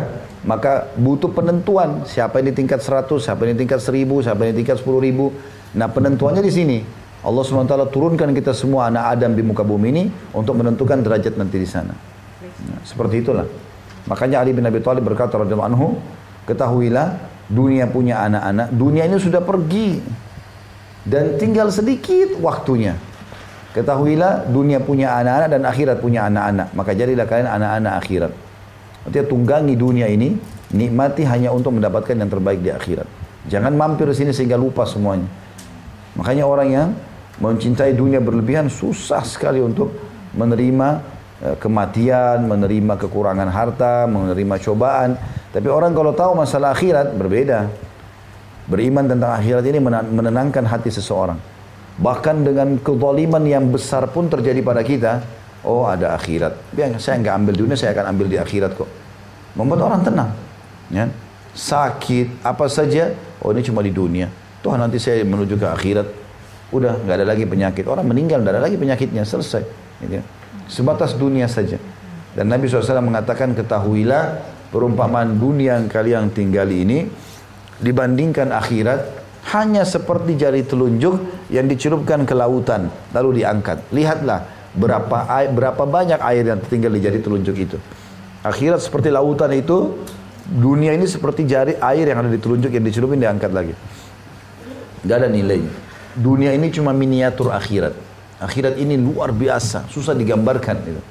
maka 0.45 0.93
butuh 0.93 1.33
penentuan 1.33 2.05
siapa 2.05 2.37
yang 2.37 2.53
di 2.53 2.61
tingkat 2.61 2.85
100, 2.85 3.17
siapa 3.17 3.49
yang 3.49 3.57
di 3.57 3.65
tingkat 3.65 3.81
1000, 3.81 4.29
siapa 4.29 4.45
yang 4.45 4.53
di 4.53 4.59
tingkat 4.61 4.77
10 4.77 4.93
ribu. 5.01 5.33
Nah 5.73 5.89
penentuannya 5.89 6.45
di 6.45 6.53
sini. 6.53 6.77
Allah 7.27 7.43
SWT 7.43 7.91
turunkan 7.91 8.31
kita 8.31 8.55
semua 8.55 8.87
anak 8.87 9.19
Adam 9.19 9.35
di 9.35 9.43
muka 9.43 9.67
bumi 9.67 9.87
ini 9.91 10.03
untuk 10.31 10.55
menentukan 10.55 11.03
derajat 11.03 11.35
nanti 11.35 11.59
di 11.59 11.67
sana. 11.67 11.91
Nah, 12.71 12.79
seperti 12.87 13.19
itulah. 13.19 13.43
Makanya 14.07 14.39
Ali 14.39 14.55
bin 14.55 14.63
Abi 14.63 14.79
Thalib 14.79 15.03
berkata 15.03 15.35
radhiyallahu 15.35 15.67
anhu, 15.75 15.99
ketahuilah 16.47 17.19
dunia 17.51 17.91
punya 17.91 18.23
anak-anak, 18.23 18.71
dunia 18.71 19.03
ini 19.11 19.19
sudah 19.19 19.43
pergi 19.43 19.99
dan 21.03 21.35
tinggal 21.35 21.67
sedikit 21.67 22.39
waktunya. 22.39 22.95
Ketahuilah 23.75 24.47
dunia 24.47 24.79
punya 24.79 25.19
anak-anak 25.19 25.49
dan 25.51 25.61
akhirat 25.67 25.97
punya 25.99 26.31
anak-anak. 26.31 26.71
Maka 26.71 26.95
jadilah 26.95 27.27
kalian 27.27 27.51
anak-anak 27.51 27.93
akhirat. 27.99 28.31
Artinya 29.03 29.25
tunggangi 29.27 29.75
dunia 29.75 30.07
ini, 30.07 30.39
nikmati 30.71 31.27
hanya 31.27 31.51
untuk 31.51 31.75
mendapatkan 31.75 32.15
yang 32.15 32.31
terbaik 32.31 32.63
di 32.63 32.71
akhirat. 32.71 33.05
Jangan 33.51 33.75
mampir 33.75 34.07
sini 34.15 34.31
sehingga 34.31 34.55
lupa 34.55 34.87
semuanya. 34.87 35.27
Makanya 36.17 36.43
orang 36.49 36.69
yang 36.73 36.87
mencintai 37.37 37.93
dunia 37.93 38.17
berlebihan 38.17 38.69
susah 38.69 39.21
sekali 39.21 39.61
untuk 39.61 39.93
menerima 40.33 40.87
eh, 41.41 41.55
kematian, 41.57 42.45
menerima 42.45 42.93
kekurangan 42.97 43.49
harta, 43.49 44.05
menerima 44.09 44.55
cobaan. 44.61 45.17
Tapi 45.53 45.67
orang 45.69 45.93
kalau 45.93 46.13
tahu 46.13 46.31
masalah 46.37 46.73
akhirat 46.73 47.13
berbeda. 47.13 47.69
Beriman 48.67 49.07
tentang 49.07 49.31
akhirat 49.31 49.63
ini 49.63 49.79
menenangkan 50.11 50.67
hati 50.67 50.91
seseorang. 50.91 51.39
Bahkan 51.97 52.43
dengan 52.43 52.75
kezaliman 52.83 53.41
yang 53.47 53.71
besar 53.71 54.11
pun 54.11 54.27
terjadi 54.27 54.59
pada 54.59 54.83
kita, 54.83 55.23
oh 55.63 55.87
ada 55.87 56.11
akhirat. 56.19 56.75
Biar 56.75 56.99
saya 56.99 57.15
nggak 57.23 57.35
ambil 57.41 57.53
dunia, 57.55 57.79
saya 57.79 57.95
akan 57.95 58.11
ambil 58.11 58.27
di 58.27 58.35
akhirat 58.35 58.75
kok. 58.75 58.91
Membuat 59.55 59.81
orang 59.87 60.01
tenang. 60.03 60.29
Ya. 60.91 61.07
Sakit, 61.55 62.43
apa 62.43 62.67
saja, 62.67 63.15
oh 63.39 63.49
ini 63.55 63.63
cuma 63.63 63.79
di 63.79 63.89
dunia. 63.89 64.27
Tuh 64.59 64.75
nanti 64.75 64.99
saya 64.99 65.23
menuju 65.23 65.55
ke 65.55 65.65
akhirat. 65.65 66.26
Udah 66.71 66.99
nggak 66.99 67.15
ada 67.23 67.25
lagi 67.27 67.47
penyakit. 67.47 67.87
Orang 67.87 68.07
meninggal, 68.11 68.43
nggak 68.43 68.59
ada 68.59 68.63
lagi 68.63 68.75
penyakitnya, 68.75 69.23
selesai. 69.23 69.63
Gitu. 70.03 70.19
Sebatas 70.67 71.15
dunia 71.15 71.47
saja. 71.47 71.79
Dan 72.35 72.51
Nabi 72.51 72.67
SAW 72.67 73.01
mengatakan, 73.01 73.55
ketahuilah 73.55 74.43
perumpamaan 74.69 75.39
dunia 75.39 75.79
yang 75.79 75.87
kalian 75.87 76.29
tinggali 76.29 76.83
ini, 76.83 76.99
dibandingkan 77.79 78.51
akhirat 78.51 79.17
hanya 79.55 79.87
seperti 79.87 80.35
jari 80.35 80.67
telunjuk 80.67 81.47
yang 81.47 81.71
dicelupkan 81.71 82.27
ke 82.27 82.35
lautan 82.35 82.91
lalu 83.15 83.41
diangkat. 83.41 83.79
Lihatlah 83.95 84.43
berapa 84.75 85.17
air, 85.39 85.49
berapa 85.55 85.83
banyak 85.87 86.19
air 86.19 86.43
yang 86.43 86.59
tertinggal 86.59 86.91
di 86.91 86.99
jari 86.99 87.19
telunjuk 87.23 87.55
itu. 87.55 87.77
Akhirat 88.43 88.83
seperti 88.83 89.07
lautan 89.07 89.55
itu, 89.55 90.03
dunia 90.45 90.91
ini 90.91 91.07
seperti 91.07 91.47
jari 91.47 91.79
air 91.79 92.05
yang 92.05 92.21
ada 92.21 92.29
di 92.29 92.39
telunjuk 92.39 92.69
yang 92.75 92.83
dicelupin 92.83 93.23
diangkat 93.23 93.51
lagi. 93.55 93.73
Gak 95.07 95.17
ada 95.23 95.29
nilai. 95.31 95.86
Dunia 96.17 96.49
ini 96.57 96.73
cuma 96.73 96.91
miniatur 96.97 97.53
akhirat. 97.53 97.93
Akhirat 98.41 98.81
ini 98.81 98.97
luar 98.97 99.29
biasa, 99.29 99.85
susah 99.89 100.17
digambarkan. 100.17 100.75
Gitu. 100.81 101.01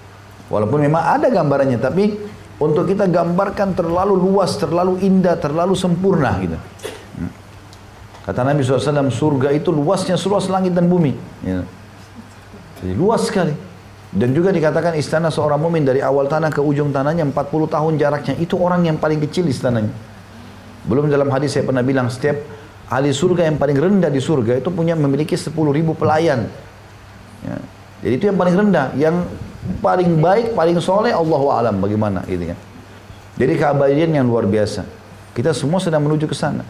Walaupun 0.51 0.83
memang 0.83 1.03
ada 1.03 1.31
gambarannya, 1.31 1.79
tapi 1.79 2.19
untuk 2.59 2.91
kita 2.91 3.07
gambarkan 3.07 3.79
terlalu 3.79 4.19
luas, 4.19 4.59
terlalu 4.59 4.99
indah, 5.07 5.39
terlalu 5.39 5.79
sempurna 5.79 6.35
gitu. 6.43 6.59
Kata 8.27 8.43
Nabi 8.43 8.67
SAW, 8.67 9.07
surga 9.07 9.55
itu 9.55 9.71
luasnya 9.71 10.19
seluas 10.19 10.51
langit 10.51 10.75
dan 10.75 10.91
bumi. 10.91 11.15
Ya. 11.47 11.63
Jadi 12.83 12.95
luas 12.99 13.23
sekali. 13.31 13.55
Dan 14.11 14.35
juga 14.35 14.51
dikatakan 14.51 14.99
istana 14.99 15.31
seorang 15.31 15.63
mumin 15.63 15.87
dari 15.87 16.03
awal 16.03 16.27
tanah 16.27 16.51
ke 16.51 16.59
ujung 16.59 16.91
tanahnya 16.91 17.23
40 17.23 17.71
tahun 17.71 17.93
jaraknya. 17.95 18.35
Itu 18.43 18.59
orang 18.59 18.83
yang 18.83 18.99
paling 18.99 19.23
kecil 19.23 19.47
istananya. 19.47 19.95
Belum 20.91 21.07
dalam 21.07 21.31
hadis 21.31 21.55
saya 21.55 21.63
pernah 21.63 21.87
bilang 21.87 22.11
setiap 22.11 22.35
ahli 22.87 23.11
surga 23.11 23.51
yang 23.51 23.59
paling 23.59 23.79
rendah 23.79 24.11
di 24.11 24.23
surga 24.23 24.63
itu 24.63 24.71
punya 24.71 24.95
memiliki 24.95 25.35
10 25.35 25.53
ribu 25.75 25.93
pelayan. 25.99 26.47
Ya. 27.43 27.57
Jadi 28.07 28.13
itu 28.15 28.25
yang 28.31 28.39
paling 28.39 28.55
rendah. 28.55 28.87
Yang 28.95 29.27
paling 29.83 30.11
baik, 30.23 30.55
paling 30.55 30.79
soleh, 30.79 31.11
Allah 31.11 31.43
alam 31.59 31.83
bagaimana 31.83 32.23
gitu 32.31 32.55
ya. 32.55 32.57
Jadi 33.37 33.53
keabadian 33.59 34.11
yang 34.17 34.27
luar 34.27 34.47
biasa. 34.47 34.87
Kita 35.37 35.53
semua 35.53 35.83
sedang 35.83 36.07
menuju 36.07 36.25
ke 36.25 36.37
sana. 36.37 36.65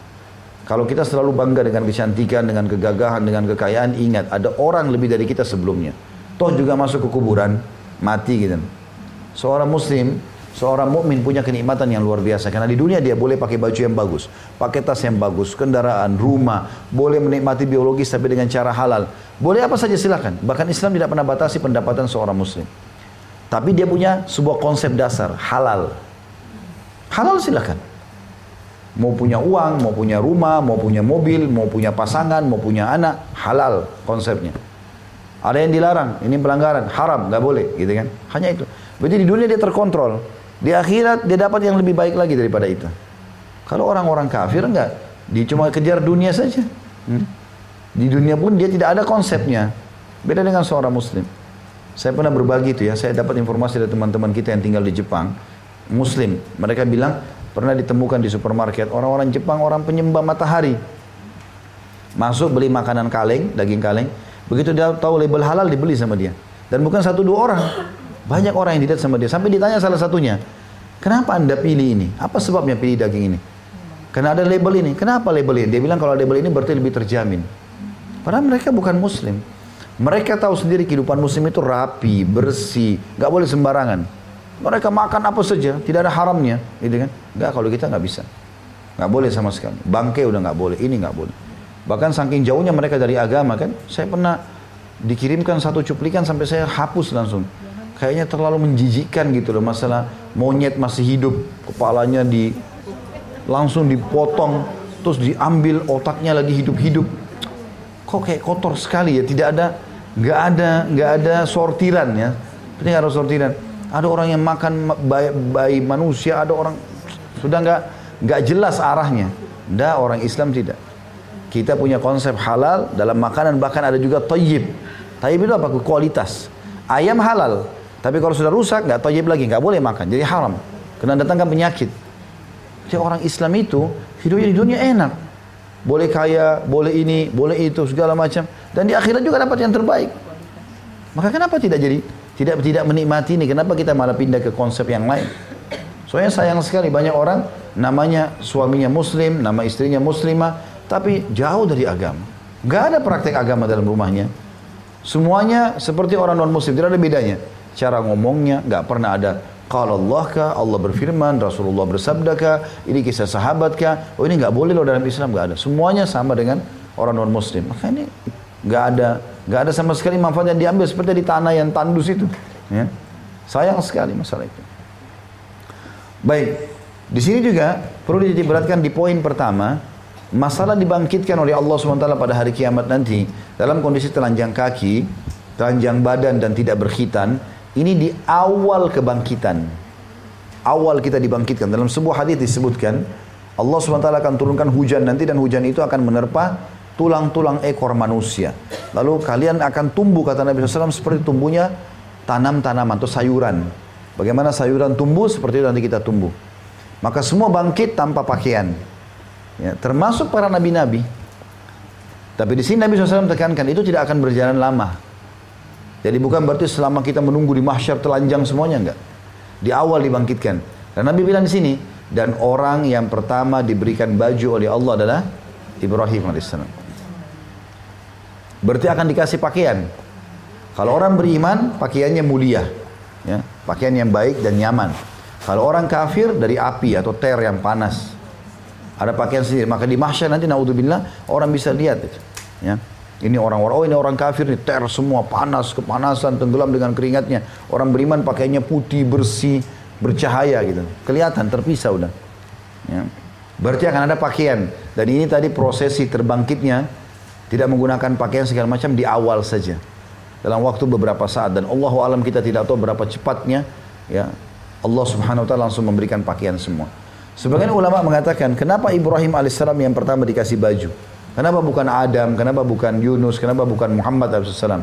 Kalau 0.67 0.83
kita 0.83 1.07
selalu 1.07 1.31
bangga 1.31 1.63
dengan 1.63 1.87
kecantikan, 1.87 2.43
dengan 2.43 2.67
kegagahan, 2.67 3.23
dengan 3.23 3.47
kekayaan, 3.47 3.95
ingat 3.95 4.27
ada 4.27 4.51
orang 4.59 4.91
lebih 4.91 5.07
dari 5.07 5.23
kita 5.23 5.47
sebelumnya. 5.47 5.95
Toh 6.35 6.51
juga 6.51 6.75
masuk 6.75 7.07
ke 7.07 7.09
kuburan, 7.09 7.63
mati 8.03 8.35
gitu. 8.35 8.59
Seorang 9.31 9.71
muslim, 9.71 10.19
seorang 10.57 10.89
mukmin 10.89 11.21
punya 11.21 11.45
kenikmatan 11.45 11.85
yang 11.93 12.01
luar 12.01 12.17
biasa 12.17 12.49
karena 12.49 12.65
di 12.65 12.73
dunia 12.73 12.97
dia 12.97 13.13
boleh 13.13 13.37
pakai 13.37 13.61
baju 13.61 13.77
yang 13.77 13.93
bagus, 13.93 14.25
pakai 14.57 14.81
tas 14.81 14.97
yang 15.05 15.21
bagus, 15.21 15.53
kendaraan, 15.53 16.17
rumah, 16.17 16.89
boleh 16.89 17.21
menikmati 17.21 17.69
biologis 17.69 18.09
tapi 18.09 18.33
dengan 18.33 18.49
cara 18.49 18.73
halal. 18.73 19.05
Boleh 19.37 19.61
apa 19.61 19.77
saja 19.77 19.93
silakan. 19.93 20.41
Bahkan 20.41 20.65
Islam 20.73 20.97
tidak 20.97 21.13
pernah 21.13 21.21
batasi 21.21 21.61
pendapatan 21.61 22.09
seorang 22.09 22.33
muslim. 22.33 22.65
Tapi 23.53 23.69
dia 23.77 23.85
punya 23.85 24.25
sebuah 24.25 24.57
konsep 24.57 24.97
dasar, 24.97 25.37
halal. 25.37 25.93
Halal 27.13 27.37
silakan. 27.37 27.77
Mau 28.97 29.13
punya 29.13 29.37
uang, 29.37 29.85
mau 29.85 29.93
punya 29.93 30.17
rumah, 30.17 30.57
mau 30.57 30.73
punya 30.73 31.05
mobil, 31.05 31.45
mau 31.45 31.69
punya 31.69 31.93
pasangan, 31.93 32.41
mau 32.41 32.57
punya 32.57 32.89
anak, 32.89 33.29
halal 33.37 33.85
konsepnya. 34.09 34.57
Ada 35.45 35.63
yang 35.63 35.71
dilarang, 35.71 36.09
ini 36.25 36.33
pelanggaran, 36.41 36.89
haram, 36.89 37.29
nggak 37.29 37.43
boleh, 37.45 37.77
gitu 37.77 37.93
kan? 37.93 38.09
Hanya 38.33 38.57
itu. 38.57 38.65
Berarti 38.97 39.15
di 39.21 39.27
dunia 39.29 39.45
dia 39.45 39.61
terkontrol. 39.61 40.36
Di 40.57 40.73
akhirat 40.73 41.29
dia 41.29 41.37
dapat 41.37 41.61
yang 41.65 41.77
lebih 41.77 41.93
baik 41.93 42.17
lagi 42.17 42.33
daripada 42.33 42.65
itu. 42.65 42.89
Kalau 43.67 43.85
orang-orang 43.85 44.25
kafir 44.31 44.65
enggak, 44.65 44.95
dia 45.29 45.43
cuma 45.45 45.69
kejar 45.69 46.01
dunia 46.01 46.31
saja. 46.33 46.63
Hmm? 47.05 47.23
Di 47.97 48.07
dunia 48.09 48.37
pun 48.37 48.55
dia 48.55 48.69
tidak 48.71 48.97
ada 48.97 49.01
konsepnya. 49.03 49.69
Beda 50.25 50.41
dengan 50.41 50.65
seorang 50.65 50.93
muslim. 50.93 51.25
Saya 51.97 52.13
pernah 52.13 52.29
berbagi 52.29 52.77
itu 52.77 52.85
ya, 52.85 52.93
saya 52.93 53.13
dapat 53.13 53.41
informasi 53.41 53.81
dari 53.81 53.89
teman-teman 53.89 54.29
kita 54.29 54.53
yang 54.53 54.61
tinggal 54.61 54.85
di 54.85 54.93
Jepang, 54.93 55.33
muslim. 55.89 56.37
Mereka 56.61 56.85
bilang 56.85 57.25
pernah 57.57 57.73
ditemukan 57.73 58.21
di 58.21 58.29
supermarket 58.29 58.93
orang-orang 58.93 59.33
Jepang 59.33 59.57
orang 59.65 59.81
penyembah 59.81 60.21
matahari. 60.21 60.77
Masuk 62.13 62.53
beli 62.53 62.69
makanan 62.69 63.09
kaleng, 63.09 63.49
daging 63.57 63.81
kaleng, 63.81 64.07
begitu 64.45 64.77
dia 64.77 64.93
tahu 64.93 65.17
label 65.17 65.41
halal 65.41 65.65
dibeli 65.65 65.97
sama 65.97 66.13
dia. 66.13 66.33
Dan 66.69 66.85
bukan 66.85 67.01
satu 67.01 67.25
dua 67.25 67.37
orang, 67.49 67.61
banyak 68.27 68.51
orang 68.51 68.75
yang 68.77 68.83
dilihat 68.83 68.99
sama 68.99 69.15
dia. 69.15 69.31
Sampai 69.31 69.47
ditanya 69.47 69.79
salah 69.79 69.95
satunya, 69.95 70.35
kenapa 70.99 71.39
anda 71.39 71.55
pilih 71.55 71.95
ini? 71.95 72.07
Apa 72.19 72.43
sebabnya 72.43 72.75
pilih 72.75 72.99
daging 72.99 73.23
ini? 73.33 73.39
Karena 74.11 74.35
ada 74.35 74.43
label 74.43 74.83
ini. 74.83 74.91
Kenapa 74.99 75.31
label 75.31 75.63
ini? 75.63 75.67
Dia 75.71 75.79
bilang 75.79 75.95
kalau 75.95 76.11
label 76.11 76.43
ini 76.43 76.51
berarti 76.51 76.75
lebih 76.75 76.91
terjamin. 76.91 77.39
Padahal 78.27 78.43
mereka 78.43 78.75
bukan 78.75 78.99
muslim. 78.99 79.39
Mereka 79.97 80.37
tahu 80.37 80.53
sendiri 80.53 80.85
kehidupan 80.85 81.17
muslim 81.17 81.49
itu 81.49 81.57
rapi, 81.57 82.21
bersih, 82.21 83.01
nggak 83.17 83.31
boleh 83.33 83.47
sembarangan. 83.49 84.05
Mereka 84.61 84.93
makan 84.93 85.21
apa 85.25 85.41
saja, 85.41 85.79
tidak 85.81 86.05
ada 86.05 86.11
haramnya, 86.13 86.61
gitu 86.77 87.01
kan? 87.01 87.09
Nggak 87.33 87.49
kalau 87.49 87.69
kita 87.69 87.89
nggak 87.89 88.03
bisa, 88.05 88.21
nggak 88.93 89.09
boleh 89.09 89.29
sama 89.33 89.49
sekali. 89.49 89.73
Bangke 89.81 90.21
udah 90.21 90.37
nggak 90.37 90.57
boleh, 90.57 90.77
ini 90.77 91.01
nggak 91.01 91.15
boleh. 91.17 91.33
Bahkan 91.89 92.13
saking 92.13 92.45
jauhnya 92.45 92.69
mereka 92.69 93.01
dari 93.01 93.17
agama 93.17 93.57
kan, 93.57 93.73
saya 93.89 94.05
pernah 94.05 94.37
dikirimkan 95.01 95.57
satu 95.57 95.81
cuplikan 95.81 96.21
sampai 96.25 96.45
saya 96.45 96.65
hapus 96.69 97.13
langsung 97.17 97.45
kayaknya 97.97 98.29
terlalu 98.29 98.69
menjijikkan 98.69 99.33
gitu 99.33 99.51
loh. 99.51 99.65
Masalah 99.65 100.07
monyet 100.37 100.77
masih 100.77 101.03
hidup 101.03 101.33
kepalanya 101.65 102.21
di 102.21 102.53
langsung 103.49 103.89
dipotong 103.89 104.63
terus 105.01 105.17
diambil 105.17 105.83
otaknya 105.89 106.37
lagi 106.37 106.53
hidup-hidup. 106.61 107.05
Kok 108.07 108.21
kayak 108.23 108.41
kotor 108.45 108.77
sekali 108.79 109.19
ya? 109.19 109.23
Tidak 109.25 109.47
ada 109.51 109.75
nggak 110.17 110.39
ada 110.53 110.69
nggak 110.87 111.09
ada 111.21 111.35
sortiran 111.49 112.09
ya. 112.15 112.29
Ini 112.79 112.91
ada 112.93 113.09
sortiran. 113.09 113.51
Ada 113.87 114.07
orang 114.07 114.27
yang 114.35 114.43
makan 114.43 114.73
bayi, 115.07 115.29
bayi 115.31 115.77
manusia 115.79 116.43
ada 116.43 116.51
orang 116.51 116.75
sudah 117.39 117.59
nggak 117.59 117.81
nggak 118.23 118.41
jelas 118.45 118.77
arahnya. 118.77 119.27
Ndak 119.67 119.95
orang 119.99 120.19
Islam 120.23 120.55
tidak. 120.55 120.79
Kita 121.47 121.79
punya 121.79 121.99
konsep 121.99 122.35
halal 122.35 122.91
dalam 122.95 123.17
makanan 123.19 123.59
bahkan 123.59 123.83
ada 123.83 123.95
juga 123.95 124.19
tayyib. 124.19 124.67
Tayyib 125.23 125.47
itu 125.47 125.53
apa? 125.55 125.67
Kualitas. 125.79 126.51
Ayam 126.87 127.19
halal 127.19 127.67
tapi 128.07 128.23
kalau 128.23 128.31
sudah 128.31 128.47
rusak, 128.47 128.87
nggak 128.87 129.03
tojib 129.03 129.27
lagi, 129.27 129.51
nggak 129.51 129.59
boleh 129.59 129.83
makan. 129.83 130.07
Jadi 130.07 130.23
haram. 130.23 130.55
Karena 131.03 131.19
datangkan 131.19 131.43
penyakit. 131.51 131.91
Jadi 132.87 132.95
orang 132.95 133.19
Islam 133.19 133.51
itu 133.59 133.91
hidupnya 134.23 134.47
di 134.47 134.55
dunia 134.55 134.79
enak. 134.79 135.11
Boleh 135.83 136.07
kaya, 136.07 136.63
boleh 136.63 136.95
ini, 136.95 137.27
boleh 137.27 137.59
itu, 137.67 137.83
segala 137.83 138.15
macam. 138.15 138.47
Dan 138.71 138.87
di 138.87 138.95
akhirat 138.95 139.19
juga 139.19 139.43
dapat 139.43 139.59
yang 139.59 139.75
terbaik. 139.75 140.07
Maka 141.19 141.35
kenapa 141.35 141.59
tidak 141.59 141.83
jadi 141.83 141.99
tidak 142.39 142.63
tidak 142.63 142.87
menikmati 142.87 143.35
ini? 143.35 143.43
Kenapa 143.43 143.75
kita 143.75 143.91
malah 143.91 144.15
pindah 144.15 144.39
ke 144.39 144.55
konsep 144.55 144.87
yang 144.87 145.03
lain? 145.03 145.27
Soalnya 146.07 146.31
sayang 146.31 146.63
sekali 146.63 146.87
banyak 146.87 147.11
orang 147.11 147.43
namanya 147.75 148.39
suaminya 148.39 148.87
muslim, 148.87 149.43
nama 149.43 149.67
istrinya 149.67 149.99
muslimah, 149.99 150.63
tapi 150.87 151.27
jauh 151.35 151.67
dari 151.67 151.83
agama. 151.83 152.23
Gak 152.63 152.83
ada 152.95 152.97
praktek 153.03 153.35
agama 153.35 153.67
dalam 153.67 153.83
rumahnya. 153.83 154.31
Semuanya 155.03 155.75
seperti 155.75 156.15
orang 156.15 156.39
non 156.39 156.55
muslim, 156.55 156.71
tidak 156.71 156.95
ada 156.95 156.99
bedanya 157.03 157.56
cara 157.77 158.01
ngomongnya 158.01 158.65
nggak 158.65 158.83
pernah 158.89 159.13
ada 159.13 159.31
kalau 159.67 159.99
Allah 159.99 160.23
kah, 160.31 160.51
Allah 160.55 160.79
berfirman, 160.79 161.43
Rasulullah 161.43 161.83
bersabda 161.83 162.39
kah, 162.39 162.63
ini 162.87 163.03
kisah 163.03 163.27
sahabat 163.27 163.75
kah, 163.75 164.15
oh 164.15 164.23
ini 164.23 164.39
nggak 164.39 164.55
boleh 164.55 164.71
loh 164.71 164.87
dalam 164.87 165.03
Islam 165.03 165.35
nggak 165.35 165.45
ada. 165.51 165.55
Semuanya 165.59 166.07
sama 166.07 166.39
dengan 166.39 166.63
orang 166.95 167.19
non 167.19 167.27
Muslim. 167.27 167.67
Maka 167.67 167.91
ini 167.91 168.07
nggak 168.63 168.83
ada 168.95 169.19
nggak 169.43 169.59
ada 169.67 169.71
sama 169.75 169.91
sekali 169.91 170.15
manfaat 170.15 170.55
yang 170.55 170.59
diambil 170.59 170.87
seperti 170.87 171.19
di 171.19 171.23
tanah 171.27 171.51
yang 171.51 171.75
tandus 171.75 172.07
itu. 172.07 172.23
Ya. 172.71 172.87
Sayang 173.47 173.83
sekali 173.83 174.15
masalah 174.15 174.47
itu. 174.47 174.61
Baik, 176.23 176.71
di 177.11 177.21
sini 177.23 177.43
juga 177.43 177.79
perlu 178.07 178.23
diberatkan 178.23 178.79
di 178.79 178.91
poin 178.91 179.19
pertama, 179.19 179.83
masalah 180.31 180.79
dibangkitkan 180.79 181.35
oleh 181.39 181.55
Allah 181.55 181.75
SWT 181.75 182.03
pada 182.03 182.33
hari 182.35 182.51
kiamat 182.55 182.87
nanti 182.87 183.23
dalam 183.55 183.79
kondisi 183.79 184.11
telanjang 184.11 184.51
kaki, 184.51 185.07
telanjang 185.55 186.03
badan 186.03 186.43
dan 186.43 186.51
tidak 186.51 186.79
berkhitan, 186.83 187.39
ini 187.77 187.91
di 187.93 188.09
awal 188.25 188.89
kebangkitan. 188.89 189.85
Awal 190.65 190.99
kita 190.99 191.21
dibangkitkan. 191.21 191.69
Dalam 191.69 191.87
sebuah 191.87 192.25
hadis 192.25 192.41
disebutkan, 192.41 193.05
Allah 193.55 193.77
SWT 193.79 194.09
akan 194.09 194.33
turunkan 194.35 194.67
hujan 194.73 195.05
nanti 195.05 195.23
dan 195.23 195.39
hujan 195.39 195.63
itu 195.63 195.79
akan 195.79 196.01
menerpa 196.03 196.57
tulang-tulang 196.97 197.61
ekor 197.63 197.93
manusia. 197.93 198.51
Lalu 198.91 199.21
kalian 199.21 199.61
akan 199.61 199.93
tumbuh, 199.93 200.25
kata 200.25 200.43
Nabi 200.43 200.65
SAW, 200.65 200.91
seperti 200.91 201.23
tumbuhnya 201.23 201.71
tanam-tanaman 202.25 202.97
atau 202.97 203.07
sayuran. 203.07 203.63
Bagaimana 204.17 204.49
sayuran 204.49 204.97
tumbuh, 204.97 205.29
seperti 205.29 205.61
itu 205.61 205.65
nanti 205.69 205.85
kita 205.85 206.01
tumbuh. 206.01 206.33
Maka 206.99 207.21
semua 207.21 207.47
bangkit 207.53 207.93
tanpa 207.93 208.25
pakaian. 208.25 208.73
Ya, 209.61 209.77
termasuk 209.77 210.33
para 210.33 210.49
nabi-nabi. 210.49 211.05
Tapi 212.37 212.53
di 212.53 212.61
sini 212.65 212.81
Nabi 212.85 212.97
SAW 212.97 213.29
tekankan, 213.29 213.65
itu 213.69 213.81
tidak 213.81 214.09
akan 214.09 214.21
berjalan 214.21 214.57
lama. 214.57 215.06
Jadi 216.07 216.23
bukan 216.23 216.47
berarti 216.47 216.71
selama 216.71 217.03
kita 217.03 217.19
menunggu 217.19 217.51
di 217.51 217.59
mahsyar 217.59 217.99
telanjang 217.99 218.47
semuanya 218.47 218.77
enggak. 218.79 218.97
Di 219.59 219.75
awal 219.75 220.07
dibangkitkan. 220.07 220.55
Dan 220.95 221.03
Nabi 221.03 221.27
bilang 221.27 221.43
di 221.43 221.51
sini, 221.51 221.73
dan 222.07 222.39
orang 222.39 222.87
yang 222.87 223.11
pertama 223.11 223.59
diberikan 223.59 224.15
baju 224.15 224.47
oleh 224.55 224.71
Allah 224.71 224.93
adalah 224.95 225.19
Ibrahim 225.83 226.31
alaihissalam. 226.31 226.69
Berarti 228.63 228.87
akan 228.87 229.05
dikasih 229.11 229.37
pakaian. 229.43 229.83
Kalau 230.79 230.95
orang 230.95 231.19
beriman, 231.19 231.75
pakaiannya 231.75 232.23
mulia, 232.23 232.63
ya, 233.27 233.43
pakaian 233.67 233.91
yang 233.91 234.09
baik 234.09 234.39
dan 234.39 234.55
nyaman. 234.55 234.95
Kalau 235.43 235.67
orang 235.67 235.91
kafir 235.91 236.31
dari 236.31 236.55
api 236.55 236.95
atau 236.95 237.11
ter 237.11 237.35
yang 237.35 237.59
panas, 237.59 238.15
ada 238.95 239.11
pakaian 239.11 239.43
sendiri. 239.43 239.67
Maka 239.67 239.83
di 239.83 239.99
mahsyar 239.99 240.31
nanti 240.31 240.47
naudzubillah 240.47 241.27
orang 241.29 241.51
bisa 241.51 241.75
lihat 241.75 242.01
ya. 242.63 242.79
Ini 243.17 243.33
orang-orang, 243.41 243.75
oh 243.75 243.83
ini 243.89 243.95
orang 243.97 244.13
kafir 244.13 244.45
nih, 244.45 244.61
ter 244.61 244.85
semua, 244.93 245.25
panas, 245.25 245.73
kepanasan, 245.73 246.37
tenggelam 246.37 246.69
dengan 246.69 246.93
keringatnya. 246.93 247.41
Orang 247.73 247.89
beriman 247.89 248.21
pakainya 248.21 248.61
putih, 248.61 249.01
bersih, 249.09 249.65
bercahaya 249.97 250.61
gitu. 250.61 250.85
Kelihatan, 251.01 251.49
terpisah 251.49 251.89
udah. 251.97 252.11
Ya. 252.85 253.09
Berarti 253.57 253.89
akan 253.89 254.01
ada 254.05 254.15
pakaian. 254.21 254.69
Dan 254.93 255.05
ini 255.09 255.25
tadi 255.25 255.49
prosesi 255.49 256.05
terbangkitnya, 256.05 256.85
tidak 257.49 257.67
menggunakan 257.73 258.13
pakaian 258.13 258.45
segala 258.45 258.69
macam 258.69 258.93
di 258.93 259.01
awal 259.01 259.41
saja. 259.41 259.81
Dalam 260.45 260.61
waktu 260.61 260.85
beberapa 260.85 261.25
saat. 261.25 261.57
Dan 261.57 261.65
Allah 261.65 261.93
alam 262.05 262.21
kita 262.21 262.45
tidak 262.45 262.69
tahu 262.69 262.77
berapa 262.77 263.01
cepatnya, 263.01 263.65
ya 264.05 264.29
Allah 264.85 265.05
subhanahu 265.09 265.41
wa 265.43 265.47
ta'ala 265.49 265.61
langsung 265.65 265.89
memberikan 265.89 266.21
pakaian 266.21 266.53
semua. 266.61 266.85
Sebagian 267.33 267.73
ulama 267.73 268.05
mengatakan, 268.05 268.53
kenapa 268.53 268.93
Ibrahim 268.93 269.33
alaihissalam 269.33 269.77
yang 269.77 269.97
pertama 269.97 270.21
dikasih 270.21 270.61
baju? 270.61 270.93
Kenapa 271.37 271.61
bukan 271.61 271.85
Adam? 271.85 272.33
Kenapa 272.33 272.65
bukan 272.65 272.97
Yunus? 272.97 273.37
Kenapa 273.37 273.61
bukan 273.61 273.93
Muhammad 273.93 274.33
SAW? 274.41 274.81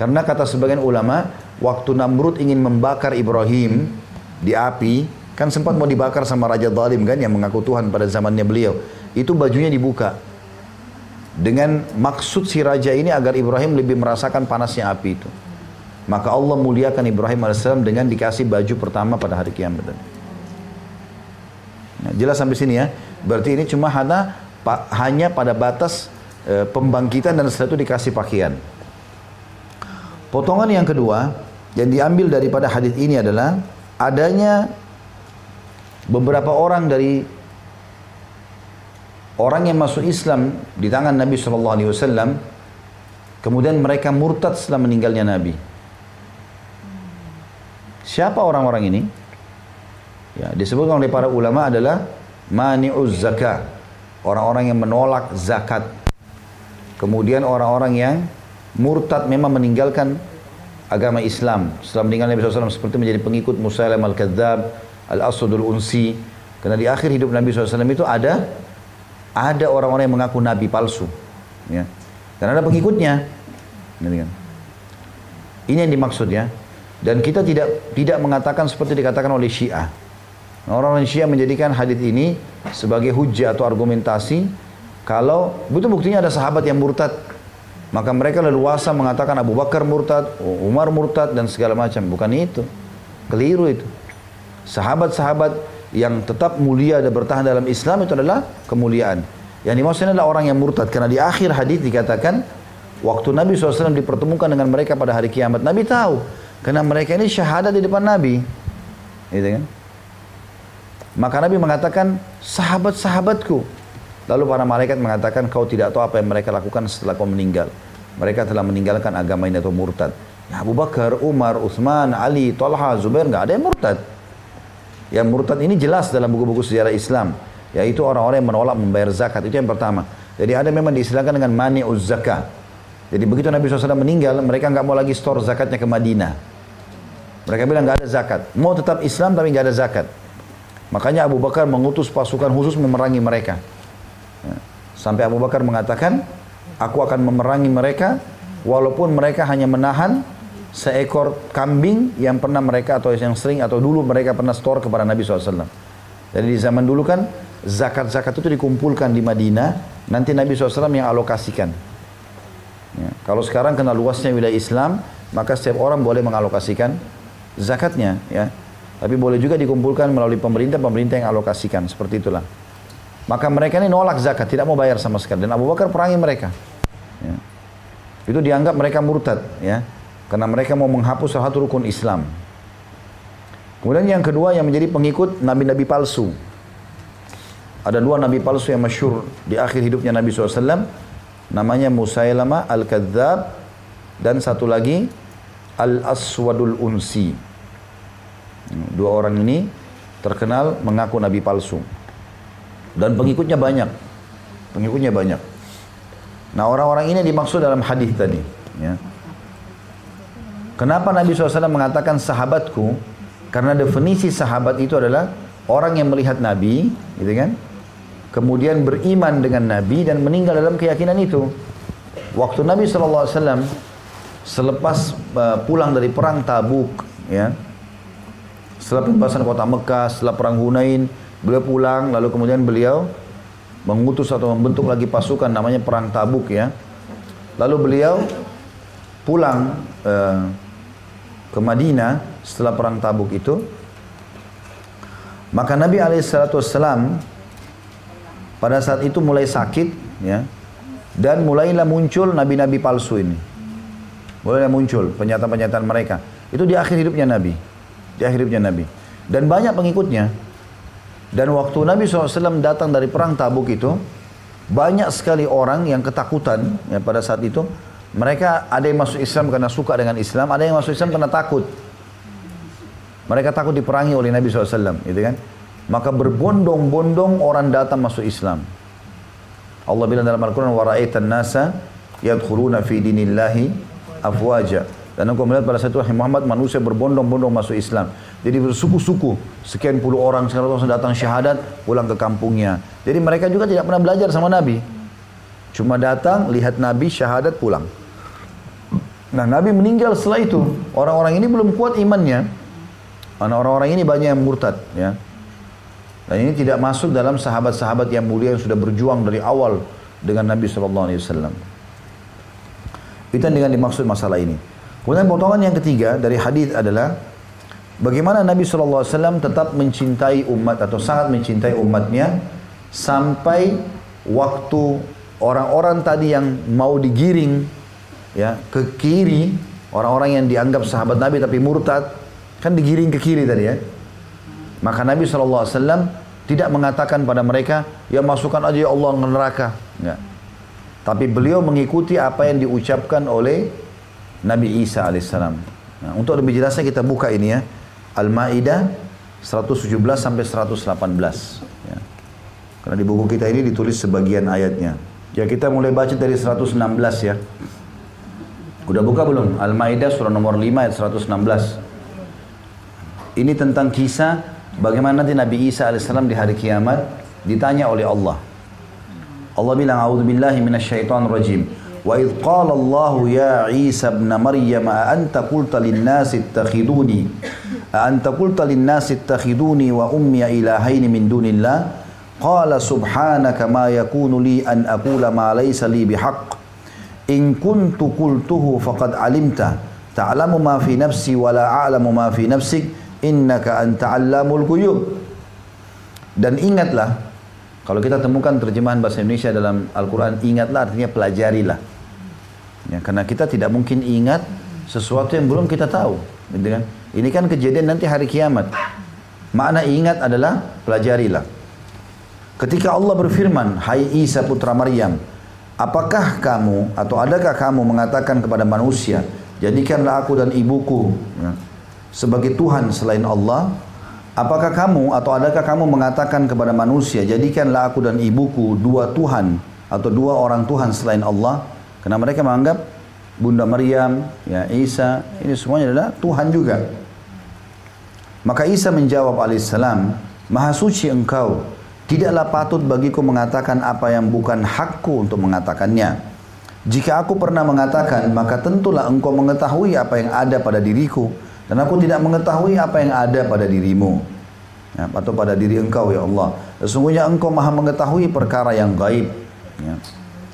Karena 0.00 0.24
kata 0.24 0.48
sebagian 0.48 0.80
ulama, 0.80 1.28
waktu 1.60 1.92
Namrud 1.92 2.40
ingin 2.40 2.64
membakar 2.64 3.12
Ibrahim 3.12 3.92
di 4.40 4.56
api, 4.56 5.04
kan 5.36 5.52
sempat 5.52 5.76
mau 5.76 5.84
dibakar 5.84 6.24
sama 6.24 6.48
Raja 6.48 6.72
Zalim 6.72 7.04
kan 7.04 7.20
yang 7.20 7.36
mengaku 7.36 7.60
Tuhan 7.60 7.92
pada 7.92 8.08
zamannya 8.08 8.40
beliau. 8.40 8.72
Itu 9.12 9.36
bajunya 9.36 9.68
dibuka. 9.68 10.16
Dengan 11.36 11.84
maksud 11.96 12.48
si 12.48 12.64
raja 12.64 12.92
ini 12.92 13.12
agar 13.12 13.36
Ibrahim 13.36 13.76
lebih 13.76 13.96
merasakan 13.96 14.48
panasnya 14.48 14.88
api 14.88 15.16
itu. 15.16 15.28
Maka 16.08 16.32
Allah 16.32 16.56
muliakan 16.56 17.04
Ibrahim 17.04 17.40
AS 17.48 17.68
dengan 17.84 18.08
dikasih 18.08 18.48
baju 18.48 18.74
pertama 18.80 19.20
pada 19.20 19.40
hari 19.40 19.52
kiamat. 19.52 19.92
Nah, 22.00 22.12
jelas 22.16 22.40
sampai 22.40 22.56
sini 22.56 22.80
ya. 22.80 22.88
Berarti 23.24 23.54
ini 23.56 23.64
cuma 23.64 23.88
hanya 23.92 24.34
hanya 24.94 25.30
pada 25.30 25.52
batas 25.52 26.06
e, 26.46 26.62
pembangkitan 26.70 27.34
dan 27.34 27.46
setelah 27.50 27.74
itu 27.74 27.78
dikasih 27.82 28.12
pakaian. 28.14 28.54
Potongan 30.30 30.70
yang 30.70 30.86
kedua 30.86 31.34
yang 31.74 31.88
diambil 31.90 32.30
daripada 32.30 32.70
hadis 32.70 32.94
ini 32.96 33.20
adalah 33.20 33.58
adanya 33.98 34.70
beberapa 36.08 36.52
orang 36.52 36.88
dari 36.88 37.24
orang 39.40 39.68
yang 39.68 39.78
masuk 39.80 40.06
Islam 40.06 40.56
di 40.78 40.88
tangan 40.88 41.16
Nabi 41.16 41.36
Shallallahu 41.36 41.74
Alaihi 41.74 41.88
Wasallam, 41.90 42.28
kemudian 43.42 43.80
mereka 43.82 44.14
murtad 44.14 44.54
setelah 44.54 44.86
meninggalnya 44.86 45.24
Nabi. 45.26 45.54
Siapa 48.02 48.42
orang-orang 48.42 48.82
ini? 48.88 49.00
Ya, 50.32 50.48
disebutkan 50.56 50.96
oleh 50.96 51.12
para 51.12 51.28
ulama 51.28 51.68
adalah 51.68 52.08
mani'uz 52.48 53.20
zakah 53.20 53.81
orang-orang 54.22 54.70
yang 54.70 54.78
menolak 54.78 55.34
zakat, 55.34 55.86
kemudian 56.98 57.42
orang-orang 57.42 57.92
yang 57.98 58.14
murtad 58.78 59.28
memang 59.28 59.52
meninggalkan 59.52 60.16
agama 60.92 61.24
Islam 61.24 61.72
setelah 61.80 62.04
meninggal 62.04 62.28
Nabi 62.28 62.40
SAW 62.44 62.68
seperti 62.68 63.00
menjadi 63.00 63.20
pengikut 63.24 63.56
Musailam 63.56 64.04
al-Kadzab, 64.04 64.60
al-Asudul 65.08 65.64
Unsi. 65.64 66.14
Karena 66.60 66.78
di 66.78 66.86
akhir 66.86 67.10
hidup 67.10 67.34
Nabi 67.34 67.50
SAW 67.50 67.82
itu 67.90 68.06
ada 68.06 68.46
ada 69.32 69.66
orang-orang 69.66 70.06
yang 70.06 70.14
mengaku 70.14 70.38
Nabi 70.38 70.68
palsu. 70.68 71.08
Ya. 71.72 71.88
Dan 72.38 72.52
ada 72.52 72.62
pengikutnya. 72.62 73.24
Gitu 73.98 74.14
kan. 74.22 74.30
Ini 75.66 75.78
yang 75.88 75.92
dimaksud 75.94 76.28
ya. 76.28 76.46
Dan 77.02 77.18
kita 77.18 77.42
tidak 77.42 77.94
tidak 77.98 78.18
mengatakan 78.22 78.70
seperti 78.70 78.94
dikatakan 78.94 79.32
oleh 79.34 79.50
Syiah. 79.50 79.90
Orang-orang 80.66 81.06
Syiah 81.06 81.26
menjadikan 81.26 81.74
hadis 81.74 81.98
ini 81.98 82.38
sebagai 82.70 83.10
hujah 83.10 83.50
atau 83.50 83.66
argumentasi 83.66 84.46
kalau 85.02 85.66
betul 85.66 85.90
buktinya 85.90 86.22
ada 86.22 86.30
sahabat 86.30 86.62
yang 86.62 86.78
murtad 86.78 87.10
maka 87.92 88.08
mereka 88.16 88.40
leluasa 88.40 88.88
mengatakan 88.96 89.36
Abu 89.36 89.52
Bakar 89.52 89.84
murtad, 89.84 90.32
Umar 90.40 90.88
murtad 90.88 91.36
dan 91.36 91.44
segala 91.44 91.76
macam. 91.76 92.00
Bukan 92.08 92.32
itu. 92.32 92.64
Keliru 93.28 93.68
itu. 93.68 93.84
Sahabat-sahabat 94.64 95.60
yang 95.92 96.24
tetap 96.24 96.56
mulia 96.56 97.04
dan 97.04 97.12
bertahan 97.12 97.44
dalam 97.44 97.68
Islam 97.68 98.08
itu 98.08 98.16
adalah 98.16 98.48
kemuliaan. 98.64 99.20
Yang 99.60 99.76
dimaksudnya 99.76 100.16
adalah 100.16 100.24
orang 100.32 100.48
yang 100.48 100.56
murtad. 100.56 100.88
Karena 100.88 101.04
di 101.04 101.20
akhir 101.20 101.52
hadis 101.52 101.84
dikatakan 101.84 102.40
waktu 103.04 103.28
Nabi 103.36 103.60
SAW 103.60 103.92
dipertemukan 103.92 104.48
dengan 104.48 104.72
mereka 104.72 104.96
pada 104.96 105.12
hari 105.12 105.28
kiamat. 105.28 105.60
Nabi 105.60 105.84
tahu. 105.84 106.24
Karena 106.64 106.80
mereka 106.80 107.12
ini 107.20 107.28
syahadat 107.28 107.76
di 107.76 107.84
depan 107.84 108.00
Nabi. 108.00 108.40
Gitu 109.28 109.48
kan? 109.60 109.62
Maka 111.12 111.44
Nabi 111.44 111.60
mengatakan, 111.60 112.16
sahabat-sahabatku, 112.40 113.82
Lalu 114.30 114.44
para 114.46 114.62
malaikat 114.62 114.98
mengatakan 115.02 115.50
kau 115.50 115.66
tidak 115.66 115.90
tahu 115.90 116.06
apa 116.06 116.22
yang 116.22 116.30
mereka 116.30 116.54
lakukan 116.54 116.86
setelah 116.86 117.18
kau 117.18 117.26
meninggal. 117.26 117.66
Mereka 118.22 118.46
telah 118.46 118.62
meninggalkan 118.62 119.10
agama 119.18 119.50
ini 119.50 119.58
atau 119.58 119.74
murtad. 119.74 120.14
Ya 120.46 120.62
Abu 120.62 120.76
Bakar, 120.76 121.18
Umar, 121.18 121.58
Utsman, 121.58 122.14
Ali, 122.14 122.54
Talha, 122.54 122.94
Zubair 123.02 123.26
nggak 123.26 123.50
ada 123.50 123.52
yang 123.58 123.64
murtad. 123.66 123.98
Yang 125.10 125.26
murtad 125.26 125.58
ini 125.58 125.74
jelas 125.74 126.14
dalam 126.14 126.30
buku-buku 126.30 126.62
sejarah 126.62 126.94
Islam. 126.94 127.34
Yaitu 127.72 128.04
orang-orang 128.04 128.44
yang 128.44 128.48
menolak 128.52 128.76
membayar 128.78 129.10
zakat. 129.10 129.42
Itu 129.48 129.58
yang 129.58 129.66
pertama. 129.66 130.06
Jadi 130.38 130.52
ada 130.54 130.68
memang 130.70 130.92
diistilahkan 130.94 131.34
dengan 131.34 131.50
mani 131.50 131.82
zakah. 131.98 132.46
Jadi 133.12 133.24
begitu 133.28 133.52
Nabi 133.52 133.68
SAW 133.68 133.92
meninggal, 133.96 134.40
mereka 134.40 134.72
nggak 134.72 134.84
mau 134.84 134.96
lagi 134.96 135.12
store 135.12 135.44
zakatnya 135.44 135.76
ke 135.76 135.84
Madinah. 135.84 136.32
Mereka 137.48 137.62
bilang 137.68 137.84
nggak 137.84 138.00
ada 138.00 138.08
zakat. 138.08 138.40
Mau 138.54 138.72
tetap 138.72 139.02
Islam 139.02 139.34
tapi 139.34 139.50
nggak 139.50 139.64
ada 139.66 139.74
zakat. 139.74 140.06
Makanya 140.92 141.24
Abu 141.24 141.40
Bakar 141.40 141.64
mengutus 141.64 142.12
pasukan 142.12 142.52
khusus 142.52 142.76
memerangi 142.76 143.18
mereka. 143.18 143.56
Sampai 144.92 145.24
Abu 145.24 145.40
Bakar 145.40 145.64
mengatakan, 145.64 146.22
aku 146.76 147.02
akan 147.02 147.26
memerangi 147.26 147.72
mereka 147.72 148.20
walaupun 148.62 149.16
mereka 149.16 149.48
hanya 149.48 149.66
menahan 149.66 150.22
seekor 150.72 151.50
kambing 151.50 152.16
yang 152.20 152.38
pernah 152.38 152.60
mereka 152.60 153.00
atau 153.00 153.12
yang 153.16 153.34
sering 153.34 153.64
atau 153.64 153.80
dulu 153.80 154.04
mereka 154.04 154.36
pernah 154.36 154.54
store 154.54 154.84
kepada 154.84 155.02
Nabi 155.02 155.24
SAW. 155.24 155.64
Jadi 156.32 156.46
di 156.48 156.58
zaman 156.60 156.84
dulu 156.84 157.04
kan 157.04 157.28
zakat-zakat 157.64 158.40
itu 158.40 158.48
dikumpulkan 158.56 159.12
di 159.12 159.20
Madinah, 159.20 159.68
nanti 160.12 160.32
Nabi 160.32 160.56
SAW 160.56 160.92
yang 160.92 161.08
alokasikan. 161.08 161.68
Ya. 162.92 163.10
Kalau 163.24 163.40
sekarang 163.40 163.76
kena 163.76 163.96
luasnya 163.96 164.32
wilayah 164.32 164.52
Islam, 164.52 165.00
maka 165.32 165.56
setiap 165.56 165.80
orang 165.80 166.00
boleh 166.04 166.20
mengalokasikan 166.20 166.96
zakatnya. 167.56 168.20
Ya. 168.28 168.48
Tapi 169.02 169.18
boleh 169.18 169.42
juga 169.42 169.58
dikumpulkan 169.58 170.14
melalui 170.14 170.38
pemerintah, 170.38 170.78
pemerintah 170.78 171.18
yang 171.18 171.34
alokasikan. 171.34 171.90
Seperti 171.90 172.22
itulah. 172.22 172.46
Maka 173.26 173.50
mereka 173.50 173.82
ini 173.82 173.90
nolak 173.90 174.22
zakat, 174.22 174.46
tidak 174.46 174.62
mau 174.62 174.78
bayar 174.78 175.02
sama 175.02 175.18
sekali. 175.18 175.42
Dan 175.42 175.50
Abu 175.50 175.66
Bakar 175.66 175.90
perangi 175.90 176.14
mereka. 176.14 176.54
Ya. 177.18 177.34
Itu 178.30 178.38
dianggap 178.38 178.78
mereka 178.78 179.02
murtad, 179.02 179.42
ya, 179.58 179.82
karena 180.30 180.46
mereka 180.46 180.78
mau 180.78 180.86
menghapus 180.86 181.34
salah 181.34 181.50
satu 181.50 181.66
rukun 181.66 181.82
Islam. 181.82 182.22
Kemudian 183.82 184.06
yang 184.06 184.22
kedua 184.22 184.54
yang 184.54 184.62
menjadi 184.62 184.86
pengikut 184.86 185.42
nabi-nabi 185.42 185.82
palsu. 185.82 186.30
Ada 187.82 187.98
dua 187.98 188.22
nabi 188.22 188.38
palsu 188.38 188.70
yang 188.70 188.78
masyur 188.78 189.26
di 189.42 189.58
akhir 189.58 189.82
hidupnya 189.82 190.14
Nabi 190.14 190.30
SAW. 190.30 190.86
Namanya 191.50 191.90
Musailama 191.90 192.70
Al-Kadzab 192.70 193.58
dan 194.22 194.38
satu 194.38 194.70
lagi 194.70 195.10
Al-Aswadul 195.74 196.78
Unsi. 196.78 197.51
Dua 198.72 199.10
orang 199.20 199.36
ini 199.40 199.68
terkenal 200.24 200.80
mengaku 200.80 201.20
nabi 201.20 201.44
palsu. 201.44 201.80
Dan 202.96 203.16
pengikutnya 203.16 203.56
banyak. 203.56 203.88
Pengikutnya 204.72 205.12
banyak. 205.12 205.40
Nah 206.52 206.64
orang-orang 206.68 207.08
ini 207.12 207.20
dimaksud 207.24 207.60
dalam 207.60 207.80
hadis 207.80 208.12
tadi. 208.12 208.40
Ya. 208.80 208.96
Kenapa 210.76 211.12
Nabi 211.12 211.36
SAW 211.36 211.68
mengatakan 211.68 212.16
sahabatku? 212.16 212.96
Karena 213.52 213.76
definisi 213.76 214.32
sahabat 214.32 214.80
itu 214.80 214.96
adalah 214.96 215.28
orang 215.68 216.00
yang 216.00 216.08
melihat 216.08 216.40
Nabi, 216.40 216.88
gitu 217.20 217.32
kan? 217.36 217.52
Kemudian 218.32 218.80
beriman 218.80 219.44
dengan 219.44 219.68
Nabi 219.68 220.08
dan 220.08 220.24
meninggal 220.24 220.56
dalam 220.56 220.80
keyakinan 220.80 221.20
itu. 221.20 221.52
Waktu 222.32 222.64
Nabi 222.64 222.88
SAW 222.88 223.28
selepas 224.42 225.12
uh, 225.36 225.60
pulang 225.68 225.92
dari 225.92 226.08
perang 226.08 226.40
Tabuk, 226.40 227.04
ya, 227.28 227.52
setelah 228.82 229.06
pembahasan 229.06 229.46
kota 229.46 229.62
Mekah, 229.62 230.10
setelah 230.10 230.34
perang 230.34 230.58
Hunain, 230.58 231.06
Beliau 231.42 231.58
pulang 231.58 232.14
lalu 232.14 232.30
kemudian 232.30 232.62
beliau 232.62 233.10
mengutus 233.82 234.30
atau 234.30 234.54
membentuk 234.54 234.86
lagi 234.86 235.10
pasukan 235.10 235.50
namanya 235.50 235.82
perang 235.82 236.14
Tabuk 236.14 236.46
ya. 236.46 236.70
Lalu 237.58 237.76
beliau 237.82 238.22
pulang 239.26 239.74
eh, 240.06 240.42
ke 241.50 241.58
Madinah 241.58 242.22
setelah 242.46 242.78
perang 242.78 243.02
Tabuk 243.02 243.34
itu. 243.34 243.58
Maka 245.50 245.74
Nabi 245.74 245.98
Alaihissalam 245.98 247.18
pada 248.62 248.78
saat 248.78 249.02
itu 249.02 249.18
mulai 249.18 249.44
sakit 249.44 249.88
ya 250.22 250.46
dan 251.18 251.42
mulailah 251.42 251.84
muncul 251.84 252.30
nabi-nabi 252.30 252.78
palsu 252.78 253.18
ini. 253.18 253.36
Mulailah 254.46 254.70
muncul 254.70 255.10
pernyataan-pernyataan 255.10 255.84
mereka. 255.84 256.22
Itu 256.54 256.62
di 256.70 256.78
akhir 256.78 257.02
hidupnya 257.02 257.26
Nabi 257.26 257.71
Di 258.21 258.23
akhir 258.25 258.43
hidupnya 258.43 258.71
Nabi. 258.71 258.83
Dan 259.27 259.45
banyak 259.45 259.73
pengikutnya. 259.75 260.31
Dan 261.27 261.51
waktu 261.51 261.79
Nabi 261.83 262.07
SAW 262.07 262.63
datang 262.63 262.89
dari 262.89 263.11
perang 263.11 263.35
tabuk 263.35 263.67
itu, 263.67 263.93
banyak 264.71 265.11
sekali 265.11 265.43
orang 265.43 265.87
yang 265.87 265.99
ketakutan 265.99 266.79
ya, 266.87 266.99
pada 267.03 267.19
saat 267.19 267.43
itu. 267.43 267.67
Mereka 268.15 268.71
ada 268.71 268.87
yang 268.87 269.03
masuk 269.03 269.19
Islam 269.19 269.51
karena 269.51 269.67
suka 269.67 269.99
dengan 269.99 270.15
Islam, 270.15 270.47
ada 270.49 270.63
yang 270.63 270.79
masuk 270.79 270.95
Islam 270.95 271.11
karena 271.11 271.27
takut. 271.27 271.67
Mereka 273.27 273.51
takut 273.51 273.75
diperangi 273.75 274.15
oleh 274.15 274.31
Nabi 274.31 274.47
SAW, 274.47 275.03
gitu 275.03 275.19
kan? 275.19 275.35
Maka 275.91 276.09
berbondong-bondong 276.15 277.43
orang 277.43 277.67
datang 277.67 277.99
masuk 277.99 278.23
Islam. 278.23 278.63
Allah 279.87 280.05
bilang 280.07 280.23
dalam 280.23 280.39
Al-Quran, 280.39 280.71
وَرَأَيْتَ 280.71 281.15
النَّاسَ 281.19 281.53
يَدْخُلُونَ 282.23 282.79
فِي 282.87 283.03
دِينِ 283.03 283.19
اللَّهِ 283.27 283.55
أَفْوَاجًا 284.23 284.81
dan 285.12 285.28
engkau 285.28 285.44
melihat 285.44 285.68
pada 285.68 285.76
saat 285.76 285.92
itu 285.92 286.00
Muhammad 286.16 286.48
manusia 286.48 286.80
berbondong-bondong 286.80 287.52
masuk 287.52 287.76
Islam. 287.76 288.08
Jadi 288.40 288.56
bersuku-suku, 288.56 289.36
sekian 289.60 290.00
puluh 290.00 290.16
orang, 290.24 290.48
sekian 290.48 290.64
orang 290.64 290.88
datang 290.88 291.12
syahadat, 291.12 291.60
pulang 291.84 292.08
ke 292.08 292.16
kampungnya. 292.16 292.80
Jadi 293.04 293.20
mereka 293.20 293.52
juga 293.52 293.68
tidak 293.68 293.84
pernah 293.84 294.00
belajar 294.00 294.32
sama 294.32 294.48
Nabi. 294.48 294.80
Cuma 295.76 296.00
datang, 296.00 296.48
lihat 296.48 296.80
Nabi, 296.80 297.12
syahadat, 297.12 297.60
pulang. 297.60 297.84
Nah 299.32 299.44
Nabi 299.48 299.72
meninggal 299.72 300.16
setelah 300.16 300.40
itu. 300.44 300.60
Orang-orang 300.96 301.36
ini 301.40 301.46
belum 301.48 301.76
kuat 301.76 302.00
imannya. 302.00 302.48
Karena 303.36 303.54
orang-orang 303.60 303.96
ini 303.96 304.02
banyak 304.04 304.28
yang 304.32 304.40
murtad. 304.40 304.80
Ya. 304.96 305.16
Dan 306.28 306.36
ini 306.48 306.52
tidak 306.56 306.80
masuk 306.80 307.12
dalam 307.12 307.36
sahabat-sahabat 307.36 308.08
yang 308.08 308.24
mulia 308.24 308.56
yang 308.56 308.62
sudah 308.64 308.76
berjuang 308.76 309.28
dari 309.28 309.44
awal 309.44 309.84
dengan 310.24 310.48
Nabi 310.52 310.68
SAW. 310.68 311.08
Itu 313.32 313.42
yang 313.44 313.56
dengan 313.56 313.72
dimaksud 313.72 314.04
masalah 314.04 314.40
ini. 314.40 314.71
Kemudian 315.02 315.26
potongan 315.26 315.60
yang 315.66 315.74
ketiga 315.74 316.14
dari 316.14 316.38
hadis 316.38 316.70
adalah 316.70 317.18
bagaimana 317.98 318.46
Nabi 318.46 318.62
SAW 318.62 319.02
tetap 319.42 319.74
mencintai 319.74 320.46
umat 320.46 320.78
atau 320.78 321.02
sangat 321.02 321.34
mencintai 321.34 321.74
umatnya 321.74 322.38
sampai 322.94 323.74
waktu 324.30 325.02
orang-orang 325.42 326.06
tadi 326.06 326.30
yang 326.30 326.46
mau 326.70 327.02
digiring 327.02 327.66
ya 328.38 328.62
ke 328.70 328.94
kiri 328.94 329.50
orang-orang 329.90 330.38
yang 330.38 330.46
dianggap 330.46 330.86
sahabat 330.86 331.18
Nabi 331.18 331.42
tapi 331.42 331.58
murtad 331.58 332.14
kan 332.62 332.78
digiring 332.78 333.10
ke 333.10 333.18
kiri 333.18 333.42
tadi 333.42 333.64
ya. 333.66 333.74
Maka 334.82 335.02
Nabi 335.02 335.26
SAW 335.26 335.66
tidak 336.46 336.68
mengatakan 336.70 337.26
pada 337.26 337.42
mereka 337.42 337.86
ya 338.06 338.22
masukkan 338.22 338.62
aja 338.66 338.86
ya 338.86 338.88
Allah 338.90 339.10
ke 339.14 339.26
neraka. 339.26 339.68
Enggak. 339.98 340.18
Tapi 341.02 341.24
beliau 341.26 341.58
mengikuti 341.58 342.14
apa 342.14 342.46
yang 342.46 342.62
diucapkan 342.62 343.26
oleh 343.26 343.81
Nabi 344.42 344.82
Isa 344.82 345.06
alaihissalam. 345.06 345.54
Nah, 346.02 346.12
untuk 346.18 346.34
lebih 346.34 346.58
jelasnya 346.58 346.82
kita 346.82 347.02
buka 347.06 347.30
ini 347.30 347.54
ya. 347.54 347.62
Al-Maidah 348.18 348.90
117 349.40 350.18
sampai 350.18 350.44
118. 350.44 351.62
Ya. 351.86 351.98
Karena 352.82 352.96
di 352.98 353.06
buku 353.06 353.24
kita 353.30 353.46
ini 353.48 353.62
ditulis 353.62 353.98
sebagian 354.02 354.50
ayatnya. 354.50 354.98
Ya 355.32 355.48
kita 355.48 355.70
mulai 355.72 355.94
baca 355.94 356.12
dari 356.12 356.34
116 356.34 356.76
ya. 357.24 357.38
Udah 358.84 359.00
buka 359.00 359.22
belum? 359.22 359.62
Al-Maidah 359.62 360.10
surah 360.10 360.28
nomor 360.28 360.58
5 360.58 360.82
ayat 360.82 360.94
116. 360.98 361.78
Ini 363.38 363.56
tentang 363.56 363.88
kisah 363.88 364.42
bagaimana 364.82 365.24
nanti 365.24 365.32
Nabi 365.32 365.70
Isa 365.70 365.88
alaihissalam 365.88 366.28
di 366.28 366.34
hari 366.36 366.58
kiamat 366.58 367.00
ditanya 367.46 367.88
oleh 367.88 368.04
Allah. 368.04 368.36
Allah 369.56 369.74
bilang, 369.76 369.96
"A'udzu 370.02 370.24
billahi 370.26 370.60
minasyaitonir 370.60 371.30
rajim." 371.32 371.81
Wa 372.02 372.18
idh 372.18 372.34
qala 372.42 372.74
Allah 372.74 373.14
ya 373.30 373.54
Isa 373.70 374.10
ibn 374.10 374.26
Maryam 374.26 374.90
a 374.90 375.14
anta 375.14 375.46
qulta 375.46 375.78
lin-nasi 375.78 376.42
ittakhiduni? 376.42 377.30
A 377.94 378.10
anta 378.10 378.34
qulta 378.34 378.66
lin-nasi 378.66 379.22
ittakhiduni 379.22 379.94
wa 379.94 380.10
ummi 380.10 380.42
ilahaini 380.42 381.06
min 381.06 381.30
dunillah? 381.30 382.02
Qala 382.42 382.82
subhanaka 382.82 383.70
ma 383.70 383.86
yakunu 383.86 384.42
li 384.42 384.66
an 384.66 384.82
aqula 384.82 385.30
ma 385.30 385.54
laysa 385.54 385.86
li 385.86 386.02
bihaqq. 386.02 386.58
In 387.30 387.54
kuntu 387.62 388.10
qultuhu 388.18 388.82
faqad 388.82 389.14
alimta. 389.14 389.78
Ta'lamu 390.10 390.58
ma 390.58 390.82
fi 390.82 390.98
nafsi 390.98 391.38
wa 391.38 391.54
la 391.54 391.86
a'lamu 391.86 392.10
ma 392.10 392.34
fi 392.34 392.50
nafsik. 392.50 392.90
Innaka 393.22 393.78
anta 393.78 394.10
'allamul 394.18 394.66
ghuyub. 394.66 394.98
Dan 396.34 396.58
ingatlah 396.58 397.30
kalau 397.86 398.02
kita 398.02 398.18
temukan 398.18 398.58
terjemahan 398.58 398.98
bahasa 398.98 399.22
Indonesia 399.22 399.54
dalam 399.54 399.86
Al-Quran, 399.94 400.42
ingatlah 400.42 400.90
artinya 400.90 401.06
pelajarilah. 401.06 401.91
Ya, 402.90 402.98
karena 402.98 403.22
kita 403.22 403.46
tidak 403.46 403.70
mungkin 403.70 404.02
ingat 404.02 404.42
sesuatu 404.90 405.38
yang 405.38 405.46
belum 405.46 405.70
kita 405.70 405.86
tahu. 405.86 406.18
Gitu 406.50 406.68
kan? 406.68 406.82
Ini 407.12 407.28
kan 407.30 407.44
kejadian 407.46 407.92
nanti 407.92 408.08
hari 408.08 408.26
kiamat. 408.26 408.72
Makna 409.52 409.84
ingat 409.84 410.18
adalah 410.18 410.64
pelajarilah. 410.88 411.44
Ketika 412.56 412.96
Allah 412.96 413.14
berfirman, 413.18 413.76
Hai 413.80 414.06
Isa 414.16 414.40
putra 414.46 414.72
Maryam, 414.72 415.20
apakah 415.76 416.40
kamu 416.40 416.96
atau 416.96 417.20
adakah 417.20 417.52
kamu 417.58 417.84
mengatakan 417.84 418.40
kepada 418.40 418.64
manusia, 418.64 419.26
jadikanlah 419.60 420.24
aku 420.24 420.38
dan 420.40 420.54
ibuku 420.54 421.12
ya, 421.42 421.52
sebagai 422.14 422.54
Tuhan 422.56 422.88
selain 422.94 423.26
Allah? 423.26 423.72
Apakah 424.32 424.72
kamu 424.72 425.12
atau 425.12 425.36
adakah 425.36 425.60
kamu 425.60 425.84
mengatakan 425.84 426.48
kepada 426.48 426.72
manusia, 426.72 427.20
jadikanlah 427.20 427.92
aku 427.92 428.00
dan 428.00 428.16
ibuku 428.16 428.80
dua 428.80 429.12
Tuhan 429.12 429.60
atau 429.92 430.08
dua 430.08 430.32
orang 430.40 430.64
Tuhan 430.64 430.88
selain 430.96 431.20
Allah? 431.20 431.68
Karena 432.02 432.18
mereka 432.18 432.42
menganggap 432.42 432.82
Bunda 433.38 433.64
Maryam, 433.64 434.28
ya 434.44 434.68
Isa, 434.68 435.24
ini 435.40 435.54
semuanya 435.56 435.94
adalah 435.94 436.08
Tuhan 436.18 436.52
juga. 436.52 436.76
Maka 438.42 438.66
Isa 438.66 438.90
menjawab 438.90 439.38
alaihissalam, 439.38 440.18
Maha 440.50 440.74
suci 440.74 441.08
engkau, 441.08 441.62
tidaklah 442.10 442.50
patut 442.50 442.82
bagiku 442.82 443.22
mengatakan 443.22 443.80
apa 443.80 444.10
yang 444.12 444.28
bukan 444.28 444.66
hakku 444.66 445.24
untuk 445.24 445.40
mengatakannya. 445.40 446.18
Jika 446.82 447.22
aku 447.22 447.38
pernah 447.38 447.62
mengatakan, 447.62 448.26
maka 448.34 448.58
tentulah 448.58 449.06
engkau 449.06 449.30
mengetahui 449.30 449.94
apa 449.94 450.18
yang 450.18 450.28
ada 450.34 450.58
pada 450.58 450.82
diriku, 450.82 451.30
dan 451.70 451.78
aku 451.78 452.02
tidak 452.02 452.18
mengetahui 452.18 452.74
apa 452.74 452.96
yang 452.98 453.12
ada 453.14 453.40
pada 453.46 453.64
dirimu. 453.70 454.18
Ya, 454.92 455.08
atau 455.08 455.32
pada 455.32 455.56
diri 455.56 455.80
engkau 455.80 456.12
ya 456.12 456.20
Allah. 456.20 456.52
Sesungguhnya 456.84 457.24
engkau 457.24 457.48
maha 457.48 457.72
mengetahui 457.72 458.28
perkara 458.28 458.76
yang 458.76 458.92
gaib. 458.92 459.24
Ya. 459.80 459.96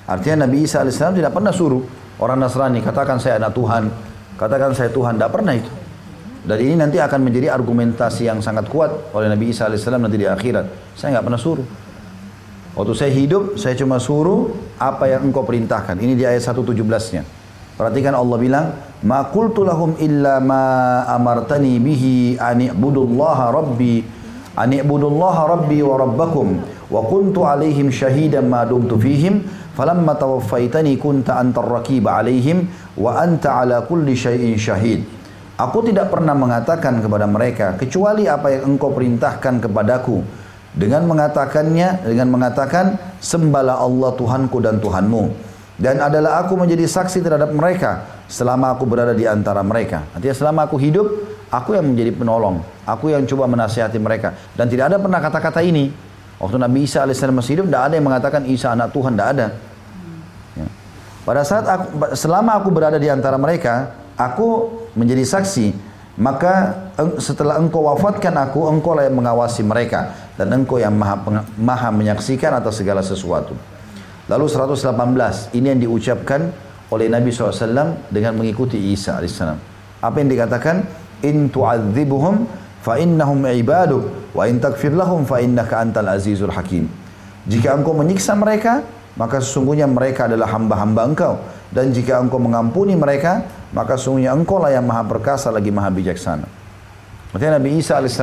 Artinya 0.08 0.48
Nabi 0.48 0.64
Isa 0.64 0.80
AS 0.80 0.96
tidak 0.96 1.36
pernah 1.36 1.52
suruh 1.52 1.84
orang 2.16 2.40
Nasrani 2.40 2.80
katakan 2.80 3.20
saya 3.20 3.36
anak 3.36 3.52
Tuhan, 3.52 3.92
katakan 4.40 4.72
saya 4.72 4.88
Tuhan, 4.88 5.20
tidak 5.20 5.36
pernah 5.36 5.52
itu. 5.52 5.68
Dan 6.48 6.64
ini 6.64 6.74
nanti 6.80 6.96
akan 6.96 7.28
menjadi 7.28 7.52
argumentasi 7.52 8.24
yang 8.24 8.40
sangat 8.40 8.72
kuat 8.72 9.12
oleh 9.12 9.28
Nabi 9.28 9.52
Isa 9.52 9.68
AS 9.68 9.84
nanti 9.84 10.16
di 10.16 10.24
akhirat. 10.24 10.96
Saya 10.96 11.20
nggak 11.20 11.26
pernah 11.28 11.40
suruh. 11.40 11.68
Waktu 12.72 12.94
saya 12.94 13.10
hidup, 13.12 13.60
saya 13.60 13.74
cuma 13.76 14.00
suruh 14.00 14.54
apa 14.80 15.12
yang 15.12 15.28
engkau 15.28 15.44
perintahkan. 15.44 15.98
Ini 15.98 16.14
di 16.14 16.24
ayat 16.24 16.40
117-nya. 16.40 17.26
Perhatikan 17.74 18.14
Allah 18.14 18.38
bilang, 18.38 18.66
Ma 19.04 19.28
qultu 19.28 19.62
lahum 19.62 19.94
illa 20.02 20.38
ma 20.38 21.02
amartani 21.10 21.78
bihi 21.78 22.38
an 22.38 22.58
i'budullaha 22.58 23.50
rabbi 23.54 24.02
an 24.58 24.70
i'budullaha 24.74 25.58
rabbi 25.58 25.78
wa 25.82 25.94
rabbakum 26.02 26.58
wa 26.88 27.04
kuntu 27.04 27.44
alaihim 27.44 27.92
syahidan 27.92 28.48
ma 28.48 28.64
dumtu 28.64 28.96
fihim 28.96 29.44
falamma 29.76 30.16
tawaffaitani 30.16 30.96
kunta 30.96 31.36
antar 31.36 31.64
raqib 31.64 32.08
alaihim 32.08 32.68
wa 32.96 33.20
anta 33.20 33.60
ala 33.60 33.84
kulli 33.84 34.16
syai'in 34.16 34.56
syahid 34.56 35.18
Aku 35.58 35.82
tidak 35.82 36.14
pernah 36.14 36.38
mengatakan 36.38 37.02
kepada 37.02 37.26
mereka 37.26 37.74
kecuali 37.74 38.30
apa 38.30 38.54
yang 38.54 38.78
engkau 38.78 38.94
perintahkan 38.94 39.58
kepadaku. 39.66 40.22
Dengan 40.70 41.02
mengatakannya 41.10 42.06
dengan 42.06 42.30
mengatakan 42.30 42.94
sembahlah 43.18 43.82
Allah 43.82 44.14
Tuhanku 44.14 44.62
dan 44.62 44.78
Tuhanmu. 44.78 45.50
Dan 45.74 45.98
adalah 45.98 46.46
aku 46.46 46.54
menjadi 46.54 46.86
saksi 46.86 47.26
terhadap 47.26 47.50
mereka 47.50 48.06
selama 48.30 48.78
aku 48.78 48.86
berada 48.86 49.10
di 49.10 49.26
antara 49.26 49.58
mereka. 49.66 50.06
Artinya 50.14 50.36
selama 50.38 50.70
aku 50.70 50.78
hidup, 50.78 51.06
aku 51.50 51.74
yang 51.74 51.90
menjadi 51.90 52.14
penolong, 52.14 52.62
aku 52.86 53.10
yang 53.10 53.26
coba 53.26 53.50
menasihati 53.50 53.98
mereka. 53.98 54.38
Dan 54.54 54.70
tidak 54.70 54.94
ada 54.94 55.02
pernah 55.02 55.18
kata-kata 55.18 55.58
ini. 55.66 55.90
Waktu 56.38 56.56
Nabi 56.58 56.86
Isa 56.86 57.02
alaihissalam 57.02 57.38
masih 57.38 57.58
hidup, 57.58 57.66
tidak 57.66 57.82
ada 57.90 57.94
yang 57.98 58.06
mengatakan 58.06 58.42
Isa 58.46 58.70
anak 58.70 58.94
Tuhan, 58.94 59.18
tidak 59.18 59.28
ada. 59.34 59.46
Pada 61.26 61.42
saat 61.44 61.66
aku, 61.68 62.16
selama 62.16 62.56
aku 62.56 62.72
berada 62.72 62.96
di 62.96 63.10
antara 63.10 63.36
mereka, 63.36 63.92
aku 64.16 64.70
menjadi 64.96 65.26
saksi. 65.28 65.90
Maka 66.18 66.74
setelah 67.22 67.62
engkau 67.62 67.86
wafatkan 67.86 68.34
aku, 68.34 68.66
engkau 68.66 68.96
lah 68.96 69.06
yang 69.06 69.18
mengawasi 69.18 69.62
mereka. 69.62 70.14
Dan 70.34 70.50
engkau 70.50 70.80
yang 70.80 70.94
maha, 70.96 71.44
maha 71.54 71.90
menyaksikan 71.92 72.58
atas 72.58 72.80
segala 72.80 73.04
sesuatu. 73.04 73.54
Lalu 74.26 74.46
118, 74.50 75.54
ini 75.54 75.66
yang 75.68 75.80
diucapkan 75.84 76.48
oleh 76.88 77.06
Nabi 77.12 77.28
SAW 77.28 78.08
dengan 78.08 78.32
mengikuti 78.34 78.80
Isa 78.90 79.20
AS. 79.20 79.38
Apa 80.00 80.16
yang 80.18 80.32
dikatakan? 80.32 80.86
In 81.22 81.50
tu'adzibuhum 81.50 82.46
fa 82.82 82.96
innahum 83.00 83.42
ibaduk 83.46 84.34
wa 84.34 84.42
in 84.46 84.62
takfir 84.62 84.94
lahum 84.94 85.26
fa 85.26 85.42
innaka 85.42 85.82
antal 85.82 86.08
azizul 86.10 86.52
hakim. 86.52 86.86
Jika 87.48 87.74
engkau 87.74 87.96
menyiksa 87.96 88.36
mereka, 88.36 88.84
maka 89.18 89.42
sesungguhnya 89.42 89.88
mereka 89.88 90.30
adalah 90.30 90.46
hamba-hamba 90.52 91.02
engkau. 91.08 91.34
Dan 91.68 91.90
jika 91.92 92.20
engkau 92.20 92.38
mengampuni 92.38 92.94
mereka, 92.94 93.44
maka 93.74 93.96
sesungguhnya 93.96 94.32
engkau 94.36 94.60
lah 94.60 94.72
yang 94.72 94.84
maha 94.84 95.04
perkasa 95.04 95.50
lagi 95.50 95.72
maha 95.72 95.90
bijaksana. 95.90 96.46
Maksudnya 97.32 97.60
Nabi 97.60 97.76
Isa 97.76 98.00
AS 98.00 98.16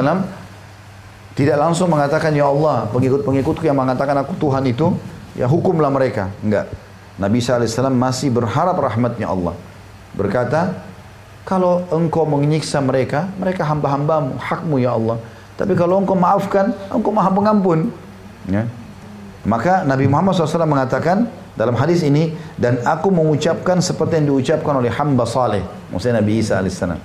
tidak 1.36 1.58
langsung 1.60 1.92
mengatakan, 1.92 2.32
Ya 2.32 2.48
Allah, 2.48 2.88
pengikut-pengikutku 2.96 3.68
yang 3.68 3.76
mengatakan 3.76 4.16
aku 4.24 4.40
Tuhan 4.40 4.64
itu, 4.66 4.96
ya 5.36 5.52
hukumlah 5.52 5.92
mereka. 5.92 6.32
Enggak. 6.40 6.72
Nabi 7.20 7.44
Isa 7.44 7.60
AS 7.60 7.76
masih 7.76 8.32
berharap 8.32 8.80
rahmatnya 8.80 9.28
Allah. 9.28 9.54
Berkata, 10.16 10.85
kalau 11.46 11.86
engkau 11.94 12.26
menyiksa 12.26 12.82
mereka, 12.82 13.30
mereka 13.38 13.62
hamba-hambamu, 13.70 14.34
hakmu 14.42 14.82
ya 14.82 14.98
Allah. 14.98 15.22
Tapi 15.56 15.78
kalau 15.78 16.02
engkau 16.02 16.18
maafkan, 16.18 16.74
engkau 16.90 17.14
maha 17.14 17.30
pengampun. 17.30 17.94
Ya. 18.50 18.66
Maka 19.46 19.86
Nabi 19.86 20.10
Muhammad 20.10 20.34
SAW 20.34 20.66
mengatakan 20.66 21.30
dalam 21.54 21.78
hadis 21.78 22.02
ini 22.02 22.34
dan 22.58 22.82
aku 22.82 23.14
mengucapkan 23.14 23.78
seperti 23.78 24.20
yang 24.20 24.34
diucapkan 24.34 24.74
oleh 24.82 24.90
hamba 24.90 25.24
saleh, 25.30 25.62
maksudnya 25.94 26.20
Nabi 26.20 26.42
Isa 26.42 26.58
alaihissalam. 26.58 27.00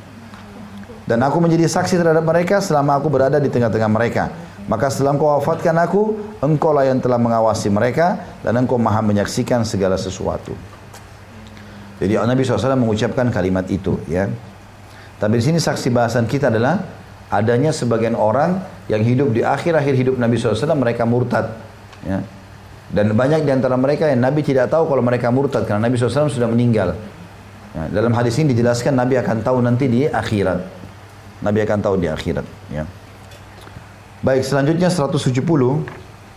Dan 1.05 1.21
aku 1.21 1.37
menjadi 1.43 1.69
saksi 1.69 2.01
terhadap 2.01 2.25
mereka 2.25 2.65
selama 2.65 2.97
aku 2.97 3.13
berada 3.13 3.37
di 3.37 3.53
tengah-tengah 3.53 3.91
mereka. 3.93 4.33
Maka 4.71 4.89
setelah 4.89 5.19
engkau 5.19 5.37
wafatkan 5.37 5.77
aku, 5.77 6.03
engkau 6.41 6.73
lah 6.73 6.89
yang 6.89 7.03
telah 7.03 7.19
mengawasi 7.21 7.69
mereka 7.69 8.17
dan 8.41 8.57
engkau 8.57 8.81
maha 8.81 9.03
menyaksikan 9.05 9.67
segala 9.67 10.01
sesuatu. 10.01 10.55
Jadi 12.01 12.17
Nabi 12.17 12.41
SAW 12.43 12.81
mengucapkan 12.81 13.29
kalimat 13.29 13.69
itu, 13.69 14.01
ya. 14.09 14.27
Tapi 15.21 15.37
di 15.37 15.45
sini 15.45 15.61
saksi 15.61 15.93
bahasan 15.93 16.25
kita 16.25 16.49
adalah 16.49 16.81
adanya 17.29 17.77
sebagian 17.77 18.17
orang 18.17 18.65
yang 18.89 19.05
hidup 19.05 19.37
di 19.37 19.45
akhir-akhir 19.45 19.95
hidup 19.95 20.15
Nabi 20.17 20.41
SAW 20.41 20.75
mereka 20.75 21.05
murtad 21.05 21.53
Ya. 22.01 22.25
Dan 22.91 23.15
banyak 23.15 23.47
di 23.47 23.51
antara 23.55 23.79
mereka 23.79 24.11
yang 24.11 24.19
Nabi 24.19 24.43
tidak 24.43 24.73
tahu 24.73 24.91
kalau 24.91 25.03
mereka 25.05 25.31
murtad 25.31 25.63
karena 25.63 25.87
Nabi 25.87 25.95
SAW 25.95 26.27
sudah 26.27 26.51
meninggal. 26.51 26.99
Ya, 27.71 27.87
dalam 27.87 28.11
hadis 28.19 28.35
ini 28.43 28.51
dijelaskan 28.51 28.99
Nabi 28.99 29.15
akan 29.15 29.47
tahu 29.47 29.63
nanti 29.63 29.87
di 29.87 30.11
akhirat. 30.11 30.59
Nabi 31.39 31.59
akan 31.63 31.79
tahu 31.79 31.95
di 32.03 32.11
akhirat. 32.11 32.43
Ya. 32.75 32.83
Baik, 34.27 34.43
selanjutnya 34.43 34.91
170 34.91 35.87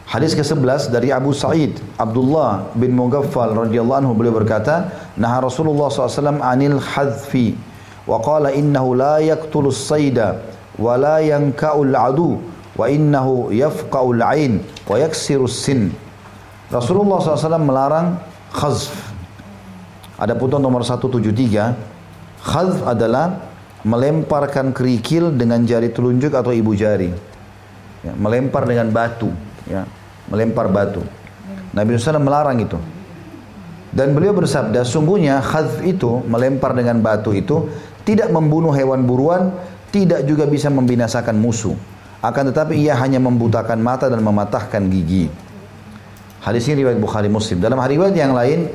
Hadis 0.04 0.36
ke-11 0.36 0.92
dari 0.92 1.10
Abu 1.16 1.32
Sa'id 1.32 1.80
Abdullah 1.96 2.76
bin 2.76 2.92
Mughaffal 2.92 3.56
radhiyallahu 3.56 4.00
anhu 4.04 4.14
beliau 4.14 4.36
berkata, 4.36 4.92
"Nah 5.16 5.40
Rasulullah 5.40 5.88
SAW 5.88 6.44
anil 6.44 6.78
hadfi 6.78 7.56
wa 8.04 8.20
qala 8.20 8.52
innahu 8.52 9.00
la 9.00 9.24
yaqtulus 9.24 9.80
sayda 9.88 10.44
wa 10.76 11.00
la 11.00 11.24
yanka'ul 11.24 11.96
adu 11.96 12.42
wa 12.74 12.90
innahu 12.90 13.54
yafqa'ul 13.54 14.22
ain 14.22 14.62
wa 14.90 14.96
yaksirus 14.98 15.54
sin. 15.54 15.94
Rasulullah 16.74 17.22
SAW 17.22 17.62
melarang 17.62 18.18
khazf. 18.50 18.94
Ada 20.18 20.34
putuan 20.34 20.62
nomor 20.62 20.82
173. 20.82 21.78
Khazf 22.44 22.82
adalah 22.86 23.40
melemparkan 23.86 24.74
kerikil 24.74 25.32
dengan 25.36 25.62
jari 25.68 25.94
telunjuk 25.94 26.34
atau 26.34 26.50
ibu 26.50 26.74
jari. 26.74 27.14
Ya, 28.04 28.14
melempar 28.18 28.68
dengan 28.68 28.90
batu. 28.92 29.32
Ya, 29.68 29.88
melempar 30.28 30.68
batu. 30.68 31.04
Nabi 31.72 31.96
SAW 31.98 32.20
melarang 32.20 32.60
itu. 32.60 32.78
Dan 33.94 34.18
beliau 34.18 34.34
bersabda, 34.34 34.82
sungguhnya 34.82 35.38
khadf 35.40 35.86
itu, 35.86 36.26
melempar 36.26 36.74
dengan 36.74 36.98
batu 36.98 37.30
itu, 37.30 37.70
tidak 38.04 38.34
membunuh 38.34 38.74
hewan 38.74 39.06
buruan, 39.06 39.54
tidak 39.94 40.26
juga 40.26 40.50
bisa 40.50 40.74
membinasakan 40.74 41.38
musuh. 41.38 41.78
Akan 42.24 42.50
tetapi 42.50 42.80
ia 42.80 42.98
hanya 42.98 43.22
membutakan 43.22 43.78
mata 43.84 44.10
dan 44.10 44.24
mematahkan 44.26 44.90
gigi. 44.90 45.30
Hadis 46.42 46.66
ini 46.68 46.84
riwayat 46.84 47.00
Bukhari 47.00 47.30
Muslim. 47.30 47.62
Dalam 47.62 47.78
riwayat 47.78 48.16
yang 48.18 48.34
lain, 48.34 48.74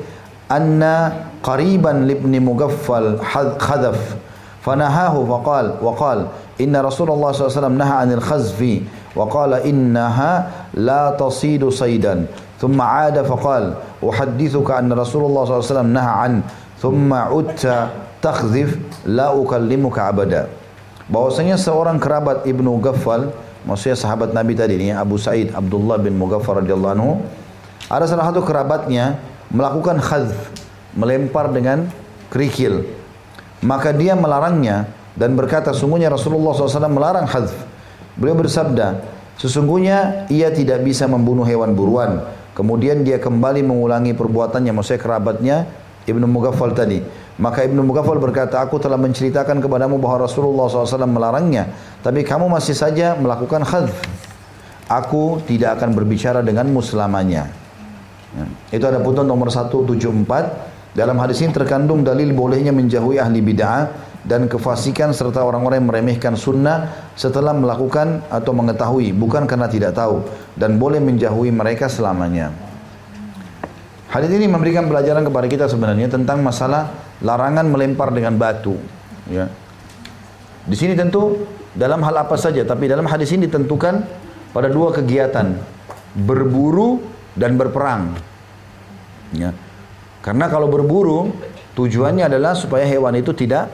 anna 0.49 1.29
qariban 1.45 2.09
libni 2.09 2.41
mugaffal 2.41 3.21
khadaf 3.61 4.17
fanahahu 4.65 5.23
faqal 5.29 5.65
waqal 5.79 6.19
inna 6.57 6.81
Rasulullah 6.81 7.31
SAW 7.31 7.69
naha 7.69 8.03
anil 8.03 8.19
khazfi 8.19 8.83
wa 9.17 9.25
qala 9.25 9.65
innaha 9.65 10.67
la 10.77 11.13
tasidu 11.17 11.73
saidan 11.73 12.29
thumma 12.61 13.09
ada 13.09 13.25
faqal 13.25 13.79
uhaddithuka 14.03 14.77
anna 14.77 14.93
Rasulullah 14.99 15.47
SAW 15.47 15.87
naha 15.87 16.13
an 16.27 16.33
thumma 16.77 17.31
utta 17.33 17.91
takhzif 18.19 18.75
la 19.07 19.31
ukallimuka 19.31 20.11
abada. 20.11 20.51
Bahwasanya 21.09 21.57
seorang 21.57 21.97
kerabat 21.97 22.45
Ibnu 22.45 22.77
Ghaffal 22.83 23.33
maksudnya 23.65 23.97
sahabat 23.97 24.31
Nabi 24.35 24.53
tadi 24.53 24.77
ini 24.77 24.93
Abu 24.93 25.17
Said 25.17 25.51
Abdullah 25.55 25.97
bin 25.97 26.15
Mughaffar 26.15 26.61
radhiyallahu 26.61 26.93
anhu 26.95 27.11
ada 27.89 28.05
salah 28.05 28.29
satu 28.29 28.45
kerabatnya 28.45 29.17
melakukan 29.49 29.97
khadf 29.97 30.37
melempar 30.93 31.49
dengan 31.49 31.89
kerikil. 32.29 32.85
Maka 33.65 33.91
dia 33.91 34.15
melarangnya 34.15 34.87
dan 35.17 35.35
berkata 35.35 35.75
sungguhnya 35.75 36.07
Rasulullah 36.07 36.55
SAW 36.55 36.87
melarang 36.87 37.27
khadf 37.27 37.51
beliau 38.19 38.35
bersabda 38.35 38.99
sesungguhnya 39.39 40.27
ia 40.27 40.51
tidak 40.51 40.83
bisa 40.83 41.07
membunuh 41.07 41.47
hewan 41.47 41.71
buruan 41.73 42.21
Kemudian 42.59 43.07
dia 43.07 43.23
kembali 43.23 43.63
mengulangi 43.63 44.11
perbuatannya, 44.11 44.75
maksudnya 44.75 44.99
kerabatnya 44.99 45.57
Ibnu 46.03 46.27
Mughaffal 46.27 46.75
tadi. 46.75 46.99
Maka 47.39 47.63
Ibnu 47.63 47.87
Mughaffal 47.87 48.19
berkata, 48.19 48.59
aku 48.59 48.83
telah 48.83 48.99
menceritakan 48.99 49.63
kepadamu 49.63 49.95
bahwa 49.95 50.27
Rasulullah 50.27 50.67
SAW 50.67 51.07
melarangnya. 51.07 51.71
Tapi 52.03 52.27
kamu 52.27 52.51
masih 52.51 52.75
saja 52.75 53.15
melakukan 53.15 53.63
khadf. 53.63 53.95
Aku 54.91 55.39
tidak 55.47 55.79
akan 55.79 55.95
berbicara 55.95 56.43
denganmu 56.43 56.83
selamanya. 56.83 57.47
Ya. 58.35 58.75
Itu 58.75 58.91
ada 58.91 58.99
putusan 58.99 59.23
nomor 59.23 59.47
174. 59.55 60.99
Dalam 60.99 61.15
hadis 61.15 61.39
ini 61.39 61.55
terkandung 61.55 62.03
dalil 62.03 62.35
bolehnya 62.35 62.75
menjauhi 62.75 63.23
ahli 63.23 63.39
bid'ah 63.39 64.08
dan 64.27 64.51
kefasikan 64.51 65.15
serta 65.15 65.39
orang-orang 65.39 65.79
yang 65.79 65.89
meremehkan 65.89 66.35
sunnah 66.35 67.11
setelah 67.15 67.55
melakukan 67.55 68.19
atau 68.27 68.51
mengetahui 68.51 69.15
bukan 69.15 69.47
karena 69.47 69.71
tidak 69.71 69.95
tahu 69.95 70.27
dan 70.59 70.75
boleh 70.75 70.99
menjauhi 70.99 71.51
mereka 71.55 71.87
selamanya. 71.87 72.51
Hadis 74.09 74.33
ini 74.33 74.49
memberikan 74.49 74.89
pelajaran 74.89 75.21
kepada 75.21 75.45
kita 75.45 75.65
sebenarnya 75.69 76.09
tentang 76.09 76.41
masalah 76.41 76.89
larangan 77.21 77.69
melempar 77.69 78.09
dengan 78.09 78.35
batu. 78.35 78.73
Ya. 79.29 79.47
Di 80.65 80.75
sini 80.75 80.97
tentu 80.97 81.45
dalam 81.77 82.01
hal 82.01 82.25
apa 82.25 82.33
saja, 82.33 82.65
tapi 82.65 82.89
dalam 82.89 83.05
hadis 83.05 83.29
ini 83.31 83.45
ditentukan 83.45 84.01
pada 84.49 84.67
dua 84.67 84.89
kegiatan, 84.89 85.53
berburu 86.25 87.05
dan 87.37 87.53
berperang. 87.53 88.17
Ya. 89.31 89.53
Karena 90.25 90.49
kalau 90.49 90.67
berburu 90.67 91.29
tujuannya 91.77 92.27
adalah 92.27 92.57
supaya 92.57 92.83
hewan 92.89 93.13
itu 93.13 93.31
tidak 93.37 93.69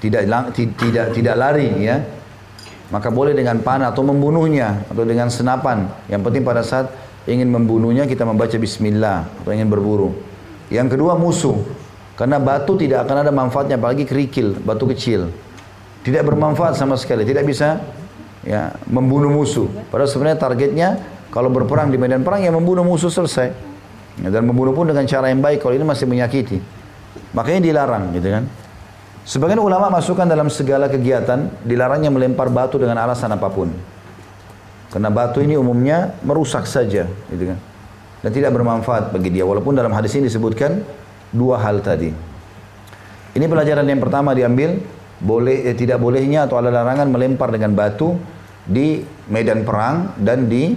tidak 0.00 0.56
tidak 0.56 1.06
tidak 1.12 1.34
lari 1.36 1.68
ya. 1.84 2.00
Maka 2.90 3.06
boleh 3.06 3.36
dengan 3.36 3.62
panah 3.62 3.94
atau 3.94 4.02
membunuhnya 4.02 4.82
atau 4.90 5.06
dengan 5.06 5.30
senapan. 5.30 5.86
Yang 6.10 6.20
penting 6.26 6.42
pada 6.42 6.66
saat 6.66 6.90
ingin 7.28 7.46
membunuhnya 7.46 8.02
kita 8.02 8.26
membaca 8.26 8.56
bismillah 8.58 9.30
atau 9.44 9.54
ingin 9.54 9.70
berburu. 9.70 10.10
Yang 10.72 10.98
kedua 10.98 11.14
musuh. 11.14 11.54
Karena 12.18 12.42
batu 12.42 12.74
tidak 12.76 13.06
akan 13.06 13.24
ada 13.24 13.32
manfaatnya 13.32 13.78
apalagi 13.78 14.04
kerikil 14.04 14.58
batu 14.58 14.90
kecil. 14.90 15.30
Tidak 16.02 16.20
bermanfaat 16.24 16.74
sama 16.74 16.98
sekali 16.98 17.22
tidak 17.22 17.46
bisa 17.46 17.78
ya 18.42 18.74
membunuh 18.90 19.30
musuh. 19.30 19.70
Padahal 19.92 20.10
sebenarnya 20.10 20.38
targetnya 20.40 20.88
kalau 21.30 21.52
berperang 21.52 21.94
di 21.94 21.96
medan 22.00 22.26
perang 22.26 22.42
ya 22.42 22.50
membunuh 22.50 22.82
musuh 22.82 23.12
selesai. 23.12 23.54
Dan 24.20 24.42
membunuh 24.50 24.74
pun 24.74 24.90
dengan 24.90 25.06
cara 25.06 25.30
yang 25.30 25.38
baik 25.38 25.62
kalau 25.62 25.78
ini 25.78 25.86
masih 25.86 26.10
menyakiti. 26.10 26.58
Makanya 27.32 27.60
dilarang 27.70 28.10
gitu 28.18 28.28
kan 28.34 28.44
Sebagian 29.30 29.62
ulama 29.62 29.94
masukkan 29.94 30.26
dalam 30.26 30.50
segala 30.50 30.90
kegiatan 30.90 31.62
dilarangnya 31.62 32.10
melempar 32.10 32.50
batu 32.50 32.82
dengan 32.82 32.98
alasan 32.98 33.30
apa 33.30 33.46
pun. 33.46 33.70
Karena 34.90 35.06
batu 35.06 35.38
ini 35.38 35.54
umumnya 35.54 36.18
merusak 36.26 36.66
saja, 36.66 37.06
gitu 37.30 37.54
kan. 37.54 37.58
Dan 38.26 38.30
tidak 38.34 38.50
bermanfaat 38.58 39.14
bagi 39.14 39.30
dia. 39.30 39.46
Walaupun 39.46 39.78
dalam 39.78 39.94
hadis 39.94 40.18
ini 40.18 40.26
disebutkan 40.26 40.82
dua 41.30 41.62
hal 41.62 41.78
tadi. 41.78 42.10
Ini 43.30 43.46
pelajaran 43.46 43.86
yang 43.86 44.02
pertama 44.02 44.34
diambil, 44.34 44.82
boleh 45.22 45.62
eh, 45.62 45.78
tidak 45.78 46.02
bolehnya 46.02 46.50
atau 46.50 46.58
ada 46.58 46.74
larangan 46.74 47.06
melempar 47.06 47.54
dengan 47.54 47.70
batu 47.70 48.18
di 48.66 48.98
medan 49.30 49.62
perang 49.62 50.10
dan 50.18 50.50
di 50.50 50.74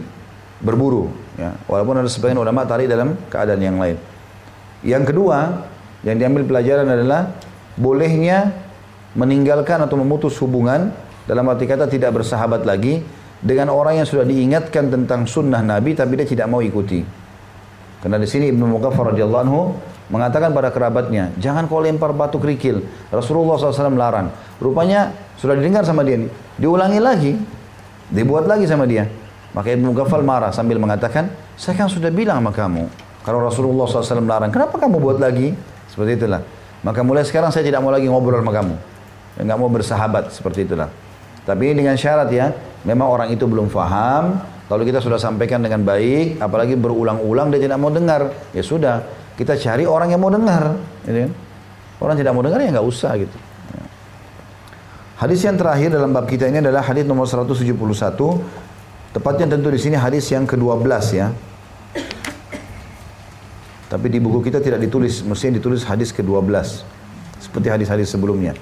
berburu. 0.62 1.10
Ya. 1.42 1.58
Walaupun 1.66 2.06
ada 2.06 2.10
sebagian 2.10 2.38
ulama 2.38 2.70
tarik 2.70 2.86
dalam 2.86 3.18
keadaan 3.34 3.66
yang 3.66 3.82
lain. 3.82 3.98
Yang 4.86 5.10
kedua, 5.10 5.66
yang 6.06 6.22
diambil 6.22 6.46
pelajaran 6.46 6.86
adalah 6.86 7.34
bolehnya 7.78 8.54
meninggalkan 9.14 9.82
atau 9.86 9.98
memutus 9.98 10.38
hubungan 10.42 10.94
dalam 11.30 11.46
arti 11.48 11.70
kata 11.70 11.88
tidak 11.88 12.22
bersahabat 12.22 12.66
lagi 12.68 13.00
dengan 13.44 13.72
orang 13.72 14.00
yang 14.02 14.08
sudah 14.08 14.24
diingatkan 14.24 14.88
tentang 14.90 15.28
sunnah 15.28 15.60
Nabi 15.60 15.94
tapi 15.94 16.16
dia 16.20 16.28
tidak 16.28 16.48
mau 16.48 16.64
ikuti. 16.64 17.04
Karena 18.04 18.20
di 18.20 18.28
sini 18.28 18.52
Ibnu 18.52 18.68
Mughaffar 18.68 19.16
radhiyallahu 19.16 19.44
anhu 19.48 19.62
mengatakan 20.12 20.52
pada 20.52 20.76
kerabatnya, 20.76 21.32
jangan 21.40 21.72
kau 21.72 21.80
lempar 21.80 22.12
batu 22.12 22.36
kerikil. 22.36 22.84
Rasulullah 23.08 23.56
SAW 23.56 23.96
melarang. 23.96 24.28
Rupanya 24.60 25.16
sudah 25.40 25.56
didengar 25.56 25.88
sama 25.88 26.04
dia. 26.04 26.28
Diulangi 26.60 27.00
lagi, 27.00 27.34
dibuat 28.12 28.44
lagi 28.44 28.68
sama 28.68 28.84
dia. 28.84 29.08
Maka 29.56 29.72
Ibnu 29.72 29.96
Mughaffal 29.96 30.26
marah 30.26 30.52
sambil 30.52 30.84
mengatakan, 30.84 31.32
saya 31.56 31.80
kan 31.80 31.88
sudah 31.88 32.12
bilang 32.12 32.44
sama 32.44 32.52
kamu. 32.52 32.84
Kalau 33.24 33.40
Rasulullah 33.40 33.88
SAW 33.88 34.20
melarang, 34.20 34.52
kenapa 34.52 34.76
kamu 34.76 35.00
buat 35.00 35.18
lagi? 35.24 35.56
Seperti 35.88 36.20
itulah. 36.20 36.44
Maka 36.84 37.00
mulai 37.02 37.24
sekarang 37.24 37.50
saya 37.50 37.64
tidak 37.64 37.80
mau 37.80 37.90
lagi 37.90 38.12
ngobrol 38.12 38.44
sama 38.44 38.52
kamu. 38.52 38.76
Enggak 39.40 39.58
mau 39.58 39.72
bersahabat 39.72 40.36
seperti 40.36 40.68
itulah. 40.68 40.92
Tapi 41.44 41.76
dengan 41.76 41.96
syarat 41.96 42.30
ya, 42.30 42.52
memang 42.84 43.08
orang 43.08 43.32
itu 43.32 43.48
belum 43.48 43.72
faham. 43.72 44.40
Kalau 44.68 44.84
kita 44.84 45.00
sudah 45.04 45.20
sampaikan 45.20 45.60
dengan 45.60 45.84
baik, 45.84 46.40
apalagi 46.40 46.76
berulang-ulang 46.76 47.52
dia 47.52 47.60
tidak 47.64 47.80
mau 47.80 47.92
dengar, 47.92 48.32
ya 48.56 48.64
sudah, 48.64 49.04
kita 49.36 49.60
cari 49.60 49.84
orang 49.84 50.12
yang 50.12 50.22
mau 50.24 50.32
dengar. 50.32 50.76
Gitu 51.04 51.28
kan? 51.28 51.32
Orang 52.04 52.16
tidak 52.20 52.32
mau 52.36 52.44
dengar 52.44 52.60
ya 52.60 52.70
nggak 52.72 52.88
usah 52.88 53.12
gitu. 53.16 53.38
Hadis 55.24 55.40
yang 55.46 55.56
terakhir 55.56 55.94
dalam 55.94 56.12
bab 56.12 56.28
kita 56.28 56.52
ini 56.52 56.60
adalah 56.60 56.84
hadis 56.84 57.08
nomor 57.08 57.24
171. 57.24 57.64
Tepatnya 59.14 59.46
tentu 59.56 59.72
di 59.72 59.80
sini 59.80 59.96
hadis 59.96 60.28
yang 60.28 60.44
ke-12 60.44 60.84
ya. 61.16 61.32
Tapi 63.94 64.10
di 64.10 64.18
buku 64.18 64.42
kita 64.42 64.58
tidak 64.58 64.82
ditulis, 64.82 65.22
mestinya 65.22 65.62
ditulis 65.62 65.86
hadis 65.86 66.10
ke-12. 66.10 66.50
Seperti 67.38 67.70
hadis-hadis 67.70 68.10
sebelumnya. 68.10 68.58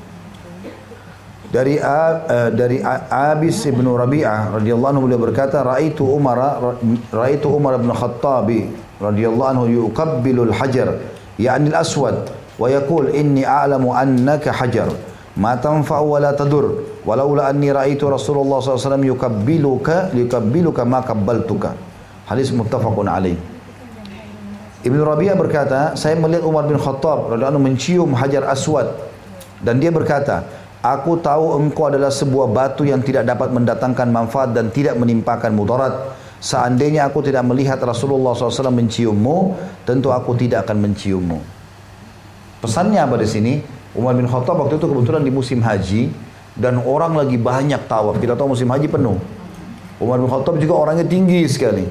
Dari 1.47 1.79
uh, 1.79 2.51
dari 2.51 2.83
Abis 3.07 3.63
bin 3.71 3.87
Rabi'ah 3.87 4.59
radhiyallahu 4.59 4.91
anhu 4.91 5.07
beliau 5.07 5.23
berkata, 5.23 5.63
"Ra'aitu 5.63 6.03
Umar 6.03 6.59
ra'aitu 7.15 7.47
Umar 7.47 7.79
bin 7.79 7.95
Khattab 7.95 8.51
radhiyallahu 8.99 9.49
anhu 9.55 9.65
yuqabbilu 9.71 10.51
al-hajar, 10.51 10.99
ya'ni 11.39 11.71
al-aswad, 11.71 12.27
wa 12.59 12.67
yaqul 12.67 13.15
inni 13.15 13.47
a'lamu 13.47 13.95
annaka 13.95 14.51
hajar, 14.51 14.91
ma 15.39 15.55
tanfa'u 15.55 16.11
wa 16.11 16.19
la 16.23 16.35
tadur, 16.35 16.87
walaula 17.07 17.47
anni 17.47 17.71
ra'aitu 17.71 18.07
Rasulullah 18.07 18.59
sallallahu 18.59 18.79
alaihi 18.79 18.87
wasallam 18.87 19.07
yuqabbiluka 19.15 19.95
yuqabbiluka 20.11 20.81
ma 20.83 20.99
qabbaltuka." 21.03 21.71
Hadis 22.27 22.51
muttafaqun 22.51 23.11
alaih. 23.11 23.50
Ibnu 24.81 25.01
Rabi'ah 25.05 25.37
berkata, 25.37 25.93
saya 25.93 26.17
melihat 26.17 26.41
Umar 26.41 26.65
bin 26.65 26.73
Khattab 26.81 27.29
radhiyallahu 27.29 27.61
mencium 27.61 28.17
Hajar 28.17 28.49
Aswad 28.49 28.89
dan 29.61 29.77
dia 29.77 29.93
berkata, 29.93 30.41
aku 30.81 31.21
tahu 31.21 31.61
engkau 31.61 31.93
adalah 31.93 32.09
sebuah 32.09 32.49
batu 32.49 32.81
yang 32.81 33.05
tidak 33.05 33.29
dapat 33.29 33.53
mendatangkan 33.53 34.09
manfaat 34.09 34.57
dan 34.57 34.73
tidak 34.73 34.97
menimpakan 34.97 35.53
mudarat. 35.53 36.17
Seandainya 36.41 37.05
aku 37.05 37.21
tidak 37.21 37.45
melihat 37.45 37.77
Rasulullah 37.77 38.33
SAW 38.33 38.73
menciummu, 38.73 39.53
tentu 39.85 40.09
aku 40.09 40.33
tidak 40.33 40.65
akan 40.65 40.89
menciummu. 40.89 41.37
Pesannya 42.65 43.05
apa 43.05 43.21
di 43.21 43.29
sini? 43.29 43.53
Umar 43.93 44.17
bin 44.17 44.25
Khattab 44.25 44.57
waktu 44.57 44.81
itu 44.81 44.89
kebetulan 44.89 45.21
di 45.21 45.29
musim 45.29 45.61
haji 45.61 46.09
dan 46.57 46.81
orang 46.81 47.13
lagi 47.13 47.37
banyak 47.37 47.85
tawaf. 47.85 48.17
Kita 48.17 48.33
tahu 48.33 48.57
musim 48.57 48.65
haji 48.65 48.89
penuh. 48.89 49.21
Umar 50.01 50.17
bin 50.17 50.25
Khattab 50.25 50.57
juga 50.57 50.73
orangnya 50.73 51.05
tinggi 51.05 51.45
sekali. 51.45 51.85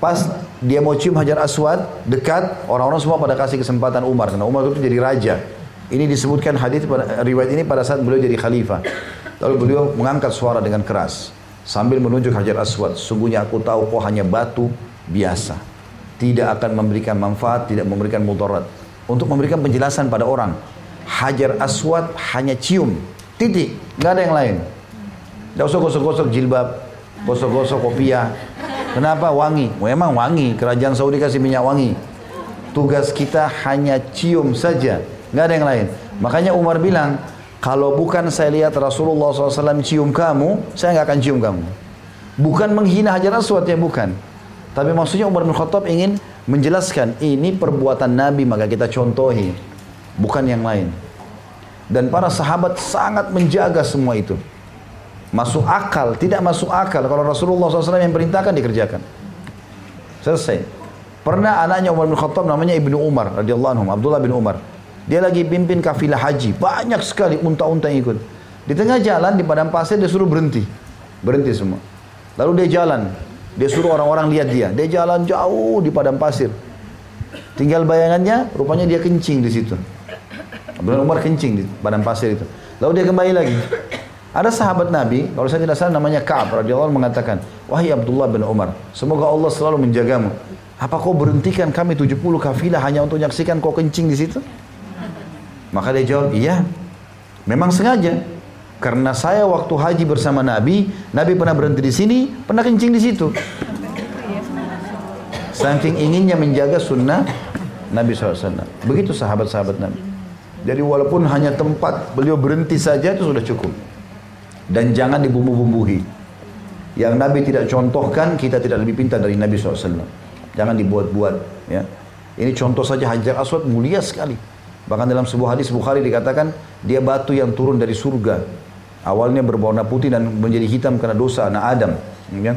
Pas 0.00 0.16
dia 0.64 0.80
mau 0.80 0.96
cium 0.96 1.12
Hajar 1.14 1.44
Aswad 1.44 1.84
dekat, 2.08 2.64
orang-orang 2.66 3.00
semua 3.04 3.20
pada 3.20 3.36
kasih 3.36 3.60
kesempatan 3.60 4.00
Umar 4.08 4.32
karena 4.32 4.48
Umar 4.48 4.64
itu 4.66 4.80
jadi 4.80 4.98
raja. 4.98 5.34
Ini 5.92 6.08
disebutkan 6.08 6.56
hadis 6.56 6.88
riwayat 7.20 7.50
ini 7.52 7.62
pada 7.68 7.84
saat 7.84 8.00
beliau 8.00 8.16
jadi 8.16 8.34
khalifah. 8.40 8.80
Lalu 9.44 9.54
beliau 9.60 9.92
mengangkat 9.92 10.32
suara 10.32 10.64
dengan 10.64 10.80
keras 10.80 11.36
sambil 11.68 12.00
menunjuk 12.00 12.32
Hajar 12.32 12.64
Aswad. 12.64 12.96
Sungguhnya 12.96 13.44
aku 13.44 13.60
tahu 13.60 13.92
kau 13.92 14.00
hanya 14.00 14.24
batu 14.24 14.72
biasa. 15.04 15.70
tidak 16.20 16.60
akan 16.60 16.76
memberikan 16.76 17.16
manfaat, 17.16 17.64
tidak 17.72 17.88
memberikan 17.88 18.20
mudarat. 18.20 18.68
Untuk 19.08 19.24
memberikan 19.26 19.64
penjelasan 19.64 20.12
pada 20.12 20.28
orang, 20.28 20.52
Hajar 21.08 21.56
Aswad 21.56 22.12
hanya 22.36 22.52
cium, 22.54 23.00
titik, 23.40 23.74
nggak 23.96 24.10
ada 24.12 24.22
yang 24.22 24.36
lain. 24.36 24.56
Tidak 25.56 25.64
usah 25.64 25.80
gosok-gosok 25.80 26.28
jilbab, 26.28 26.76
gosok-gosok 27.24 27.80
kopiah. 27.80 28.30
Kenapa 28.90 29.30
wangi? 29.30 29.70
Memang 29.78 30.18
wangi. 30.18 30.58
Kerajaan 30.58 30.98
Saudi 30.98 31.22
kasih 31.22 31.38
minyak 31.38 31.62
wangi. 31.62 31.94
Tugas 32.74 33.10
kita 33.14 33.50
hanya 33.66 33.98
cium 34.14 34.54
saja, 34.54 35.02
nggak 35.34 35.44
ada 35.46 35.54
yang 35.54 35.66
lain. 35.66 35.86
Makanya 36.22 36.54
Umar 36.54 36.78
bilang, 36.78 37.18
kalau 37.58 37.98
bukan 37.98 38.30
saya 38.30 38.54
lihat 38.54 38.72
Rasulullah 38.78 39.34
SAW 39.34 39.82
cium 39.82 40.14
kamu, 40.14 40.78
saya 40.78 40.94
nggak 40.94 41.06
akan 41.10 41.18
cium 41.18 41.38
kamu. 41.42 41.62
Bukan 42.38 42.70
menghina 42.72 43.12
Hajar 43.12 43.36
Aswad 43.36 43.66
ya 43.66 43.74
bukan. 43.74 44.14
Tapi 44.70 44.90
maksudnya 44.94 45.26
Umar 45.26 45.42
bin 45.42 45.50
Khattab 45.50 45.84
ingin 45.90 46.22
menjelaskan 46.46 47.18
ini 47.18 47.50
perbuatan 47.52 48.10
Nabi 48.14 48.46
maka 48.46 48.70
kita 48.70 48.86
contohi. 48.86 49.50
Bukan 50.14 50.46
yang 50.46 50.62
lain. 50.62 50.94
Dan 51.90 52.06
para 52.06 52.30
sahabat 52.30 52.78
sangat 52.78 53.34
menjaga 53.34 53.82
semua 53.82 54.14
itu. 54.14 54.38
Masuk 55.30 55.62
akal, 55.62 56.18
tidak 56.18 56.42
masuk 56.42 56.74
akal. 56.74 57.06
Kalau 57.06 57.22
Rasulullah 57.22 57.70
SAW 57.70 58.02
yang 58.02 58.10
perintahkan 58.10 58.50
dikerjakan. 58.50 58.98
Selesai. 60.26 60.66
Pernah 61.22 61.62
anaknya 61.62 61.94
Umar 61.94 62.10
bin 62.10 62.18
Khattab 62.18 62.48
namanya 62.48 62.74
Ibnu 62.74 62.96
Umar 62.96 63.38
radhiyallahu 63.38 63.72
anhu, 63.76 63.84
Abdullah 63.92 64.18
bin 64.18 64.32
Umar. 64.34 64.58
Dia 65.06 65.20
lagi 65.22 65.46
pimpin 65.46 65.78
kafilah 65.78 66.18
haji, 66.18 66.56
banyak 66.56 67.00
sekali 67.04 67.36
unta-unta 67.38 67.92
yang 67.92 68.02
ikut. 68.02 68.16
Di 68.66 68.74
tengah 68.74 68.98
jalan 68.98 69.36
di 69.36 69.44
padang 69.46 69.68
pasir 69.68 70.00
dia 70.00 70.08
suruh 70.08 70.26
berhenti. 70.26 70.64
Berhenti 71.20 71.52
semua. 71.52 71.78
Lalu 72.40 72.64
dia 72.64 72.82
jalan, 72.82 73.12
dia 73.54 73.68
suruh 73.68 73.92
orang-orang 73.92 74.32
lihat 74.32 74.48
dia. 74.48 74.68
Dia 74.72 74.86
jalan 74.88 75.28
jauh 75.28 75.84
di 75.84 75.92
padang 75.92 76.16
pasir. 76.16 76.48
Tinggal 77.54 77.84
bayangannya, 77.84 78.48
rupanya 78.56 78.88
dia 78.88 78.98
kencing 78.98 79.44
di 79.44 79.50
situ. 79.52 79.76
Abdullah 80.80 81.04
Umar 81.04 81.20
kencing 81.20 81.52
di 81.60 81.64
padang 81.84 82.00
pasir 82.00 82.34
itu. 82.34 82.46
Lalu 82.80 82.92
dia 82.96 83.04
kembali 83.04 83.32
lagi. 83.36 83.56
Ada 84.30 84.54
sahabat 84.54 84.94
Nabi, 84.94 85.26
kalau 85.34 85.50
saya 85.50 85.66
tidak 85.66 85.74
salah 85.74 85.98
namanya 85.98 86.22
Ka'ab 86.22 86.62
radhiyallahu 86.62 86.94
mengatakan, 86.94 87.42
"Wahai 87.66 87.90
Abdullah 87.90 88.30
bin 88.30 88.46
Umar, 88.46 88.78
semoga 88.94 89.26
Allah 89.26 89.50
selalu 89.50 89.90
menjagamu. 89.90 90.30
Apa 90.78 91.02
kau 91.02 91.10
berhentikan 91.10 91.74
kami 91.74 91.98
70 91.98 92.38
kafilah 92.38 92.78
hanya 92.78 93.02
untuk 93.02 93.18
menyaksikan 93.18 93.58
kau 93.58 93.74
kencing 93.74 94.06
di 94.06 94.14
situ?" 94.14 94.38
Maka 95.74 95.90
dia 95.98 96.14
jawab, 96.14 96.30
"Iya. 96.30 96.62
Memang 97.42 97.74
sengaja. 97.74 98.22
Karena 98.78 99.12
saya 99.12 99.44
waktu 99.44 99.74
haji 99.76 100.04
bersama 100.06 100.40
Nabi, 100.46 100.88
Nabi 101.12 101.36
pernah 101.36 101.52
berhenti 101.52 101.82
di 101.82 101.92
sini, 101.92 102.18
pernah 102.30 102.64
kencing 102.64 102.94
di 102.94 103.00
situ. 103.02 103.28
Saking 105.52 106.00
inginnya 106.00 106.40
menjaga 106.40 106.80
sunnah 106.80 107.26
Nabi 107.92 108.16
SAW. 108.16 108.64
Begitu 108.88 109.12
sahabat-sahabat 109.12 109.76
Nabi. 109.76 110.00
Jadi 110.64 110.80
walaupun 110.80 111.28
hanya 111.28 111.52
tempat 111.52 112.16
beliau 112.16 112.40
berhenti 112.40 112.80
saja 112.80 113.12
itu 113.12 113.28
sudah 113.28 113.44
cukup. 113.44 113.89
Dan 114.70 114.94
jangan 114.94 115.18
dibumbu-bumbuhi. 115.18 115.98
Yang 116.94 117.14
Nabi 117.18 117.38
tidak 117.42 117.66
contohkan, 117.66 118.38
kita 118.38 118.62
tidak 118.62 118.86
lebih 118.86 119.02
pintar 119.02 119.18
dari 119.18 119.34
Nabi 119.34 119.58
SAW. 119.58 120.06
Jangan 120.54 120.74
dibuat-buat. 120.78 121.34
Ya. 121.70 121.82
Ini 122.38 122.54
contoh 122.54 122.86
saja 122.86 123.10
Hajar 123.10 123.42
Aswad 123.42 123.66
mulia 123.66 123.98
sekali. 123.98 124.38
Bahkan 124.86 125.06
dalam 125.06 125.26
sebuah 125.26 125.58
hadis 125.58 125.70
Bukhari 125.70 126.02
dikatakan, 126.02 126.54
dia 126.86 127.02
batu 127.02 127.34
yang 127.34 127.54
turun 127.54 127.78
dari 127.78 127.94
surga. 127.94 128.42
Awalnya 129.06 129.42
berwarna 129.42 129.82
putih 129.86 130.12
dan 130.12 130.28
menjadi 130.28 130.66
hitam 130.66 130.98
karena 131.00 131.16
dosa 131.16 131.50
anak 131.50 131.62
Adam. 131.66 131.92
Ya. 132.38 132.54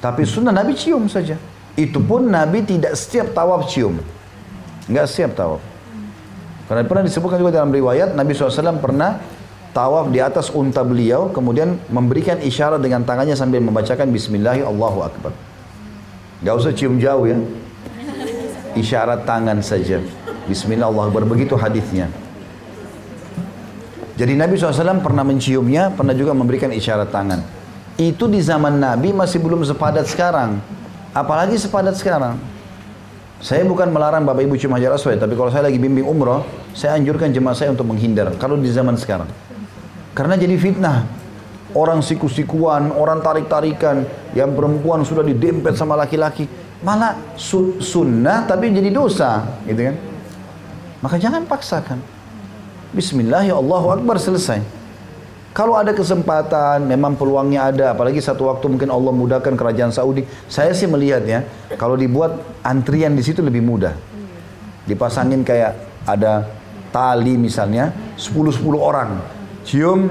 Tapi 0.00 0.22
sunnah 0.24 0.52
Nabi 0.52 0.76
cium 0.76 1.08
saja. 1.08 1.36
Itu 1.76 2.00
pun 2.00 2.32
Nabi 2.32 2.64
tidak 2.64 2.96
setiap 2.96 3.36
tawaf 3.36 3.68
cium. 3.68 4.00
Enggak 4.88 5.06
setiap 5.10 5.36
tawaf. 5.36 5.60
Karena 6.66 6.82
pernah 6.82 7.04
disebutkan 7.06 7.38
juga 7.38 7.62
dalam 7.62 7.70
riwayat 7.70 8.14
Nabi 8.16 8.34
SAW 8.34 8.82
pernah 8.82 9.22
tawaf 9.76 10.08
di 10.08 10.24
atas 10.24 10.48
unta 10.48 10.80
beliau 10.80 11.28
kemudian 11.28 11.76
memberikan 11.92 12.40
isyarat 12.40 12.80
dengan 12.80 13.04
tangannya 13.04 13.36
sambil 13.36 13.60
membacakan 13.60 14.08
Bismillahirrahmanirrahim 14.08 14.72
Allahu 14.72 14.98
Akbar. 15.04 15.32
Gak 16.40 16.54
usah 16.56 16.72
cium 16.72 16.96
jauh 16.96 17.28
ya. 17.28 17.36
Isyarat 18.72 19.28
tangan 19.28 19.60
saja. 19.60 20.00
Bismillah 20.48 20.88
Allah 20.88 21.12
Akbar. 21.12 21.28
Begitu 21.28 21.52
hadisnya. 21.60 22.08
Jadi 24.16 24.32
Nabi 24.32 24.56
SAW 24.56 25.04
pernah 25.04 25.20
menciumnya, 25.28 25.92
pernah 25.92 26.16
juga 26.16 26.32
memberikan 26.32 26.72
isyarat 26.72 27.12
tangan. 27.12 27.44
Itu 28.00 28.32
di 28.32 28.40
zaman 28.40 28.80
Nabi 28.80 29.12
masih 29.12 29.44
belum 29.44 29.60
sepadat 29.60 30.08
sekarang. 30.08 30.56
Apalagi 31.12 31.60
sepadat 31.60 32.00
sekarang. 32.00 32.40
Saya 33.44 33.68
bukan 33.68 33.92
melarang 33.92 34.24
Bapak 34.24 34.48
Ibu 34.48 34.56
cium 34.56 34.72
hajar 34.72 34.96
aswad, 34.96 35.20
tapi 35.20 35.36
kalau 35.36 35.52
saya 35.52 35.68
lagi 35.68 35.76
bimbing 35.76 36.08
umroh, 36.08 36.40
saya 36.72 36.96
anjurkan 36.96 37.28
jemaah 37.28 37.52
saya 37.52 37.76
untuk 37.76 37.84
menghindar. 37.84 38.32
Kalau 38.40 38.56
di 38.56 38.72
zaman 38.72 38.96
sekarang. 38.96 39.28
Karena 40.16 40.40
jadi 40.40 40.56
fitnah. 40.56 41.04
Orang 41.76 42.00
siku-sikuan, 42.00 42.88
orang 42.88 43.20
tarik-tarikan, 43.20 44.08
yang 44.32 44.56
perempuan 44.56 45.04
sudah 45.04 45.20
didempet 45.20 45.76
sama 45.76 45.92
laki-laki. 45.92 46.48
Malah 46.80 47.36
sunnah 47.36 48.48
tapi 48.48 48.72
jadi 48.72 48.88
dosa. 48.88 49.44
Gitu 49.68 49.92
kan. 49.92 49.96
Maka 51.04 51.20
jangan 51.20 51.44
paksakan. 51.44 52.00
Bismillah 52.96 53.44
ya 53.44 53.60
Allahu 53.60 53.92
Akbar 53.92 54.16
selesai. 54.16 54.64
Kalau 55.52 55.76
ada 55.76 55.92
kesempatan, 55.92 56.84
memang 56.84 57.16
peluangnya 57.16 57.68
ada, 57.68 57.92
apalagi 57.92 58.20
satu 58.20 58.48
waktu 58.48 58.72
mungkin 58.72 58.88
Allah 58.88 59.12
mudahkan 59.12 59.52
kerajaan 59.52 59.92
Saudi. 59.92 60.24
Saya 60.48 60.72
sih 60.72 60.88
melihat 60.88 61.24
ya, 61.28 61.44
kalau 61.76 61.96
dibuat 61.96 62.40
antrian 62.64 63.12
di 63.12 63.24
situ 63.24 63.44
lebih 63.44 63.64
mudah. 63.64 63.92
Dipasangin 64.84 65.44
kayak 65.44 65.76
ada 66.08 66.44
tali 66.92 67.36
misalnya, 67.40 67.92
10-10 68.16 68.80
orang. 68.80 69.35
Cium, 69.66 70.08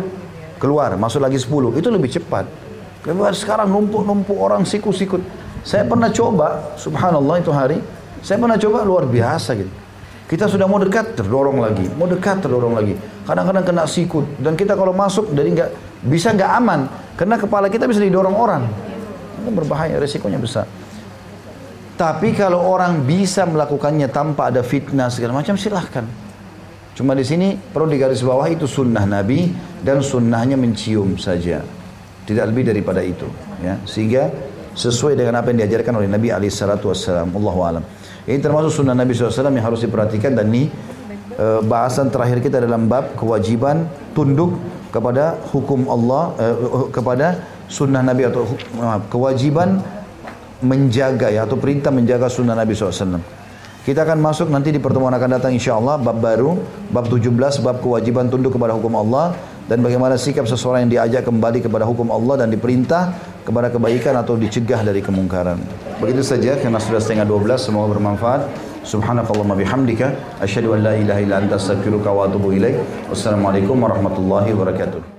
keluar, 0.59 0.99
masuk 0.99 1.23
lagi 1.23 1.39
10. 1.39 1.79
Itu 1.79 1.87
lebih 1.87 2.11
cepat. 2.11 2.43
Sekarang 3.31 3.71
numpuk-numpuk 3.71 4.35
orang 4.35 4.67
sikut-sikut. 4.67 5.23
Saya 5.63 5.87
pernah 5.87 6.11
coba, 6.11 6.75
subhanallah 6.75 7.39
itu 7.39 7.49
hari, 7.55 7.79
saya 8.19 8.37
pernah 8.37 8.59
coba 8.59 8.83
luar 8.83 9.07
biasa 9.07 9.55
gitu. 9.55 9.71
Kita 10.25 10.49
sudah 10.49 10.65
mau 10.65 10.81
dekat, 10.81 11.13
terdorong 11.13 11.61
lagi. 11.61 11.85
Mau 11.95 12.09
dekat, 12.09 12.41
terdorong 12.41 12.73
lagi. 12.73 12.97
Kadang-kadang 13.29 13.61
kena 13.61 13.85
sikut. 13.85 14.25
Dan 14.41 14.57
kita 14.57 14.73
kalau 14.73 14.89
masuk, 14.91 15.29
jadi 15.31 15.49
nggak 15.53 15.69
bisa 16.09 16.33
nggak 16.33 16.51
aman. 16.59 16.89
Karena 17.13 17.37
kepala 17.37 17.69
kita 17.69 17.85
bisa 17.85 18.01
didorong 18.01 18.33
orang. 18.33 18.65
Itu 19.39 19.53
berbahaya, 19.53 20.01
resikonya 20.01 20.41
besar. 20.41 20.65
Tapi 21.95 22.33
kalau 22.35 22.59
orang 22.59 23.05
bisa 23.05 23.45
melakukannya 23.45 24.09
tanpa 24.09 24.49
ada 24.49 24.65
fitnah 24.65 25.13
segala 25.13 25.37
macam, 25.39 25.55
silahkan. 25.55 26.03
Cuma 26.95 27.11
di 27.11 27.27
sini 27.27 27.59
perlu 27.59 27.91
digaris 27.91 28.23
bawah 28.23 28.47
itu 28.47 28.63
sunnah 28.63 29.03
Nabi 29.03 29.51
dan 29.83 29.99
sunnahnya 29.99 30.55
mencium 30.55 31.19
saja. 31.19 31.59
Tidak 32.23 32.45
lebih 32.47 32.71
daripada 32.71 33.03
itu. 33.03 33.27
Ya. 33.59 33.75
Sehingga 33.83 34.31
sesuai 34.75 35.19
dengan 35.19 35.43
apa 35.43 35.51
yang 35.51 35.67
diajarkan 35.67 36.03
oleh 36.03 36.07
Nabi 36.07 36.31
alaihi 36.31 36.51
salatu 36.51 36.91
wassalam. 36.91 37.35
Allahu 37.35 37.59
alam. 37.67 37.83
Ini 38.25 38.39
termasuk 38.39 38.83
sunnah 38.83 38.95
Nabi 38.95 39.13
SAW 39.13 39.53
yang 39.53 39.65
harus 39.67 39.83
diperhatikan 39.83 40.33
dan 40.33 40.49
ini 40.49 40.71
e, 41.35 41.45
bahasan 41.63 42.09
terakhir 42.09 42.41
kita 42.41 42.63
dalam 42.63 42.89
bab 42.89 43.13
kewajiban 43.15 43.85
tunduk 44.17 44.57
kepada 44.89 45.37
hukum 45.51 45.85
Allah 45.87 46.33
e, 46.35 46.45
kepada 46.89 47.43
sunnah 47.69 48.01
Nabi 48.01 48.25
atau 48.25 48.49
maaf, 48.75 49.05
kewajiban 49.11 49.83
menjaga 50.63 51.29
ya 51.29 51.45
atau 51.45 51.59
perintah 51.59 51.93
menjaga 51.93 52.31
sunnah 52.31 52.57
Nabi 52.57 52.73
SAW. 52.73 53.21
Kita 53.85 54.01
akan 54.01 54.17
masuk 54.17 54.49
nanti 54.49 54.73
di 54.73 54.81
pertemuan 54.81 55.13
akan 55.13 55.37
datang 55.37 55.53
insya 55.53 55.77
Allah 55.77 56.01
bab 56.01 56.17
baru 56.17 56.57
bab 56.89 57.05
17 57.05 57.29
bab 57.61 57.85
kewajiban 57.85 58.33
tunduk 58.33 58.57
kepada 58.57 58.73
hukum 58.73 58.97
Allah 58.97 59.37
dan 59.69 59.85
bagaimana 59.85 60.17
sikap 60.17 60.49
seseorang 60.49 60.89
yang 60.89 60.91
diajak 60.97 61.29
kembali 61.29 61.61
kepada 61.61 61.85
hukum 61.85 62.09
Allah 62.09 62.41
dan 62.41 62.49
diperintah 62.49 63.13
kepada 63.45 63.69
kebaikan 63.69 64.17
atau 64.17 64.33
dicegah 64.41 64.81
dari 64.81 65.05
kemungkaran. 65.05 65.61
Begitu 66.01 66.25
saja 66.25 66.57
karena 66.57 66.81
sudah 66.81 66.97
setengah 66.97 67.29
12 67.29 67.61
semoga 67.61 67.93
bermanfaat. 67.93 68.41
Subhanakallahumma 68.89 69.53
bihamdika 69.53 70.41
asyhadu 70.41 70.73
an 70.73 70.81
la 70.81 70.93
ilaha 70.97 71.21
illa 71.21 71.35
anta 71.45 71.61
astaghfiruka 71.61 72.09
wa 72.09 72.25
atubu 72.25 72.57
ilaik. 72.57 72.81
Wassalamualaikum 73.13 73.77
warahmatullahi 73.77 74.49
wabarakatuh. 74.49 75.14